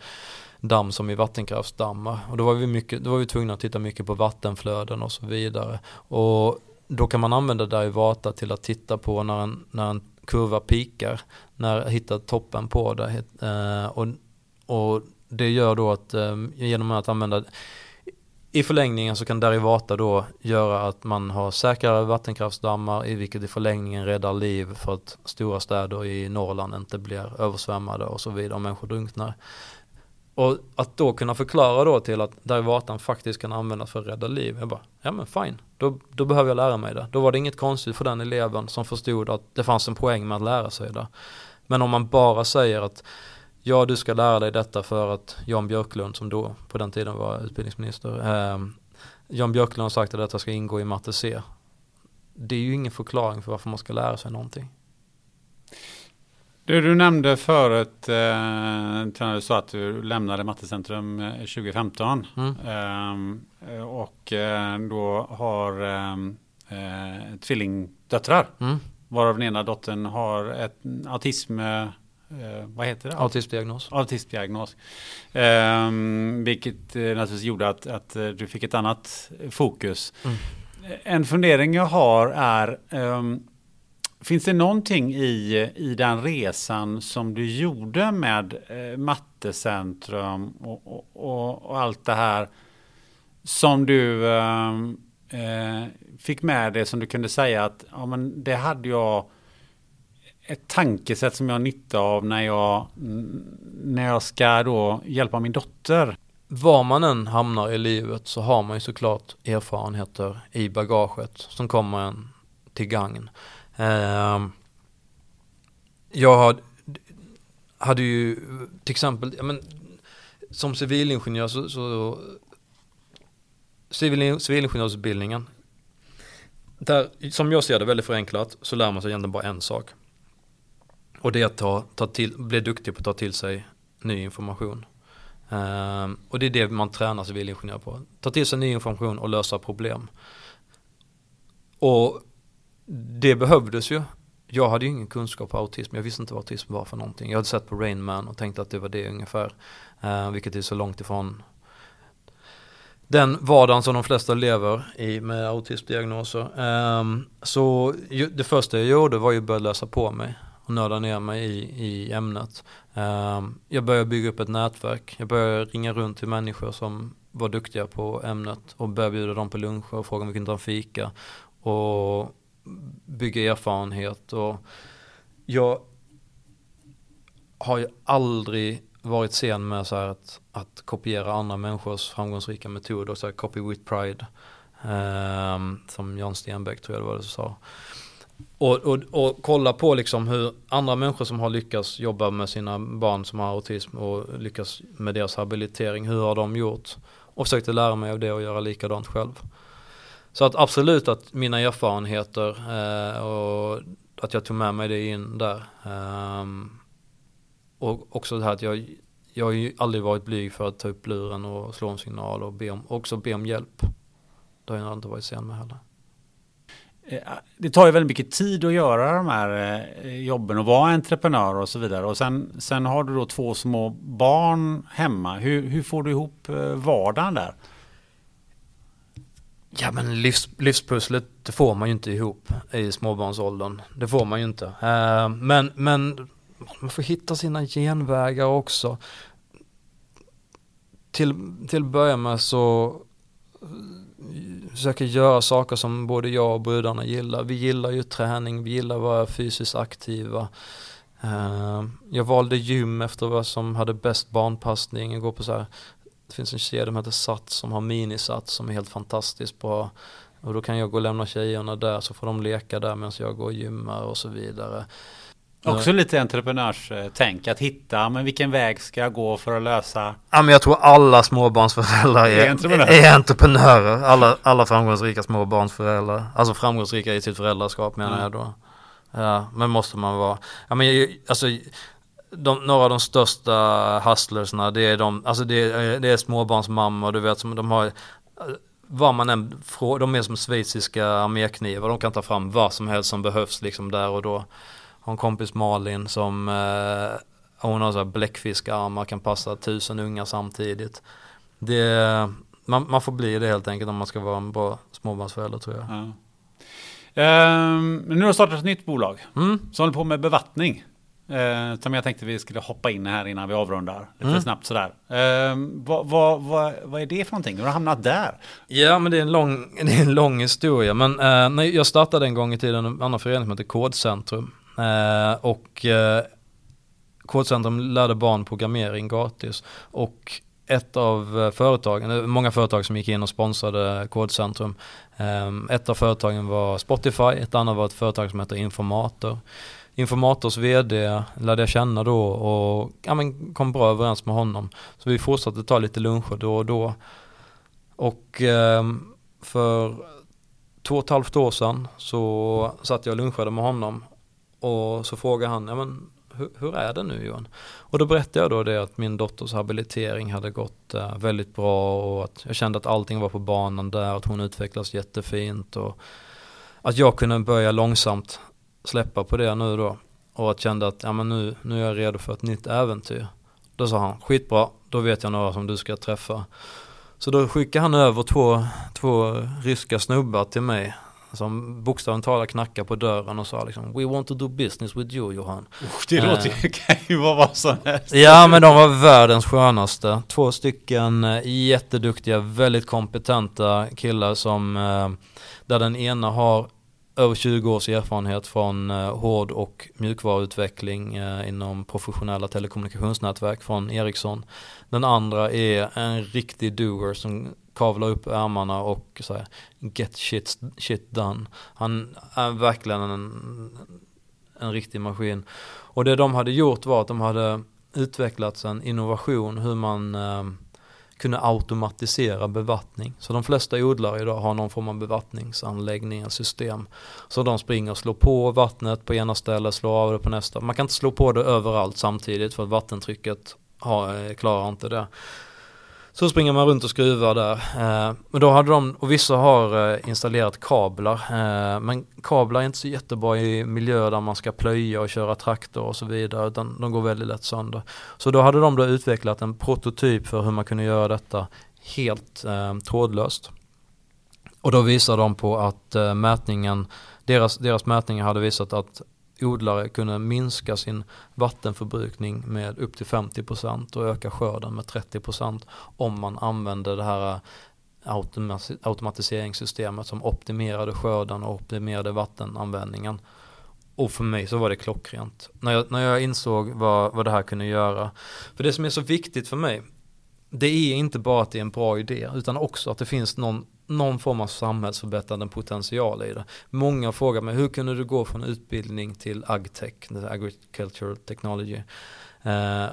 [0.60, 2.18] damm som i vattenkraftsdammar.
[2.30, 5.12] Och då var vi, mycket, då var vi tvungna att titta mycket på vattenflöden och
[5.12, 5.80] så vidare.
[5.93, 6.59] Och
[6.89, 11.20] då kan man använda derivata till att titta på när en, när en kurva pikar,
[11.56, 13.24] när hittar toppen på det.
[13.43, 14.06] Eh, och,
[14.66, 17.44] och det gör då att eh, genom att använda
[18.52, 23.48] i förlängningen så kan derivata då göra att man har säkrare vattenkraftsdammar i vilket i
[23.48, 28.55] förlängningen räddar liv för att stora städer i Norrland inte blir översvämmade och så vidare
[28.55, 29.35] och människor drunknar.
[30.39, 34.28] Och att då kunna förklara då till att derivatan faktiskt kan användas för att rädda
[34.28, 34.56] liv.
[34.59, 37.06] Jag bara, ja men fine, då, då behöver jag lära mig det.
[37.12, 40.28] Då var det inget konstigt för den eleven som förstod att det fanns en poäng
[40.28, 41.06] med att lära sig det.
[41.66, 43.05] Men om man bara säger att
[43.62, 47.16] ja du ska lära dig detta för att Jan Björklund som då på den tiden
[47.16, 48.19] var utbildningsminister
[48.55, 48.59] eh,
[49.28, 51.43] Jan Björklund har sagt att detta ska ingå i matte C.
[52.35, 54.69] Det är ju ingen förklaring för varför man ska lära sig någonting.
[56.69, 62.27] Du, du nämnde förut, eh, du sa att du lämnade Mattecentrum 2015.
[62.36, 62.57] Eh, mm.
[62.66, 66.36] Ehm, eh, och eh, då har ehm,
[66.69, 68.47] eh, tvillingdöttrar.
[68.61, 68.77] Mm.
[69.09, 70.77] Varav den ena dottern har ett
[71.07, 71.86] autism eh,
[72.66, 73.16] vad heter det?
[73.16, 73.89] Autismdiagnos.
[73.93, 74.77] Autismdiagnos.
[75.32, 75.90] Eh,
[76.45, 80.12] vilket eh, naturligtvis gjorde att, att du fick ett annat fokus.
[80.24, 80.36] Mm.
[81.03, 83.47] En fundering jag har är um,
[84.20, 91.07] Finns det någonting i, i den resan som du gjorde med eh, Mattecentrum och, och,
[91.12, 92.49] och, och, allt det här
[93.43, 95.85] som du ehm, eh,
[96.19, 99.24] fick med dig som du kunde säga att ja, men det hade jag
[100.43, 102.86] ett tankesätt som jag har nytta av när jag,
[103.85, 106.16] när jag ska då hjälpa min dotter.
[106.49, 111.69] Var man än hamnar i livet så har man ju såklart erfarenheter i bagaget som
[111.69, 112.28] kommer en
[112.78, 113.31] till gagn.
[113.78, 114.52] Ehm,
[116.12, 116.60] jag
[117.78, 118.36] hade ju
[118.84, 119.60] till exempel, ja, men,
[120.50, 122.18] som civilingenjör så, så
[123.90, 125.48] civil, civilingenjörsutbildningen,
[126.78, 129.90] där, som jag ser det väldigt förenklat, så lär man sig egentligen bara en sak.
[131.20, 133.66] Och det är att ta, ta till, bli duktig på att ta till sig
[134.02, 134.86] ny information.
[135.48, 138.00] Um, och det är det man tränar civilingenjör på.
[138.20, 140.09] Ta till sig ny information och lösa problem.
[141.78, 142.22] Och
[143.20, 144.02] det behövdes ju.
[144.47, 145.97] Jag hade ju ingen kunskap på autism.
[145.97, 147.31] Jag visste inte vad autism var för någonting.
[147.31, 149.55] Jag hade sett på Rain Man och tänkte att det var det ungefär.
[150.05, 151.43] Uh, vilket är så långt ifrån
[153.06, 156.60] den vardagen som de flesta lever i med autismdiagnoser.
[157.01, 160.35] Um, så ju, det första jag gjorde var ju att börja läsa på mig
[160.65, 162.65] och nörda ner mig i, i ämnet.
[162.94, 165.15] Um, jag började bygga upp ett nätverk.
[165.19, 169.51] Jag började ringa runt till människor som var duktiga på ämnet och började bjuda dem
[169.51, 171.10] på luncher och fråga om vi kunde ta en fika
[171.62, 172.35] och
[173.05, 174.57] bygga erfarenhet och
[175.47, 175.81] jag
[177.59, 183.27] har ju aldrig varit sen med så att, att kopiera andra människors framgångsrika metoder, så
[183.27, 184.27] här copy with pride.
[184.82, 187.57] Um, som Jan Stenbeck tror jag det var det som sa.
[188.59, 192.78] Och, och, och kolla på liksom hur andra människor som har lyckats jobba med sina
[192.78, 196.97] barn som har autism och lyckas med deras habilitering, hur har de gjort?
[197.11, 199.43] Och försökte lära mig av det och göra likadant själv.
[200.32, 203.80] Så att absolut att mina erfarenheter eh, och
[204.22, 205.62] att jag tog med mig det in där.
[206.40, 206.78] Um,
[207.78, 208.86] och också det här att jag,
[209.32, 212.42] jag har ju aldrig varit blyg för att ta upp luren och slå en signal
[212.42, 213.82] och be om, också be om hjälp.
[214.64, 215.76] Det har jag inte varit sen med heller.
[217.10, 217.18] Eh,
[217.56, 221.55] det tar ju väldigt mycket tid att göra de här eh, jobben och vara entreprenör
[221.55, 222.06] och så vidare.
[222.06, 225.38] Och sen, sen har du då två små barn hemma.
[225.38, 227.55] Hur, hur får du ihop eh, vardagen där?
[229.80, 233.82] Ja men livs, livspusslet det får man ju inte ihop i småbarnsåldern.
[233.96, 234.66] Det får man ju inte.
[234.66, 236.28] Eh, men, men
[236.80, 238.98] man får hitta sina genvägar också.
[241.10, 241.34] Till,
[241.68, 242.96] till att börja med så
[243.62, 243.68] eh,
[244.70, 247.44] försöker göra saker som både jag och brudarna gillar.
[247.44, 250.48] Vi gillar ju träning, vi gillar att vara fysiskt aktiva.
[251.24, 255.12] Uh, jag valde gym efter vad som hade bäst barnpassning.
[255.12, 255.66] Jag går på så här,
[256.28, 259.90] det finns en kedja som heter Sats som har minisats som är helt fantastiskt bra.
[260.40, 263.12] Och då kan jag gå och lämna tjejerna där så får de leka där medan
[263.18, 264.84] jag går och gymmar och så vidare.
[265.64, 270.14] Också lite entreprenörstänk att hitta, men vilken väg ska jag gå för att lösa?
[270.30, 273.05] Ja men jag tror alla småbarnsföräldrar är, är, entreprenörer.
[273.05, 274.02] är entreprenörer.
[274.02, 276.24] Alla, alla framgångsrika småbarnsföräldrar.
[276.34, 278.22] Alltså framgångsrika i sitt föräldraskap menar mm.
[278.22, 278.55] jag då.
[279.10, 280.38] Ja, men måste man vara.
[280.68, 281.46] Ja men alltså
[282.30, 283.52] de, några av de största
[284.05, 287.92] hustlersna det är de, alltså det är, det är småbarnsmammor du vet som de har
[288.86, 292.88] vad man än frågar, de är som schweiziska arméknivar, de kan ta fram vad som
[292.88, 294.44] helst som behövs liksom där och då
[295.00, 297.20] har en kompis Malin som eh,
[297.59, 301.02] hon har så här bläckfiskarmar, kan passa tusen unga samtidigt.
[301.59, 302.30] Det,
[302.64, 305.76] man, man, får bli det helt enkelt om man ska vara en bra småbarnsförälder tror
[305.76, 305.86] jag.
[305.88, 306.12] Ja.
[307.18, 309.59] Um, nu har du startat ett nytt bolag mm.
[309.72, 310.84] som håller på med bevattning.
[311.30, 314.06] Uh, som jag tänkte vi skulle hoppa in här innan vi avrundar.
[314.18, 314.42] Lite mm.
[314.42, 314.86] snabbt sådär.
[314.86, 317.56] Uh, vad, vad, vad, vad, är det för någonting?
[317.56, 318.34] Hur har du hamnat där?
[318.66, 320.94] Ja men det är en lång, det är en lång historia.
[320.94, 324.50] Men uh, när jag startade en gång i tiden en annan förening som heter Kodcentrum.
[324.78, 326.24] Eh, och eh,
[327.26, 329.62] Kodcentrum lärde barn programmering gratis.
[329.80, 330.32] Och
[330.66, 334.74] ett av eh, företagen, många företag som gick in och sponsrade Kodcentrum.
[335.70, 339.38] Ett av företagen var Spotify, ett annat var ett företag som heter Informator.
[339.98, 344.68] Informators vd lärde jag känna då och ja, men kom bra överens med honom.
[344.98, 346.94] Så vi fortsatte ta lite luncher då och då.
[347.96, 348.84] Och eh,
[349.42, 349.96] för
[350.82, 354.04] två och ett halvt år sedan så satt jag och lunchade med honom
[354.60, 357.48] och så frågade han, ja men hur, hur, är det nu Johan?
[357.64, 362.02] Och då berättade jag då det att min dotters habilitering hade gått eh, väldigt bra
[362.02, 365.98] och att jag kände att allting var på banan där, att hon utvecklas jättefint och
[366.82, 368.40] att jag kunde börja långsamt
[368.89, 369.97] släppa på det nu då.
[370.35, 373.27] Och att kände att, ja men nu, nu är jag redo för ett nytt äventyr.
[373.77, 376.44] Då sa han, skitbra, då vet jag några som du ska träffa.
[377.19, 380.94] Så då skickade han över två, två ryska snubbar till mig
[381.32, 385.15] som bokstavligt talat knackade på dörren och sa liksom We want to do business with
[385.15, 385.66] you Johan.
[386.09, 388.15] det låter ju, kan ju vara vad som helst.
[388.15, 390.23] Ja men de var världens skönaste.
[390.28, 395.10] Två stycken eh, jätteduktiga, väldigt kompetenta killar som eh,
[395.66, 396.66] där den ena har
[397.19, 404.45] över 20 års erfarenhet från eh, hård och mjukvaruutveckling eh, inom professionella telekommunikationsnätverk från Ericsson.
[404.89, 409.47] Den andra är en riktig doer som kavlar upp ärmarna och så här,
[409.78, 411.47] get shit, shit done.
[411.74, 413.78] Han är verkligen en,
[414.61, 415.45] en riktig maskin.
[415.69, 417.62] Och det de hade gjort var att de hade
[417.95, 420.45] utvecklat en innovation hur man eh,
[421.19, 423.15] kunna automatisera bevattning.
[423.19, 426.89] Så de flesta odlare idag har någon form av bevattningsanläggning, system.
[427.28, 430.61] Så de springer och slår på vattnet på ena stället, slår av det på nästa.
[430.61, 434.89] Man kan inte slå på det överallt samtidigt för att vattentrycket har, eh, klarar inte
[434.89, 435.07] det.
[436.19, 437.53] Så springer man runt och skruvar där.
[437.53, 441.15] Eh, men då hade de, och vissa har eh, installerat kablar.
[441.15, 445.35] Eh, men kablar är inte så jättebra i miljöer där man ska plöja och köra
[445.35, 446.49] traktor och så vidare.
[446.49, 447.82] Utan de går väldigt lätt sönder.
[448.16, 451.47] Så då hade de då utvecklat en prototyp för hur man kunde göra detta
[451.97, 452.45] helt
[452.89, 453.51] trådlöst.
[454.61, 456.86] Och då visade de på att mätningen,
[457.24, 459.03] deras, deras mätningar hade visat att
[459.40, 461.05] odlare kunde minska sin
[461.35, 465.62] vattenförbrukning med upp till 50% och öka skörden med 30%
[465.97, 467.40] om man använde det här eh,
[468.82, 473.20] automatiseringssystemet som optimerade skörden och optimerade vattenanvändningen.
[473.94, 475.51] Och för mig så var det klockrent.
[475.60, 478.10] När jag, när jag insåg vad, vad det här kunde göra.
[478.56, 479.82] För det som är så viktigt för mig,
[480.51, 483.36] det är inte bara att det är en bra idé, utan också att det finns
[483.36, 486.44] någon någon form av samhällsförbättrande potential i det.
[486.70, 489.93] Många frågar mig, hur kunde du gå från utbildning till agtech,
[490.28, 491.82] agricultural technology?
[492.43, 492.86] Eh,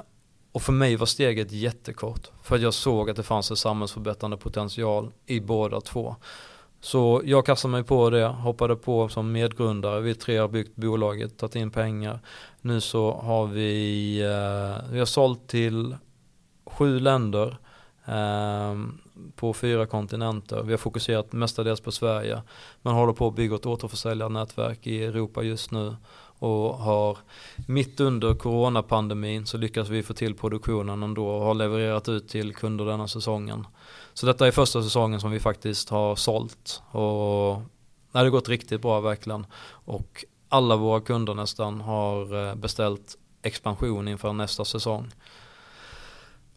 [0.52, 5.12] och för mig var steget jättekort, för jag såg att det fanns en samhällsförbättrande potential
[5.26, 6.16] i båda två.
[6.80, 10.00] Så jag kastade mig på det, hoppade på som medgrundare.
[10.00, 12.20] Vi tre har byggt bolaget, tagit in pengar.
[12.60, 15.96] Nu så har vi, eh, vi har sålt till
[16.66, 17.58] sju länder.
[18.06, 18.98] Ehm,
[19.36, 20.62] på fyra kontinenter.
[20.62, 22.42] Vi har fokuserat mestadels på Sverige.
[22.82, 25.96] Men håller på att bygga ett återförsäljarnätverk i Europa just nu.
[26.38, 27.18] Och har
[27.66, 32.54] mitt under coronapandemin så lyckas vi få till produktionen ändå och har levererat ut till
[32.54, 33.66] kunder denna säsongen.
[34.14, 36.82] Så detta är första säsongen som vi faktiskt har sålt.
[36.90, 37.62] Och
[38.12, 39.46] det har gått riktigt bra verkligen.
[39.68, 45.10] Och alla våra kunder nästan har eh, beställt expansion inför nästa säsong.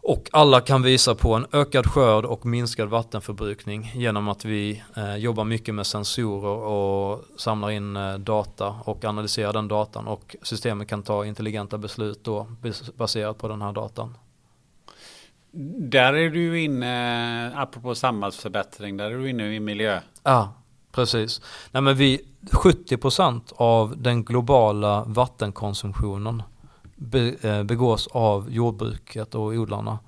[0.01, 5.15] Och alla kan visa på en ökad skörd och minskad vattenförbrukning genom att vi eh,
[5.15, 10.87] jobbar mycket med sensorer och samlar in eh, data och analyserar den datan och systemet
[10.87, 12.47] kan ta intelligenta beslut då
[12.95, 14.17] baserat på den här datan.
[15.77, 19.99] Där är du inne, apropå samhällsförbättring, där är du inne i miljö.
[20.23, 20.53] Ja,
[20.91, 21.41] precis.
[21.71, 22.21] Nej, men vi,
[22.51, 26.43] 70% av den globala vattenkonsumtionen
[27.41, 29.99] Eh, begås av jordbruket och odlarna.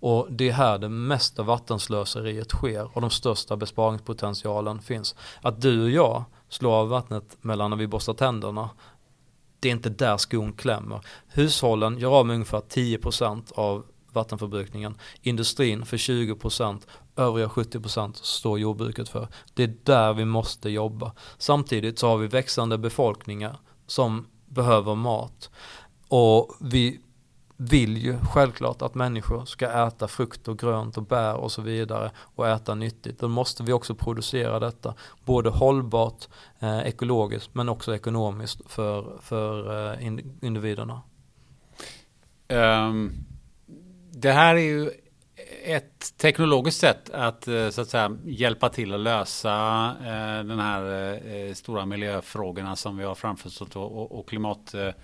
[0.00, 5.14] Och det är här det mesta vattenslöseriet sker och de största besparingspotentialen finns.
[5.42, 8.70] Att du och jag slår av vattnet mellan när vi borstar tänderna,
[9.60, 11.00] det är inte där skon klämmer.
[11.28, 14.94] Hushållen gör av med ungefär 10% av vattenförbrukningen.
[15.22, 16.80] Industrin för 20%,
[17.16, 19.28] övriga 70% står jordbruket för.
[19.54, 21.12] Det är där vi måste jobba.
[21.38, 25.50] Samtidigt så har vi växande befolkningar som behöver mat.
[26.08, 27.00] Och vi
[27.56, 32.10] vill ju självklart att människor ska äta frukt och grönt och bär och så vidare
[32.16, 33.20] och äta nyttigt.
[33.20, 34.94] Då måste vi också producera detta
[35.24, 36.28] både hållbart,
[36.58, 40.06] eh, ekologiskt men också ekonomiskt för, för eh,
[40.40, 41.02] individerna.
[42.48, 43.12] Um,
[44.10, 44.90] det här är ju
[45.64, 49.50] ett teknologiskt sätt att eh, så att säga hjälpa till att lösa
[50.00, 54.88] eh, den här eh, stora miljöfrågorna som vi har framför oss och, och klimatförändringarna.
[54.88, 54.94] Eh,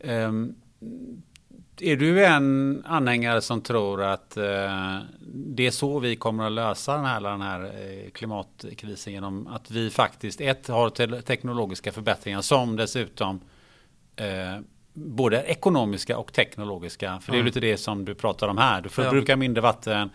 [0.00, 0.54] Ehm,
[1.80, 4.30] är du en anhängare som tror att
[5.30, 7.72] det är så vi kommer att lösa den här, den här
[8.10, 13.40] klimatkrisen genom att vi faktiskt ett har teknologiska förbättringar som dessutom
[14.94, 17.20] både ekonomiska och teknologiska.
[17.20, 17.46] För det är mm.
[17.46, 18.80] lite det som du pratar om här.
[18.80, 19.36] Du förbrukar ja.
[19.36, 20.10] mindre vatten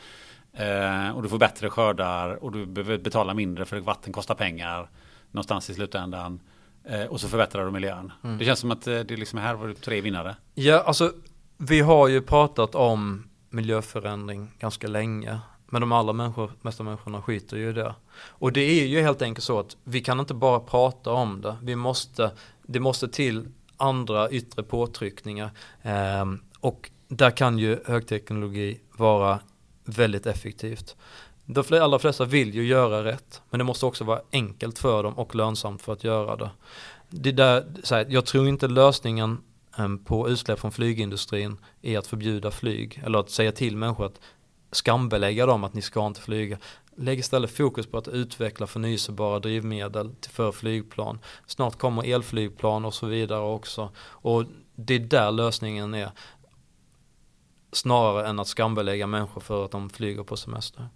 [0.54, 4.90] eh, och du får bättre skördar och du behöver betala mindre för vatten kostar pengar
[5.32, 6.40] någonstans i slutändan.
[6.90, 8.12] Eh, och så förbättrar du miljön.
[8.24, 8.38] Mm.
[8.38, 10.36] Det känns som att eh, det liksom här var tre vinnare.
[10.56, 11.14] Ja, alltså
[11.58, 15.40] vi har ju pratat om miljöförändring ganska länge.
[15.70, 17.96] Men de allra människor, mesta människorna skiter ju i det.
[18.20, 21.56] Och det är ju helt enkelt så att vi kan inte bara prata om det.
[21.64, 22.32] Vi måste,
[22.64, 23.48] det måste till
[23.78, 25.52] andra yttre påtryckningar.
[25.82, 26.26] Eh,
[26.60, 29.40] och där kan ju högteknologi vara
[29.86, 30.96] väldigt effektivt.
[31.50, 35.14] De allra flesta vill ju göra rätt, men det måste också vara enkelt för dem
[35.14, 36.50] och lönsamt för att göra det.
[37.10, 39.38] det där, så här, jag tror inte lösningen
[39.78, 44.20] ehm, på utsläpp från flygindustrin är att förbjuda flyg eller att säga till människor att
[44.72, 46.58] skambelägga dem att ni ska inte flyga.
[46.96, 51.20] Lägg istället fokus på att utveckla förnyelsebara drivmedel för flygplan.
[51.46, 53.90] Snart kommer elflygplan och så vidare också.
[54.00, 54.44] Och
[54.76, 56.12] det är där lösningen är.
[57.72, 60.90] Snarare än att skambelägga människor för att de flyger på semester.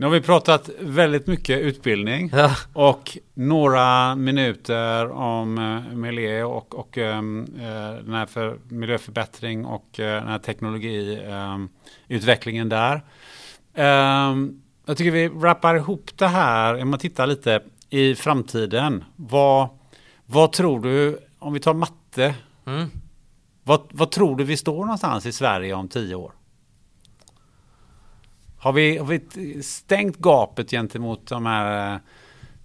[0.00, 2.50] Nu har vi pratat väldigt mycket utbildning Ja.
[2.72, 10.20] och några minuter om eh, miljö och, och eh, den här för miljöförbättring och eh,
[10.20, 13.02] den här teknologiutvecklingen där.
[13.74, 19.04] Ehm, jag tycker vi wrappar ihop det här, om man tittar lite i framtiden.
[19.16, 19.68] Vad,
[20.26, 22.34] vad tror du, om vi tar matte,
[22.66, 22.90] Mm.
[23.64, 26.32] vad, vad tror du vi står någonstans i Sverige om tio år?
[28.58, 32.00] Har vi, har vi stängt gapet gentemot de här eh,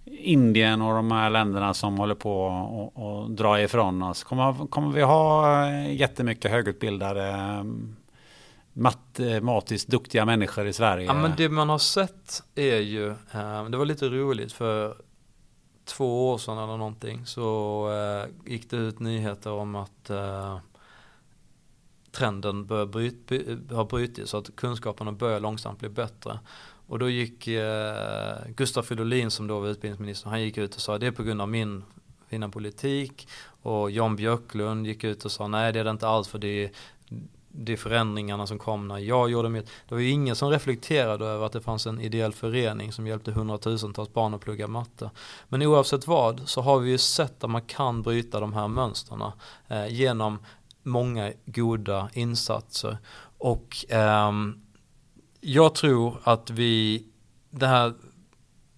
[0.06, 4.24] Indien och de här länderna som håller på och, och dra ifrån oss?
[4.24, 7.64] Kommer, kommer vi ha eh, jättemycket högutbildade eh,
[8.72, 11.06] matematiskt duktiga människor i Sverige?
[11.06, 13.14] Ja men det man har sett är ju,
[13.70, 14.96] det var lite roligt för
[15.84, 17.88] två år sedan eller någonting så
[18.46, 20.10] gick det ut nyheter om att
[22.14, 26.38] trenden börjar bryt, by, har brutits så att kunskaperna börjar långsamt bli bättre.
[26.86, 30.98] Och då gick eh, Gustav Fridolin som då var utbildningsminister, han gick ut och sa
[30.98, 31.84] det är på grund av min
[32.28, 33.28] fina politik
[33.62, 36.64] och Jan Björklund gick ut och sa nej det är det inte alls för det
[36.64, 36.70] är,
[37.48, 39.66] det är förändringarna som kom när jag gjorde mitt.
[39.88, 43.32] Det var ju ingen som reflekterade över att det fanns en ideell förening som hjälpte
[43.32, 45.10] hundratusentals barn att plugga matte.
[45.48, 49.22] Men oavsett vad så har vi ju sett att man kan bryta de här mönstren
[49.68, 50.38] eh, genom
[50.84, 52.98] många goda insatser.
[53.38, 54.60] Och ehm,
[55.40, 57.04] jag tror att vi,
[57.50, 57.94] det här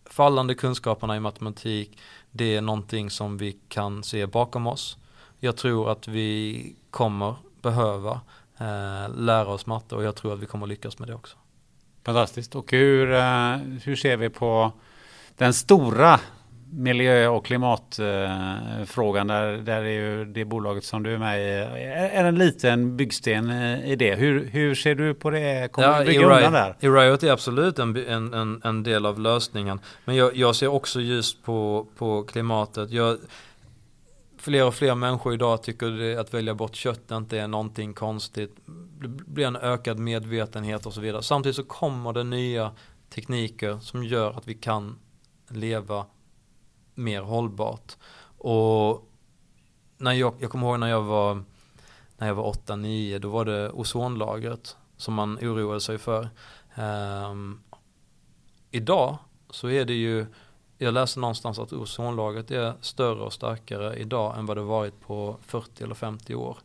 [0.04, 1.98] fallande kunskaperna i matematik,
[2.30, 4.98] det är någonting som vi kan se bakom oss.
[5.38, 8.20] Jag tror att vi kommer behöva
[8.58, 11.36] eh, lära oss matte och jag tror att vi kommer lyckas med det också.
[12.04, 12.54] Fantastiskt.
[12.54, 14.72] Och hur, eh, hur ser vi på
[15.36, 16.20] den stora
[16.76, 21.66] miljö och klimatfrågan där, där är ju det bolaget som du är med i
[22.16, 24.14] är en liten byggsten eh, i det.
[24.14, 25.72] Hur, hur ser du på det?
[25.72, 26.76] Kommer du bygga undan där?
[26.80, 27.96] E-Riot är absolut en,
[28.34, 29.80] en, en, del av lösningen.
[30.04, 32.90] Men jag, jag ser också just på, på klimatet.
[32.90, 33.18] Jag,
[34.38, 38.56] fler och fler människor idag tycker att välja bort kött inte är någonting konstigt.
[39.00, 41.22] Det blir en ökad medvetenhet och så vidare.
[41.22, 42.72] Samtidigt så kommer det nya
[43.14, 44.98] tekniker som gör att vi kan
[45.48, 46.06] leva
[46.96, 47.96] mer hållbart.
[48.38, 49.08] Och
[49.98, 51.42] när jag, jag kommer ihåg när jag var
[52.18, 56.28] när jag var 8-9 då var det ozonlagret som man oroade sig för.
[57.30, 57.62] Um,
[58.70, 59.16] idag
[59.50, 60.26] så är det ju,
[60.78, 65.36] jag läste någonstans att ozonlagret är större och starkare idag än vad det varit på
[65.42, 66.58] 40 eller 50 år.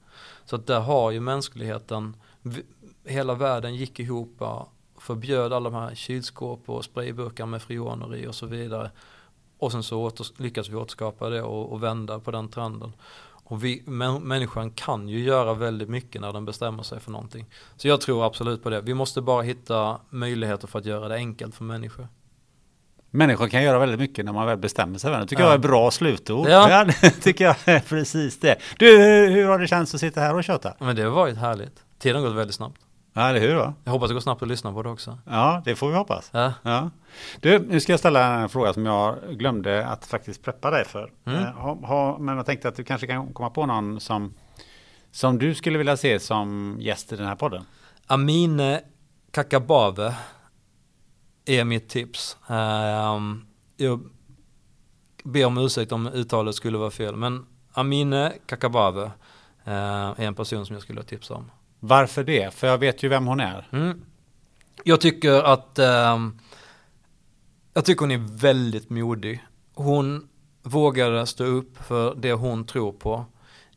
[0.46, 2.16] Så att där har ju mänskligheten,
[3.06, 4.68] hela världen gick ihop och
[4.98, 8.92] förbjöd alla de här kylskåp och sprayburkar med freoner i och så vidare.
[9.62, 12.94] Och sen så åter, lyckas vi återskapa det och, och vända på den trenden.
[13.44, 17.46] Och vi, mä- människan kan ju göra väldigt mycket när den bestämmer sig för någonting.
[17.78, 18.82] Så jag tror absolut på det.
[18.82, 22.08] Vi måste bara hitta möjligheter för att göra det enkelt för människor.
[23.12, 25.12] Människor kan göra väldigt mycket när man väl bestämmer sig.
[25.12, 25.28] det.
[25.28, 25.48] Tycker Ja.
[25.50, 26.48] jag är bra slutord.
[26.50, 26.84] Ja.
[27.02, 28.56] Det tycker jag är precis det.
[28.80, 30.74] Du, hur, hur har det känts att sitta här och köta?
[30.80, 31.84] Men det har varit härligt.
[32.00, 32.82] Tiden har gått väldigt snabbt.
[33.14, 33.56] Ja, eller hur?
[33.56, 33.74] Va?
[33.84, 35.18] Jag hoppas det går snabbt att lyssna på det också.
[35.26, 36.30] Ja, det får vi hoppas.
[36.34, 36.54] Ja.
[36.64, 36.90] Ja.
[37.40, 41.12] Du, nu ska jag ställa en fråga som jag glömde att faktiskt preppa dig för.
[41.26, 41.44] Mm.
[41.44, 44.34] Eh, ha, ha, men jag tänkte att du kanske kan komma på någon som,
[45.12, 47.66] som du skulle vilja se som gäst i den här podden.
[48.08, 48.82] Amine
[49.32, 50.16] Kakabave
[51.46, 52.38] är mitt tips.
[52.48, 53.46] Ehm,
[53.78, 54.00] jag
[55.24, 57.16] ber om ursäkt om uttalet skulle vara fel.
[57.16, 59.04] Men Amine Kakabave
[59.64, 59.74] eh,
[60.18, 61.52] är en person som jag skulle tipsa om.
[61.84, 62.54] Varför det?
[62.54, 63.68] För jag vet ju vem hon är.
[63.72, 64.02] Mm.
[64.84, 66.18] Jag tycker att eh,
[67.74, 69.44] jag tycker hon är väldigt modig.
[69.74, 70.28] Hon
[70.64, 73.26] vågade stå upp för det hon tror på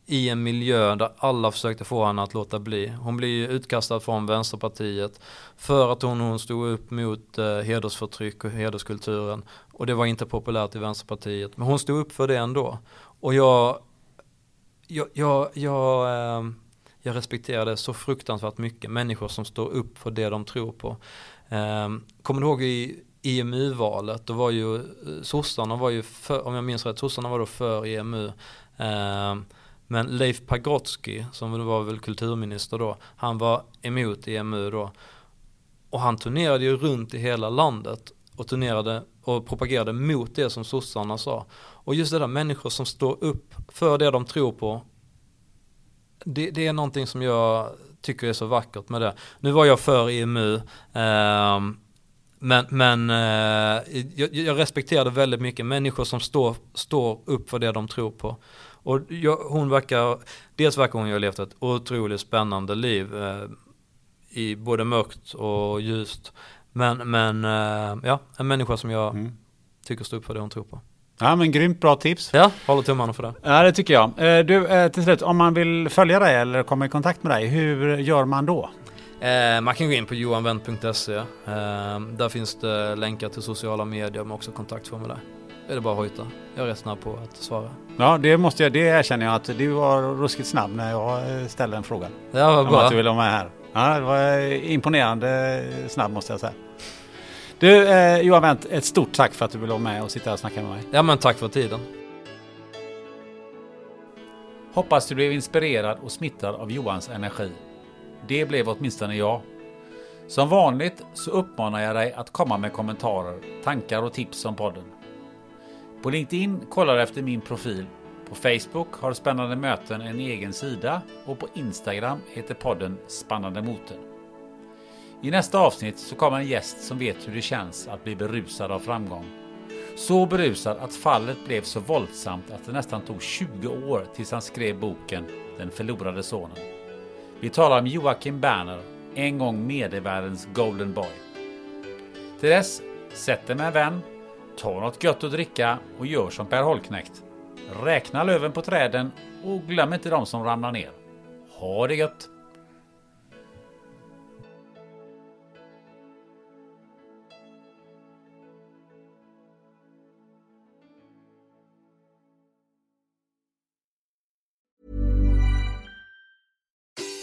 [0.05, 2.87] i en miljö där alla försökte få henne att låta bli.
[2.87, 5.19] Hon blir ju utkastad från Vänsterpartiet
[5.57, 9.43] för att hon, hon stod upp mot eh, hedersförtryck och hederskulturen.
[9.73, 11.57] Och det var inte populärt i Vänsterpartiet.
[11.57, 12.77] Men hon stod upp för det ändå.
[13.19, 13.79] Och jag,
[14.87, 16.07] jag, jag, jag,
[16.37, 16.43] eh,
[17.05, 18.91] jag respekterar det så fruktansvärt mycket.
[18.91, 20.97] Människor som står upp för det de tror på.
[21.49, 21.89] Eh,
[22.21, 24.81] kommer du ihåg i EMU-valet, då var ju eh,
[25.21, 28.25] sossarna var ju för, om jag minns rätt, sossarna var då för EMU.
[28.77, 29.35] Eh,
[29.87, 34.91] men Leif Pagrotsky, som var väl kulturminister då, han var emot EMU då.
[35.89, 40.63] Och han turnerade ju runt i hela landet och turnerade och propagerade mot det som
[40.63, 41.45] sossarna sa.
[41.57, 44.81] Och just det där människor som står upp för det de tror på.
[46.25, 47.69] Det, det är någonting som jag
[48.01, 49.13] tycker är så vackert med det.
[49.39, 50.61] Nu var jag för EMU.
[50.93, 51.77] ehm,
[52.39, 53.81] men, men eh,
[54.15, 58.35] jag, jag respekterade väldigt mycket människor som står, står upp för det de tror på.
[58.83, 60.17] Och jag, hon verkar,
[60.55, 63.15] dels verkar hon ju ha levt ett otroligt spännande liv.
[63.23, 63.43] Eh,
[64.29, 66.33] I både mörkt och ljust.
[66.71, 69.37] Men, men eh, ja, en människa som jag Mm.
[69.85, 70.81] tycker står upp för det hon tror på.
[71.19, 72.29] Ja men grymt bra tips.
[72.33, 73.33] Ja, håller tummarna för det.
[73.43, 74.03] Ja det tycker jag.
[74.17, 77.31] Eh, Du, eh, till slut, om man vill följa dig eller komma i kontakt med
[77.31, 78.69] dig, hur gör man då?
[79.21, 81.15] Eh, man kan gå in på johanwendt.se.
[81.15, 81.23] Eh,
[82.17, 85.17] där finns det länkar till sociala medier men också kontaktformulär.
[85.69, 86.27] Är det bara att hojta.
[86.55, 87.69] Jag är rätt snabb på att svara.
[87.97, 91.21] Ja det måste jag, det erkänner jag att du var ruskigt snabb när jag
[91.51, 92.07] ställde en fråga.
[92.31, 92.81] Ja, vad Om bra.
[92.83, 93.49] att du ville vara med här.
[93.73, 96.53] Ja, det var imponerande snabb måste jag säga.
[97.59, 100.25] Du eh, Johan Wendt, ett stort tack för att du ville vara med och sitta
[100.25, 100.83] här och snacka med mig.
[100.91, 101.79] Ja men tack för tiden.
[104.73, 107.51] Hoppas du blev inspirerad och smittad av Johans energi.
[108.27, 109.41] Det blev åtminstone jag.
[110.27, 114.83] Som vanligt så uppmanar jag dig att komma med kommentarer, tankar och tips om podden.
[116.03, 117.85] På LinkedIn kollar du efter min profil.
[118.29, 124.14] På Facebook har Spännande möten en egen sida och på Instagram heter podden Spännande moten.
[125.21, 128.71] I nästa avsnitt så kommer en gäst som vet hur det känns att bli berusad
[128.71, 129.25] av framgång.
[129.95, 134.41] Så berusad att fallet blev så våldsamt att det nästan tog 20 år tills han
[134.41, 135.25] skrev boken
[135.57, 136.57] Den förlorade sonen.
[137.39, 138.81] Vi talar om Joakim Berner,
[139.15, 141.11] en gång medievärldens Golden Boy.
[142.39, 142.81] Till dess,
[143.13, 144.01] sätt dig med en vän,
[144.57, 147.23] ta något gött att dricka och gör som Per Holknekt.
[147.83, 149.11] Räkna löven på träden
[149.43, 150.91] och glöm inte de som ramlar ner.
[151.49, 152.29] Ha det gött!